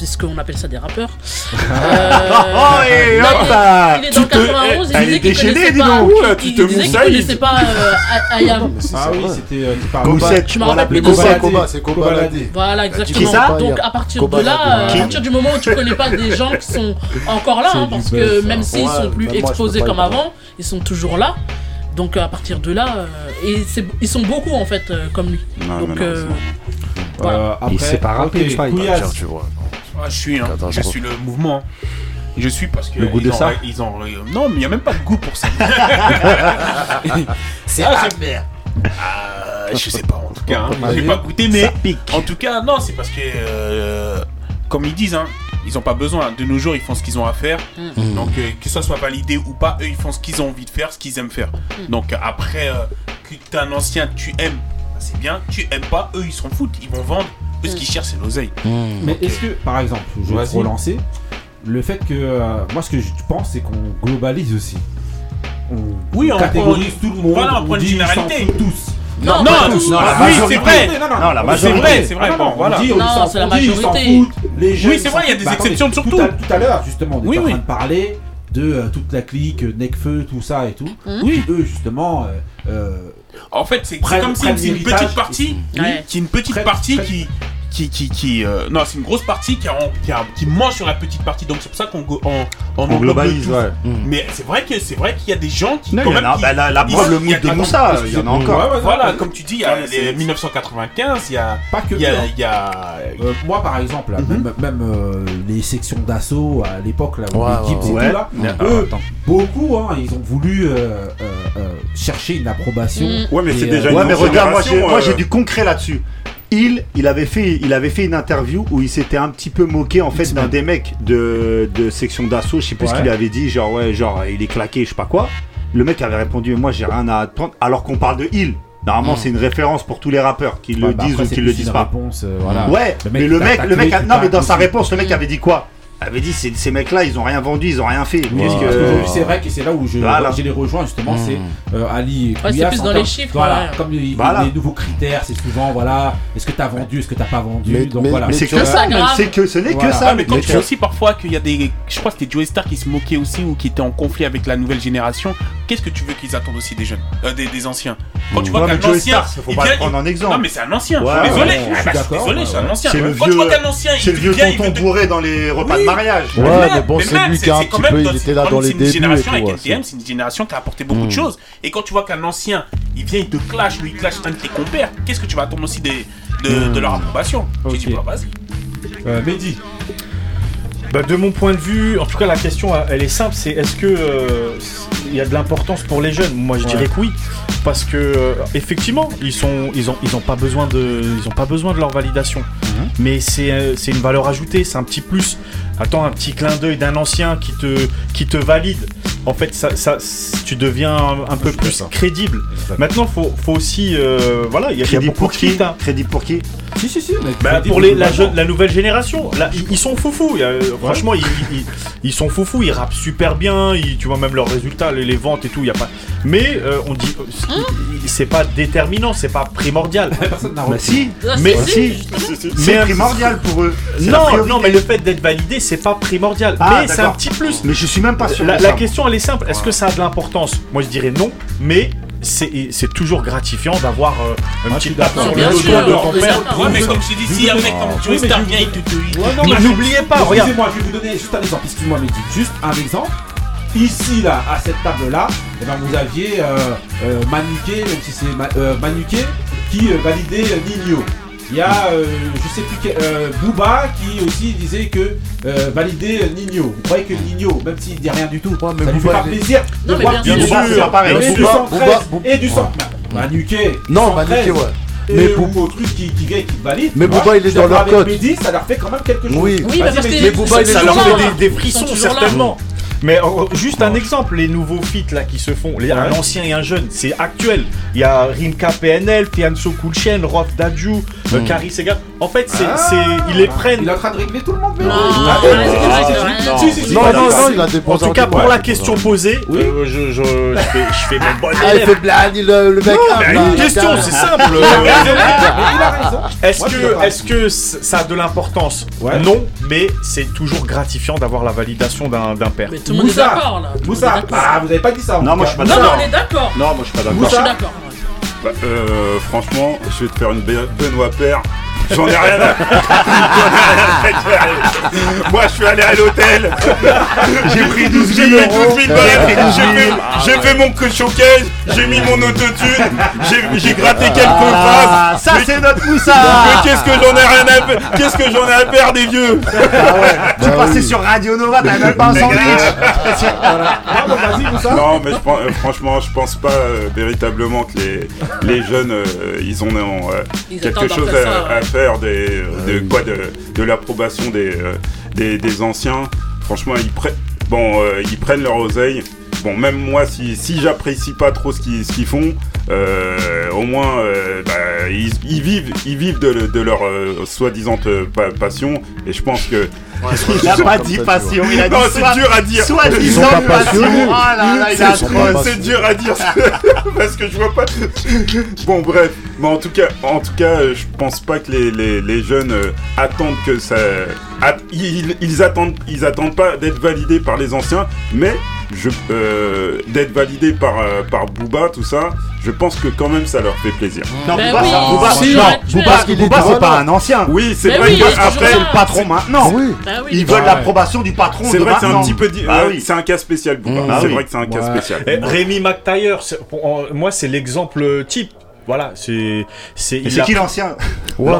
[0.01, 1.11] Puisqu'on appelle ça des rappeurs.
[1.53, 3.99] Oh, et non, hop il, là.
[3.99, 6.35] il est dans Tu te- 91, elle il disait est qu'il connaissait pas.
[6.39, 7.13] tu il te disait qu'il moussailles.
[7.13, 7.93] connaissait pas euh,
[8.37, 8.73] Ayam.
[8.95, 9.65] Ah oui, c'était.
[9.67, 9.75] euh,
[10.05, 11.03] Goussette, Je me rappelle.
[11.03, 12.33] Koba, c'est Kobalade.
[12.55, 13.31] Voilà, Qui exactement.
[13.33, 16.09] ça Donc à partir de là, euh, à partir du moment où tu connais pas
[16.09, 16.95] des gens qui sont
[17.27, 20.65] encore là, C'est hein, parce que même s'ils Ouais, sont plus exposés comme avant, ils
[20.65, 21.35] sont toujours là.
[21.95, 25.29] Donc à partir de là, euh, et c'est- ils sont beaucoup en fait euh, comme
[25.31, 25.41] lui.
[25.69, 26.29] Non, Donc non, non, euh, Euh,
[27.19, 27.59] voilà.
[27.61, 29.47] après, Il sait pas tu vois.
[30.03, 30.49] Ah, je suis, hein.
[30.55, 31.63] Attends, je je suis le mouvement.
[32.37, 33.99] Je suis parce que Le goût ils de ont- ça ils ont,
[34.33, 35.49] non, mais il y a même pas de goût pour ça.
[37.67, 38.45] C'est Ah, amer.
[38.99, 40.61] Ah, je sais pas en tout cas.
[40.63, 40.71] hein.
[40.81, 40.97] Vas-y.
[40.97, 41.99] J'ai pas goûté, mais Ça pique.
[42.13, 44.25] en tout cas, non, c'est parce que euh,
[44.69, 45.27] comme ils disent, hein,
[45.67, 46.33] ils ont pas besoin.
[46.33, 47.59] De nos jours, ils font ce qu'ils ont à faire.
[47.77, 48.15] Mm.
[48.15, 50.65] Donc euh, que ça soit validé ou pas, eux, ils font ce qu'ils ont envie
[50.65, 51.49] de faire, ce qu'ils aiment faire.
[51.89, 52.75] Donc euh, après, euh,
[53.29, 55.41] que t'es un ancien, tu aimes, bah, c'est bien.
[55.51, 56.77] Tu aimes pas, eux, ils s'en foutent.
[56.81, 57.29] Ils vont vendre.
[57.65, 58.51] Eux, ce qu'ils cherchent, c'est l'oseille.
[59.05, 60.97] Mais est-ce que, par exemple, je vais relancer,
[61.67, 62.15] le fait que.
[62.15, 63.73] euh, moi, ce que je pense, c'est qu'on
[64.07, 64.77] globalise aussi.
[65.73, 65.77] On
[66.19, 67.35] Oui, on catégorise tout le monde.
[67.35, 68.47] voilà, on prend une généralité.
[68.59, 68.93] tous.
[69.23, 69.91] Non, non, pas tous.
[69.91, 70.55] Non, la oui, majorité.
[70.55, 70.87] c'est vrai.
[70.99, 71.21] Non, non, non.
[71.21, 72.29] Non, la C'est vrai, c'est vrai.
[72.33, 72.79] Ah, non, Bon, non, voilà.
[72.79, 74.17] on dit, Non, c'est la majorité.
[74.19, 74.29] foutent,
[74.59, 75.45] Les jeunes, Oui, c'est vrai, il y a des.
[75.45, 76.17] Bah, exceptions attendez, surtout.
[76.17, 77.51] Tout à, tout à l'heure, justement, on Oui, était en oui.
[77.53, 78.19] train de parler
[78.53, 80.89] de euh, toute la clique, euh, Necfeu, tout ça et tout.
[81.23, 81.43] Oui.
[81.47, 82.97] Qui, eux, justement, euh, euh,
[83.51, 87.29] En fait, c'est comme si une petite partie, qui est une petite partie qui,
[87.71, 90.75] qui, qui, qui euh, non, c'est une grosse partie qui, a- qui, a- qui mange
[90.75, 91.45] sur la petite partie.
[91.47, 92.21] Donc c'est pour ça qu'on go-
[92.77, 93.71] on, globalise, ouais.
[94.07, 96.25] Mais c'est vrai que c'est vrai qu'il y a des gens qui Non, quand même
[96.25, 98.17] a- qui- bah, la- la preuve, le il y a mood de Moussa, il y
[98.17, 98.59] en a encore.
[98.59, 101.59] Ouais, ouais, voilà, Ouais, comme tu dis, il y a les 1995, il y a
[101.71, 102.71] Pas que il y a, eux, il y a
[103.23, 104.29] Euh, moi par exemple, là, Mhm.
[104.29, 108.29] même, même, euh, les sections d'assaut à l'époque là, où là,
[108.63, 109.01] eux, Attends.
[109.27, 110.69] beaucoup, hein, ils ont voulu
[111.95, 113.07] chercher une approbation.
[113.07, 113.35] Mm.
[113.35, 116.03] Ouais, mais c'est déjà Ouais, mais regarde, moi j'ai du concret là-dessus.
[116.53, 119.65] Il, il avait fait, il avait fait une interview où il s'était un petit peu
[119.67, 122.61] moqué en fait d'un des mecs de, de section d'assaut.
[122.61, 124.95] Je sais plus ce qu'il avait dit, genre ouais, genre il est claqué, je sais
[124.97, 125.29] pas quoi.
[125.75, 127.53] Le mec avait répondu, moi j'ai rien à prendre.
[127.61, 128.55] Alors qu'on parle de il.
[128.87, 129.17] Normalement, Mm.
[129.19, 131.45] c'est une référence pour tous les rappeurs, qu'ils Ouais, le bah, disent après, ou qu'ils
[131.45, 131.81] le disent pas.
[131.85, 132.67] réponse, euh, voilà.
[132.71, 134.91] Ouais, Le mais le qui mec, le mec, a- non, qui mais dans sa réponse,
[134.91, 135.69] le mec avait dit quoi?
[136.03, 138.23] Avait dit, ces, ces mecs-là, ils ont rien vendu, ils ont rien fait.
[139.07, 140.31] C'est vrai que c'est là où je, Voilà.
[140.37, 141.39] je les rejoins justement, c'est
[141.77, 142.35] euh, Ali.
[142.45, 143.77] Ouais, c'est plus dans termes- les chiffres, Voilà, ouais.
[143.77, 144.45] comme les, Voilà.
[144.45, 147.73] les nouveaux critères, c'est souvent voilà, est-ce que t'as vendu, est-ce que t'as pas vendu,
[147.73, 148.27] Mais- donc mais- voilà.
[148.29, 148.87] Mais c'est que ça,
[149.17, 149.91] c'est que ce n'est Voilà.
[149.91, 150.09] que ça.
[150.11, 151.71] Ah, mais quand mais tu vois aussi parfois qu'il y a des.
[151.89, 154.25] Je crois que c'était Joey Star qui se moquait aussi ou qui était en conflit
[154.25, 155.35] avec la nouvelle génération.
[155.67, 157.97] Qu'est-ce que tu veux qu'ils attendent aussi des jeunes euh, des, des anciens?
[158.35, 159.23] Quand tu vois qu'un ancien.
[159.23, 160.33] Star, faut il pas le prendre en exemple.
[160.35, 161.01] Non, mais c'est un ancien.
[161.01, 161.59] Désolé.
[162.11, 162.91] désolé, c'est un ancien.
[162.91, 166.43] Quand tu vieux, vois qu'un ancien, c'est le vieux tonton bourré dans les repas Mais
[166.43, 168.61] Ouais, même- mais bon, c'est lui a un petit peu- il dans- était là dans
[168.61, 171.01] les c'est une débuts et génération avec NTM, c'est une génération qui a apporté beaucoup
[171.03, 171.11] de Mm.
[171.11, 171.39] choses.
[171.63, 172.65] Et quand tu vois qu'un ancien,
[172.97, 175.37] il vient, il te clash ou il clash un de tes compères, qu'est-ce que tu
[175.37, 176.07] vas attendre aussi des,
[176.45, 177.47] de, leur approbation?
[177.71, 178.27] Tu dis, bah, vas-y.
[179.07, 179.57] Euh, Mehdi,
[180.93, 183.51] Bah, de mon point de vue, en tout cas, la question, elle est simple, c'est
[183.51, 184.59] est-ce que euh,
[185.07, 186.35] il y a de l'importance pour les jeunes?
[186.35, 187.13] Moi, je dirais que oui,
[187.63, 191.33] parce que euh, effectivement, ils sont, ils ont, ils ont pas besoin de, ils ont
[191.33, 192.43] pas besoin de leur validation.
[192.99, 195.39] Mais c'est, euh, c'est une valeur ajoutée, c'est un petit plus.
[195.81, 197.53] Attends, un petit clin d'œil d'un ancien qui
[198.27, 198.87] te, valide.
[199.27, 199.99] En fait, ça, ça,
[200.47, 202.41] tu deviens un, un peu plus crédible.
[202.79, 205.75] Maintenant, faut, faut aussi, euh, voilà, il y a, y beaucoup pour de qui hein.
[205.79, 206.41] Crédit pour qui
[206.77, 209.77] si si si, mais Bah, pour les, la, jeune- la nouvelle génération, là, ils, ils
[209.77, 210.31] sont foufous.
[210.37, 211.23] Il y a- euh, Franchement, ils,
[211.53, 211.65] ils-
[212.05, 212.63] ils sont foufous.
[212.63, 213.75] Ils rappent super bien.
[213.75, 215.61] Ils, tu vois même leurs résultats, les, les ventes et tout.
[215.61, 215.89] Il y a pas.
[216.25, 217.53] Mais euh, on dit, euh,
[218.07, 220.11] c'est- pas déterminant, c'est pas primordial.
[220.19, 220.81] Personne Bah repris.
[220.81, 221.97] si, Ah, Mais si,
[222.37, 222.53] c'est si.
[222.67, 223.75] Mais un- primordial pour eux.
[224.03, 226.57] Non, non, mais le fait d'être validé, c'est pas primordial.
[226.61, 227.63] Ah, mais c'est un petit plus.
[227.65, 228.45] Mais je suis même pas sûr.
[228.47, 229.47] La, la question, elle est simple.
[229.49, 231.31] Est-ce que ça a de l'importance Moi, je dirais non.
[231.61, 231.91] Mais
[232.23, 234.35] c'est toujours gratifiant d'avoir euh,
[234.67, 235.23] un je petit d'accord.
[235.25, 236.59] sur Bien le dos de on ton père.
[236.59, 238.69] Ouais, mais comme je dis, si un mec comme Ah, mais Star je- vient, il
[238.71, 238.79] te.
[239.19, 240.49] Ouais, non, Mais mais n'oubliez pas, regarde.
[240.51, 241.63] Excusez-moi, je vais vous donner juste un exemple.
[241.65, 242.13] Excuse-moi, Mehdi.
[242.35, 243.11] Juste un exemple.
[243.75, 245.29] Ici, là, à cette table-là,
[245.63, 246.57] eh ben, vous aviez euh,
[247.05, 249.25] euh, Manuquet, même si c'est Ma- euh, Manuquet,
[249.71, 251.03] qui euh, validait Nino.
[251.53, 252.05] Il y a, euh,
[252.37, 255.17] je sais plus quel, euh, Booba qui aussi disait que
[255.47, 256.63] euh, validait euh, Nino.
[256.77, 259.13] Vous croyez que Nino, même s'il dit rien du tout, mais ça lui fait Booba,
[259.19, 260.49] pas plaisir de Non, mais voir bien sûr.
[260.49, 261.17] battre C'est pareil.
[261.17, 262.29] et du Booba, 113 Booba, Booba.
[262.29, 262.73] et du 100.
[263.15, 264.67] Manuquet, Non, 113, Manuquet, ouais.
[265.13, 266.93] Mais au truc qui, qui vient et qui valide.
[266.95, 268.07] Mais Booba, il est dans leur code.
[268.07, 269.37] Mehdi, ça leur fait quand même quelque chose.
[269.37, 269.65] Oui.
[269.69, 271.31] Oui, mais que Booba, il est ça sont leur toujours fait là.
[271.37, 272.57] des, des frissons certainement.
[273.03, 276.43] Mais euh, juste un exemple, les nouveaux feats là qui se font, les, un ancien
[276.43, 277.65] et un jeune, c'est actuel.
[277.95, 280.97] Il y a Rimka PNL, Fianso Kulchen, Rof Dadju,
[281.33, 281.99] euh, Kari Sega.
[282.21, 282.77] En fait, c'est, Ah.
[282.77, 282.97] c'est,
[283.31, 283.81] ils les prennent.
[283.83, 284.89] Il est en train de régler tout le monde, Mehdi.
[284.91, 288.43] Non, Ah, ah, ah, ah, Non, non, non, il a des En tout cas, pour
[288.43, 289.61] la question posée, Oui.
[289.63, 292.81] euh, je, je, je fais, je fais mon bon Ah, il fait blague, le, le
[292.83, 292.97] mec.
[293.15, 294.43] ah, Mais une question, c'est simple.
[294.85, 296.49] Mais.
[296.51, 298.87] Est-ce que, est-ce que ça a de l'importance?
[299.01, 299.19] Ouais.
[299.21, 302.71] Non, mais c'est toujours gratifiant d'avoir la validation d'un, d'un père.
[302.91, 303.29] Tout le monde est Moussa.
[303.35, 303.69] d'accord là.
[303.87, 304.29] Moussa, d'accord.
[304.33, 305.21] ah, vous avez pas dit ça.
[305.23, 305.97] Non, moi, je suis pas Non, mais d'accord.
[305.97, 306.53] on est d'accord.
[306.57, 307.15] Non, moi je suis pas d'accord.
[307.15, 307.53] Moi, je suis Moussa.
[307.53, 307.73] d'accord.
[308.43, 311.41] Bah, euh, franchement, je vais te faire une Be- Benoît Père.
[311.95, 312.55] J'en ai rien à
[315.33, 316.51] Moi, je suis allé à l'hôtel.
[317.55, 319.53] J'ai pris 12 000 J'ai pris 12 000 balles.
[319.55, 319.93] J'ai fait,
[320.25, 321.45] j'ai fait mon showcase.
[321.75, 322.85] J'ai mis mon autotune.
[323.29, 325.23] J'ai, j'ai gratté quelques Ah, phrases.
[325.23, 327.91] ça Mais- c'est notre Moussa mais qu'est-ce que j'en ai rien à faire?
[327.97, 329.41] Qu'est-ce que j'en ai à faire des vieux?
[330.43, 332.41] Tu passais sur Radio Nova, t'avais même pas un sandwich
[333.43, 334.17] Ah, bah,
[334.53, 334.71] Moussa.
[334.75, 338.09] Non, mais je pense- euh, franchement, je pense pas euh, véritablement que les,
[338.43, 339.05] les jeunes, euh,
[339.43, 341.55] ils ont euh, Ils quelque chose après à, ça, ouais.
[341.59, 343.17] à faire des, de quoi de,
[343.55, 344.75] de l'approbation des, euh,
[345.15, 346.09] des, des anciens.
[346.43, 347.17] Franchement, ils, prennent
[347.49, 349.03] bon, euh, ils prennent leur oseille.
[349.43, 352.35] Bon, même moi, si, si j'apprécie pas trop ce qu'ils ce qu'ils font,
[352.71, 357.79] euh, au moins, euh, bah, ils, ils vivent, ils vivent de, de leur euh, soi-disant
[357.87, 358.83] euh, pa- passion.
[359.07, 359.67] Et je pense que
[360.43, 362.65] Il a pas dit passion, il a dit non, soit- c'est dur à dire.
[362.65, 363.83] Sont pas passion.
[364.11, 364.95] Oh là là, il a
[365.43, 366.15] C'est dur à dire
[366.97, 367.65] parce que je vois pas.
[368.67, 372.01] Bon bref, mais en tout cas, en tout cas, je pense pas que les, les,
[372.01, 373.77] les jeunes euh, attendent que ça.
[374.73, 378.35] ils, ils attendent, ils attendent pas d'être validés par les anciens, mais
[378.75, 382.11] je, euh, d'être validé par, euh, par Booba, tout ça,
[382.45, 384.05] je pense que quand même ça leur fait plaisir.
[384.29, 386.23] Non, Ben Booba, oui, Booba, si, non,
[386.53, 387.27] c'est pas un ancien.
[387.29, 389.51] Oui, c'est vrai oui, que il est après, C'est le patron maintenant.
[389.53, 389.75] Oui.
[389.91, 390.11] Bah oui.
[390.13, 392.73] Ils veulent l'approbation du patron c'est vrai que c'est un petit peu, di- Ah ouais,
[392.75, 392.81] oui.
[392.81, 393.81] c'est un cas spécial, Booba.
[393.83, 393.89] Mmh.
[393.91, 394.13] Ah c'est oui.
[394.15, 395.03] vrai que c'est un cas spécial.
[395.07, 395.61] Eh, Rémi
[396.63, 398.31] en- moi c'est l'exemple type.
[398.67, 400.77] Voilà, c'est c'est Mais il c'est a- qui l'ancien?
[401.19, 401.33] Ouais,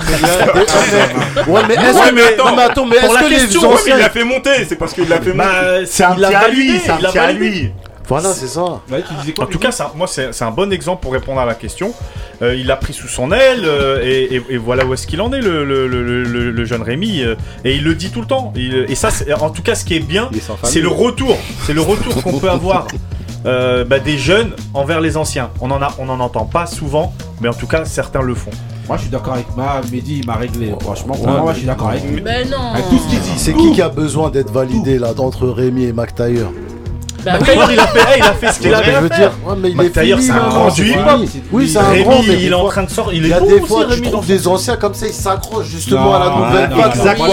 [1.69, 3.27] mais Ouais, est-ce Ouais, que mais attends, non, mais attends, mais pour est-ce la que
[3.29, 5.39] les question, ouais, mais anciens il l'a fait monter, c'est parce qu'il l'a fait monter.
[5.39, 7.73] Bah, C'est un petit à lui, c'est un petit à lui.
[8.11, 8.63] Voilà, c'est ça.
[8.91, 11.13] Ouais, tu disais quoi En tout cas, un- moi, c'est c'est un bon exemple pour
[11.13, 11.93] répondre à la question.
[12.43, 15.21] Euh, il l'a pris sous son aile euh, et, et- et voilà où est-ce qu'il
[15.21, 17.23] en est, le, le- le- le- le jeune Rémi.
[17.23, 17.35] euh,
[17.65, 18.53] et il le dit tout le temps.
[18.57, 20.29] Il- et ça, c'est- en tout cas, ce qui est bien,
[20.65, 21.37] c'est le retour.
[21.67, 22.87] C'est le retour qu'on peut avoir
[23.47, 25.49] euh, bah, des jeunes envers les anciens.
[25.63, 28.51] On en a, on en entend pas souvent, mais en tout cas, certains le font.
[28.89, 30.75] Moi, je suis d'accord avec ma Mehdi, il m'a réglé.
[30.81, 32.21] Franchement, moi, je suis d'accord avec lui.
[32.23, 32.73] Mais non.
[32.75, 33.31] Avec tout ce qu'il dit.
[33.39, 36.45] C'est qui qui a besoin d'être validé là entre Rémi et McTayer
[37.25, 37.39] Bah oui.
[37.41, 39.19] McTayer, il a fait, hey, il a fait ce qu'il avait à faire.
[39.19, 41.21] dire, ouais, mais il est McTayer, fini, c'est un grand du hip-hop.
[41.53, 43.15] Oui, c'est un Rémi, grand, mais il est en train de sortir.
[43.15, 45.67] Il est a bon des aussi, fois, tu Rémi, des anciens comme ça, ils s'accrochent
[45.67, 46.95] justement à la nouvelle vague.
[46.95, 47.29] Exactement.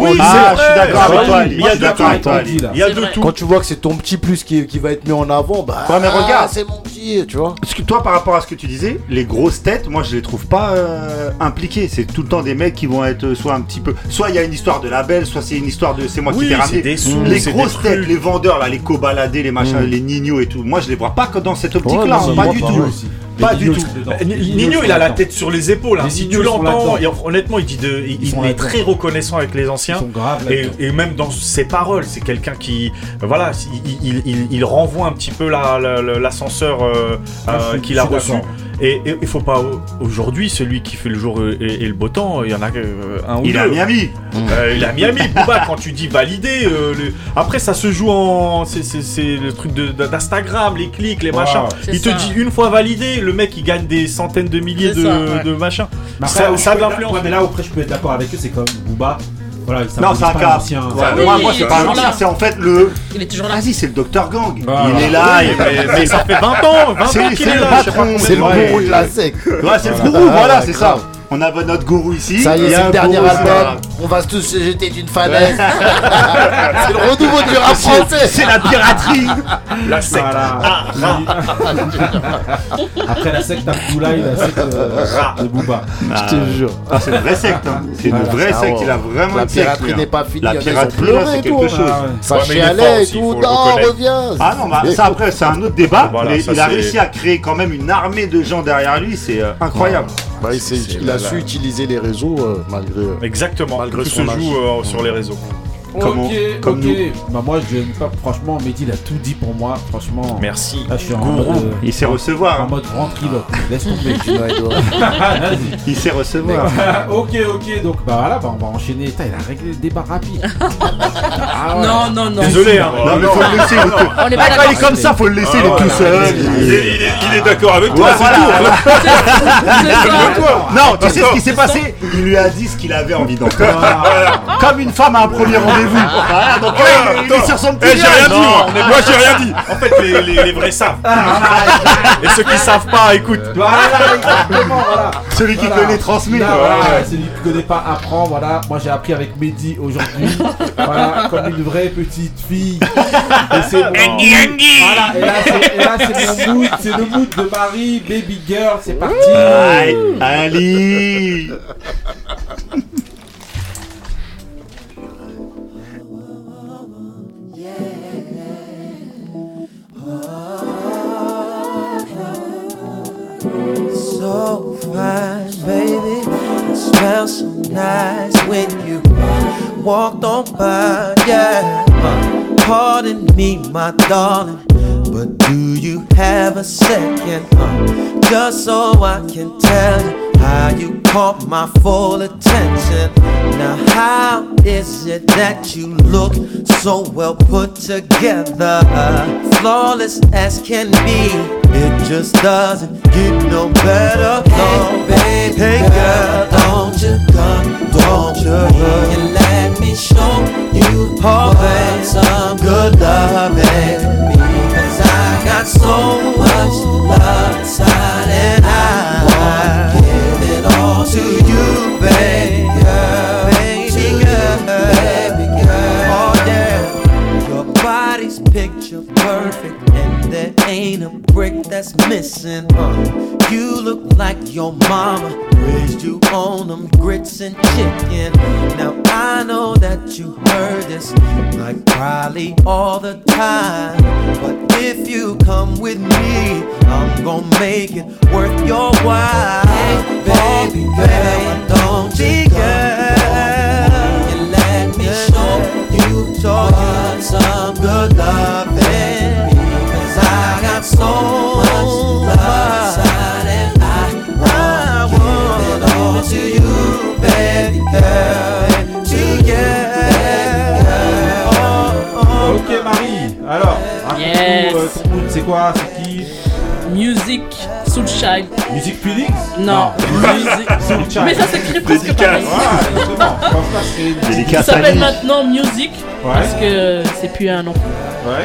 [0.00, 1.36] Oui, Ah, je suis d'accord avec Ah toi.
[1.36, 1.54] oui, Ali.
[1.56, 2.10] il y a Je suis de d'accord tout.
[2.10, 2.40] avec toi.
[2.74, 3.20] Il y a de tout.
[3.20, 5.62] Quand tu vois que c'est ton petit plus qui, qui va être mis en avant,
[5.62, 5.84] bah.
[5.88, 6.50] Ouais, mais ah, regarde.
[6.52, 7.54] c'est mon petit, tu vois.
[7.60, 10.16] Parce que toi, par rapport à ce que tu disais, les grosses têtes, moi, je
[10.16, 11.88] les trouve pas euh, impliqués.
[11.92, 14.28] C'est tout le temps des mecs qui vont être euh, soit un petit peu, soit
[14.30, 16.48] il y a une histoire de label, soit c'est une histoire de c'est moi qui
[16.48, 16.96] t'ai ramené.
[17.26, 18.78] les grosses têtes, les vendeurs là, les
[19.32, 20.62] les machins, les nignos et tout.
[20.62, 22.66] Moi, je les vois pas que dans cette Ouais, optique-là, hein, pas du tout.
[22.66, 23.06] aussi.
[23.38, 24.24] Pas du Nino, tout.
[24.24, 26.00] Nino, il a la tête sur les épaules.
[26.04, 29.98] Les Si tu l'entends, honnêtement, il dit de, il, est très reconnaissant avec les anciens.
[30.78, 33.52] Et, même dans ses paroles, c'est quelqu'un qui, voilà,
[34.50, 38.04] il, renvoie un petit peu la- la- la- l'ascenseur euh, Ah, euh, suis- qu'il a
[38.04, 38.32] reçu.
[38.78, 39.62] Et il faut pas
[40.00, 42.68] aujourd'hui celui qui fait le jour et, et le beau temps, il y en a
[42.76, 43.58] euh, un ou Il deux.
[43.58, 44.10] est à Miami.
[44.50, 45.20] Euh, il est à Miami.
[45.34, 48.82] Booba, quand tu dis validé, euh, le- après ça se joue en, c'est-
[49.42, 51.60] le truc d'Instagram, les clics, les machins.
[51.90, 55.02] Il te dit une fois validé, le mec il gagne des centaines de milliers de,
[55.02, 55.42] ça, ouais.
[55.44, 55.86] de machins.
[56.20, 57.12] Mais Ça, après, ça a de l'influence.
[57.12, 59.18] ouais, mais là, après, je peux être d'accord avec eux, c'est comme Booba.
[59.66, 60.54] Voilà, il Non, c'est un cas.
[60.54, 60.80] l'ancien.
[60.80, 62.92] Ouais, oui, moi, moi, est c'est pas un ancien, c'est en fait le.
[63.16, 63.56] Il est toujours là.
[63.56, 64.62] Vas-y, c'est le Dr Gang.
[64.64, 64.90] Voilà.
[64.96, 65.24] Il est là.
[65.40, 67.82] Oui, il- mais, mais ça fait 20 ans, 20 C'est ans qu'il est le là.
[68.18, 69.34] C'est le gourou de la sec.
[69.44, 70.10] Ouais, c'est le Voilà.
[70.10, 70.98] gourou, voilà, c'est ça.
[71.30, 72.40] On a notre gourou ici.
[72.42, 73.80] Ça y est, a c'est un le dernier gourou, album.
[74.02, 75.56] On va tous se jeter d'une falaise.
[76.86, 78.26] c'est le renouveau du rap C'est français.
[78.28, 79.26] c'est la piraterie.
[79.88, 80.22] La secte.
[80.22, 81.18] Voilà.
[83.08, 85.82] Après la secte Abdoulaye, la secte euh, de Booba.
[86.00, 86.70] Je te jure.
[86.90, 87.66] Ah, c'est une vraie secte.
[87.66, 87.82] hein.
[87.94, 88.72] C'est une Voilà, vraie Ah secte.
[88.78, 88.84] ouais.
[88.84, 89.96] Il a vraiment La une secte, piraterie lui, hein.
[89.96, 90.42] n'est pas finie.
[90.42, 91.92] La a, ont piraterie, c'est quelque chose.
[92.20, 93.34] Ça chialait et tout.
[93.42, 94.22] Non, reviens.
[94.38, 96.10] Ah non, bah, ça après, c'est un autre débat.
[96.24, 99.16] Mais il a réussi à créer quand même une armée de gens derrière lui.
[99.16, 100.08] C'est euh, incroyable.
[100.42, 100.60] Bah, il,
[101.02, 103.00] il a su utiliser les réseaux euh, malgré.
[103.00, 103.78] euh, Exactement.
[103.78, 105.38] Malgré Tout se joue euh, sur les réseaux.
[106.00, 106.84] Comme ok, on- comme ok.
[106.84, 107.32] nous.
[107.32, 108.10] Bah, moi, je n'aime pas.
[108.22, 109.74] Franchement, Mehdi, il a tout dit pour moi.
[109.90, 110.38] Franchement.
[110.40, 110.86] Merci.
[110.88, 111.52] Là, je suis en Gourou.
[111.52, 111.64] mode.
[111.64, 112.60] euh, Il sait recevoir.
[112.60, 112.66] En hein.
[112.70, 113.44] mode ventriloque.
[113.70, 114.14] Laisse tomber.
[114.26, 115.78] Il doit- Vas-y.
[115.86, 116.66] Il sait recevoir.
[117.10, 119.06] ok, ok, donc bah voilà, bah, on va enchaîner.
[119.06, 120.44] Il a réglé le débat rapide.
[121.58, 121.86] Ah ouais.
[121.86, 122.42] Non, non, non.
[122.42, 122.90] Désolé, hein.
[122.94, 123.74] Non, mais faut le laisser.
[123.74, 125.56] il est- On est pas Ah, Quand il est comme ça, faut le laisser.
[125.58, 126.34] Il est Ah, tout seul.
[126.60, 128.08] Il est, il est- il est d'accord avec toi.
[130.74, 133.34] Non, tu sais ce qui s'est passé Il lui a dit ce qu'il avait envie
[133.36, 133.80] d'entendre.
[134.60, 135.85] Comme une femme à un premier rendez-vous.
[136.60, 136.84] Donc là,
[137.24, 138.66] il est sur son Eh, j'ai rien dit, moi.
[138.88, 139.52] Moi, j'ai rien dit.
[139.70, 140.96] En fait, les, les- les vrais savent.
[142.22, 143.40] Et ceux qui savent pas, écoute.
[143.54, 143.78] Voilà,
[144.16, 145.10] exactement, voilà.
[145.36, 145.82] Celui qui Voilà.
[145.82, 146.38] connaît transmet.
[147.08, 148.60] Celui qui connaît pas apprend, voilà.
[148.68, 150.28] Moi j'ai appris avec Mehdi aujourd'hui.
[150.76, 152.80] voilà, comme une vraie petite fille.
[152.82, 158.78] Et c'est Voilà, et là c'est, mon mood, c'est le mood de Marie, baby girl,
[158.82, 159.14] c'est parti.
[160.20, 161.50] Ali.
[173.96, 176.22] So fine, baby.
[176.70, 179.02] It smells so nice when you
[179.82, 181.84] walked on by, yeah.
[182.58, 184.64] Pardon me, my darling,
[185.16, 187.46] but do you have a second?
[187.52, 193.14] Uh, just so I can tell you how you caught my full attention.
[193.56, 195.86] Now, how is it that you
[196.16, 196.34] look
[196.82, 198.82] so well put together?
[199.54, 201.22] Flawless as can be,
[201.72, 204.46] it just doesn't get no better.
[204.50, 208.60] No, baby, hey girl, don't you come, don't you
[209.14, 210.34] and let me show
[210.74, 214.05] you oh, some good love, baby.
[215.66, 218.65] Cause I got so much love inside
[231.76, 232.66] that's missing.
[232.74, 238.32] Uh, you look like your mama raised you on them grits and chicken.
[238.78, 241.12] Now I know that you heard this
[241.56, 244.02] like probably all the time.
[244.40, 249.64] But if you come with me, I'm gonna make it worth your while.
[250.24, 252.62] baby girl, don't you girl,
[254.32, 255.52] and let me show
[255.92, 258.75] you talking some good loving.
[274.18, 274.74] Yes.
[274.74, 276.26] euh, ton mood, c'est quoi, c'est qui
[276.92, 277.42] Music
[277.92, 278.46] Soulchild.
[278.72, 279.90] Music Felix Non.
[280.12, 281.24] Music Soulchild.
[281.24, 282.44] Mais ça s'écrit presque pareil.
[282.44, 284.04] Ouais,
[284.38, 285.90] une- Il s'appelle maintenant Music
[286.24, 286.32] Ouais.
[286.34, 287.72] parce que c'est plus un nom.
[288.26, 288.44] Ouais.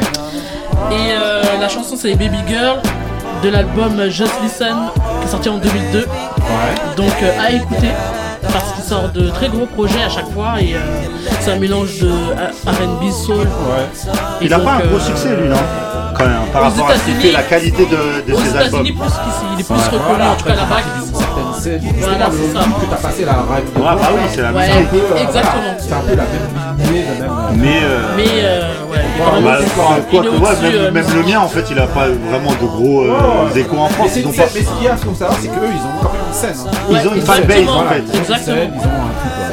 [0.90, 2.78] Et euh, la chanson c'est Baby Girl
[3.42, 4.76] de l'album Just Listen
[5.20, 5.98] qui est sorti en 2002.
[6.00, 6.06] Ouais.
[6.96, 7.88] Donc euh, à écouter
[8.52, 10.78] parce qu'il sort de très gros projets à chaque fois et euh,
[11.40, 13.46] c'est un mélange de euh, R&B soul.
[14.40, 15.56] Il a donc, pas un gros euh, succès lui, non?
[16.16, 16.94] Quand même, par rapport à
[17.32, 18.82] la qualité de, de aux ses albums.
[18.82, 18.92] Plus
[19.54, 21.21] il est plus reconnu en tout cas là-bas.
[21.62, 21.80] Scène.
[21.98, 22.64] Voilà, c'est le ça.
[22.64, 25.62] que t'as passé la Ouais, bah oui, c'est la Ouais, C'est un peu, euh, exactement.
[25.62, 27.30] voilà, C'est un peu la même même.
[27.56, 29.58] Mais, euh, euh, ouais, Bah, bah,
[30.10, 33.02] quoi, quoi même, euh, même le mien en fait il a pas vraiment de gros
[33.04, 34.96] euh, échos en France c'est ils ont une pas scène- mais ce qu'il y a,
[34.96, 36.66] ce savoir, c'est qu'eux, ils ont quand même une scène.
[36.66, 36.70] hein.
[36.90, 38.02] Ils ont une fanbase, en fait.
[38.02, 38.56] Ils ont une exactement.
[38.56, 39.51] scène, ils ont un truc, ouais,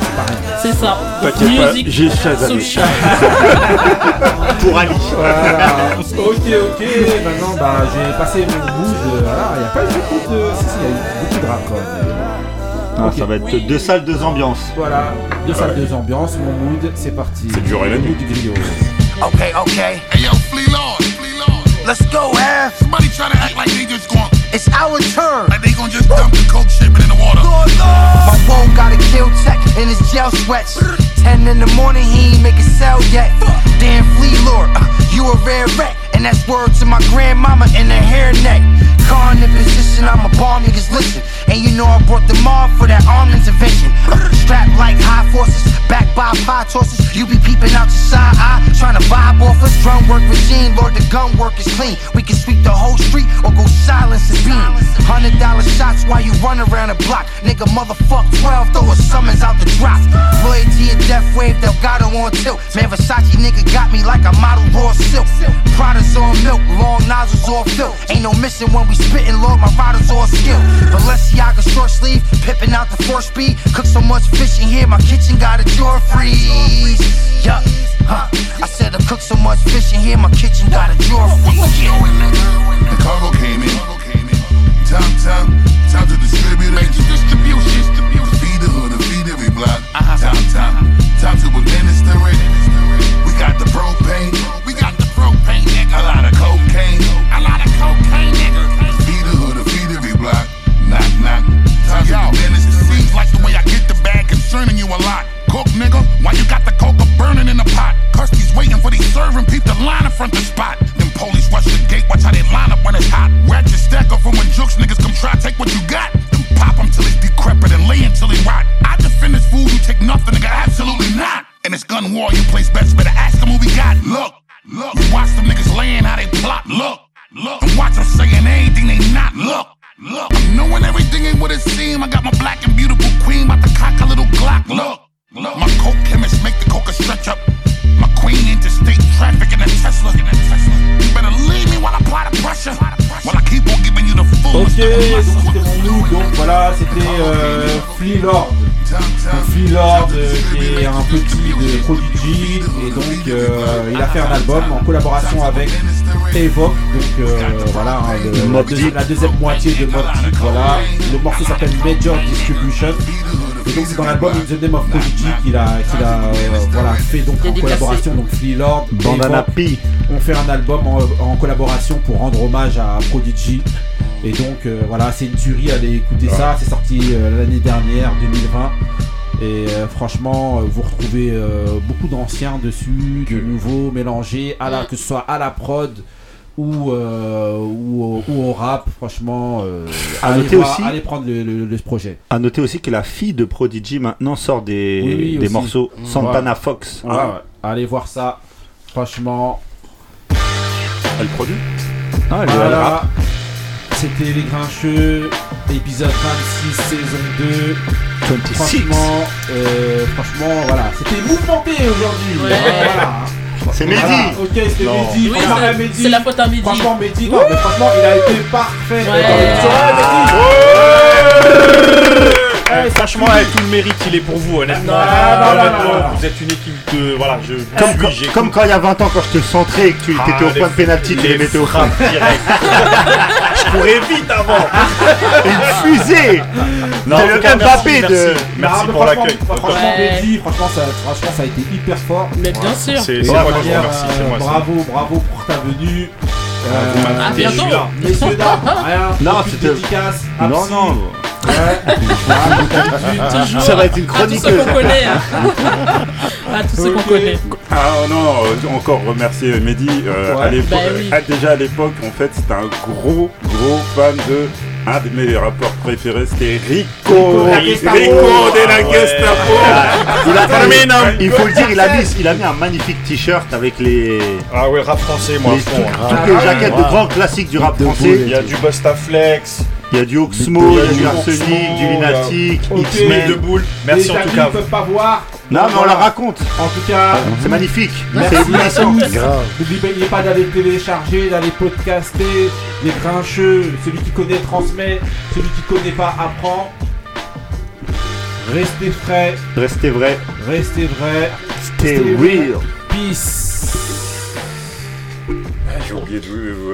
[0.74, 0.80] c'est pareil.
[0.80, 0.98] C'est ça.
[1.22, 2.10] T'inquiète pas, Music j'ai
[4.60, 5.96] pour Ali Voilà.
[6.00, 6.82] ok, ok.
[7.26, 8.96] Maintenant, bah, j'ai passé mon mood.
[9.24, 10.40] Voilà, il n'y a pas eu beaucoup de.
[10.58, 10.91] Si, si, il y a eu
[11.22, 11.84] beaucoup de rap quand même.
[12.98, 13.14] Ah, Ok.
[13.18, 15.14] ça va être deux salles deux ambiances Voilà,
[15.48, 15.78] deux salles, Ouais.
[15.86, 16.38] deux ambiances.
[16.38, 17.48] Mon mood, c'est parti.
[17.54, 18.10] C'est dur et la nuit.
[18.10, 18.54] mood du griot.
[19.22, 20.02] Okay, okay.
[20.12, 21.64] Hey yo, Flea Lord, Flea Lord.
[21.88, 22.74] Let's go, Av.
[22.80, 24.28] Somebody try to act like they just going.
[24.51, 25.47] It's our turn.
[25.49, 27.41] Like they gonna just dump the coke shipment in the water.
[27.45, 28.26] Lord, Lord.
[28.26, 30.73] My woe got a kill tech in his jail sweats.
[31.21, 33.30] Ten in the morning, he ain't make a sell yet.
[33.77, 35.95] Damn Flea Lord, uh, you a rare wreck.
[36.20, 38.60] And that's word to my grandmama in the hairnet.
[39.08, 41.24] Car in the position, I'm a bomb, niggas listen.
[41.48, 43.88] And you know I brought them all for that armed intervention.
[44.44, 47.16] Strapped like high forces, backed by pie torses.
[47.16, 49.72] You be peeping out your side eye, trying to vibe off us.
[49.80, 51.96] Drum work regime, Lord, the gun work is clean.
[52.12, 54.76] We can sweep the whole street or go silence and beam.
[55.08, 57.32] Hundred dollar shots while you run around the block.
[57.48, 60.04] Nigga, motherfuck 12, throw a summons out the drop.
[60.44, 62.60] Loyalty and death wave, Delgado on tilt.
[62.76, 65.26] Man, Versace nigga got me like a model raw silk.
[65.80, 67.95] Prada's on milk, long nozzles all filled.
[68.10, 70.61] Ain't no missing when we spittin', Lord, my riders all skilled.
[70.94, 73.57] Balenciaga short sleeve, pippin' out the four speed.
[73.73, 77.02] Cook so much fish in here, my kitchen got a drawer freeze.
[77.45, 77.64] Yup,
[78.06, 78.27] huh.
[78.64, 81.60] I said I cook so much fish in here, my kitchen got a drawer freeze.
[82.90, 83.99] The cargo came in.
[84.90, 85.48] Time, time,
[85.91, 86.90] time to distribute it.
[86.90, 87.86] distribution.
[88.41, 89.81] Feed the hood and feed every block.
[89.94, 90.18] Time,
[90.49, 92.40] time, time to administer it.
[93.26, 94.39] We got the propane.
[102.07, 102.88] To administer it.
[102.88, 105.26] Seems like the way I get the bag concerning you a lot.
[105.49, 105.99] Cook, nigga.
[106.23, 107.95] Why you got the coca burning in the pot?
[108.13, 110.80] Kirsty's waiting for these serving peep the line in front the spot.
[110.99, 113.31] Them police rush the gate, watch how they line up when it's hot.
[113.47, 116.11] Ratchet stack up from when jokes niggas come try take what you got.
[116.31, 118.67] Then pop him till he's decrepit and lay until he rot.
[118.84, 121.45] I defend this fool, you take nothing, nigga, absolutely not.
[121.63, 123.95] In this gun war, you place bets, better ask them who we got.
[124.03, 124.35] Look,
[124.67, 126.67] look, you watch them niggas laying how they plot.
[126.67, 126.99] Look,
[127.31, 129.35] look, and watch them saying anything they not.
[129.35, 129.67] Look,
[130.01, 132.03] look, knowing everything ain't what it seem.
[132.03, 134.67] I got my black and beautiful queen, about to cock a little Glock.
[134.67, 135.01] Look,
[135.34, 137.38] look, my coke chemist make the coca stretch up.
[137.99, 140.11] My queen interstate traffic in a Tesla.
[140.13, 140.76] In a Tesla.
[141.03, 142.73] You better leave me while I apply the pressure.
[143.23, 144.63] While I keep on giving you the full.
[144.63, 146.11] Ok, donc c'était mon mood.
[146.11, 147.67] Donc voilà, c'était euh,
[147.97, 148.53] Flea Lord.
[148.89, 152.61] Donc Flea Lord euh, qui est un petit de Prodigy.
[152.85, 155.69] Et donc euh, il a fait un album en collaboration avec
[156.35, 156.73] Evoque.
[156.93, 157.39] Donc euh,
[157.73, 160.77] voilà, hein, le- la, deuxi- la deuxième moitié de Mob Deep, Voilà,
[161.11, 162.89] le morceau s'appelle Major Distribution.
[163.68, 166.31] Et donc c'est dans l'album In the Name of Prodigy qu'il a, a euh,
[166.72, 168.15] voilà, fait donc en collaboration.
[168.15, 169.77] Donc Flea Lord, Bandana P.
[170.11, 173.61] ont fait un album en, en collaboration pour rendre hommage à Prodigy.
[174.23, 178.11] Et donc euh, voilà, c'est une tuerie, allez écouter ça, c'est sorti euh, l'année dernière,
[178.22, 178.72] 2020.
[179.41, 181.31] Et euh, franchement, vous retrouvez
[181.88, 185.97] beaucoup d'anciens dessus, de nouveaux mélangés, à la, que ce soit à la prod
[186.57, 188.85] ou, euh, ou, ou au rap.
[188.97, 189.85] Franchement, euh,
[190.21, 192.17] À allez, noter voir- aussi- allez prendre le, le- le projet.
[192.30, 195.53] À noter aussi que la fille de Prodigy maintenant sort des, Oui, oui, des aussi.
[195.53, 196.05] morceaux Mm.
[196.05, 196.57] Santana Ouais.
[196.61, 197.01] Fox.
[197.03, 197.19] Ouais, ouais.
[197.63, 198.39] Allez voir ça.
[198.88, 199.61] Franchement.
[201.19, 201.55] Elle produit
[202.31, 203.01] Ah, elle- Voilà.
[203.95, 205.30] c'était Les Grincheux,
[205.73, 207.76] épisode 26, saison 2.
[208.21, 208.53] 26.
[208.53, 212.43] Franchement, euh, franchement, voilà, c'était mouvementé aujourd'hui.
[212.43, 212.57] Ouais.
[212.85, 213.11] Voilà.
[213.74, 214.24] C'est Voilà, Mehdi.
[214.41, 214.84] Ok, c'est-
[215.78, 215.94] Mehdi.
[216.02, 216.62] c'est la faute à Mehdi.
[216.62, 219.06] Franchement, Mehdi, non, mais franchement, il a été parfait.
[219.10, 219.26] Ouais.
[222.72, 224.94] Eh, franchement, eh, tout le mérite, il est pour vous, honnêtement.
[224.94, 226.16] Non, non, non, Honnêtement, non, non.
[226.16, 227.16] Vous êtes une équipe de.
[227.18, 227.54] Voilà, je.
[227.78, 228.34] Comme, suis, quand- j'écoute.
[228.34, 230.30] comme quand il y a 20 ans, quand je te centrais et que tu Ah,
[230.30, 232.40] étais au point de pénalty, tu les mettais au frappes direct.
[233.56, 234.68] je courais vite avant.
[235.46, 236.44] Une fusée
[237.08, 238.08] Non, C'est le cas, Mbappé merci, de.
[238.10, 238.46] merci.
[238.58, 239.38] Merci pour l'accueil.
[239.48, 240.12] Franchement, Ouais.
[240.22, 242.30] Mehdi, franchement, ça, franchement, ça a été hyper fort.
[242.38, 243.02] Mais bien sûr.
[243.02, 246.10] C'est moi qui remercie, euh, bravo, bravo pour ta venue.
[246.22, 247.72] vous Euh, suis bientôt.
[247.72, 247.88] là.
[248.02, 249.10] Messieurs, dames, rien.
[249.22, 249.74] Non, c'était-.
[250.41, 250.98] Non, non.
[253.32, 253.61] Toujours.
[253.61, 254.66] Ça va être une À tous ceux chroniqueuse.
[254.66, 255.06] qu'on connaît.
[255.06, 255.20] hein.
[256.53, 257.38] À tous ceux qu'on connaît.
[257.72, 257.76] Ah
[258.10, 259.88] non, euh, encore remercier Mehdi.
[260.07, 260.44] euh, Ouais.
[260.44, 261.10] à l'époque, Bah oui.
[261.11, 264.48] ah, déjà à l'époque, en fait, c'était un gros, gros fan de
[264.88, 267.14] un de mes rappeurs préférés, c'était Rico.
[267.14, 268.53] Rico de la Rico Gestapo.
[268.56, 268.91] de la Ah.
[268.91, 269.53] Gestapo.
[270.28, 271.16] Il a, Terminum.
[271.20, 274.20] il faut le dire, il a mis, il a mis un magnifique t-shirt avec les,
[274.53, 275.53] Ah ouais, rap français, moi.
[275.53, 275.88] les- hein.
[276.26, 278.18] toutes les jaquettes de grands classiques du rap français.
[278.22, 279.60] Il y a du Bustaflex,
[279.91, 283.30] Il y a du Oxmo, il y a du Arsenic, du Lunatic, X-Men.
[283.30, 283.64] de boules.
[283.88, 284.45] Merci Les en tout cas.
[284.45, 285.26] ne peuvent pas voir.
[285.49, 286.40] Non, mais on la raconte.
[286.60, 287.90] En tout cas, C'est magnifique.
[288.14, 289.41] Merci C'est à éblouissant.
[289.60, 292.49] N'oubliez pas d'aller télécharger, d'aller podcaster.
[292.84, 294.99] Les grincheux, celui qui connaît transmet,
[295.34, 296.72] celui qui connaît pas apprend.
[298.53, 300.18] Restez frais, Restez vrai.
[300.48, 301.32] restez vrais.
[301.78, 302.60] Stay real.
[302.90, 303.48] Peace.
[305.88, 306.68] J'ai oublié de vous-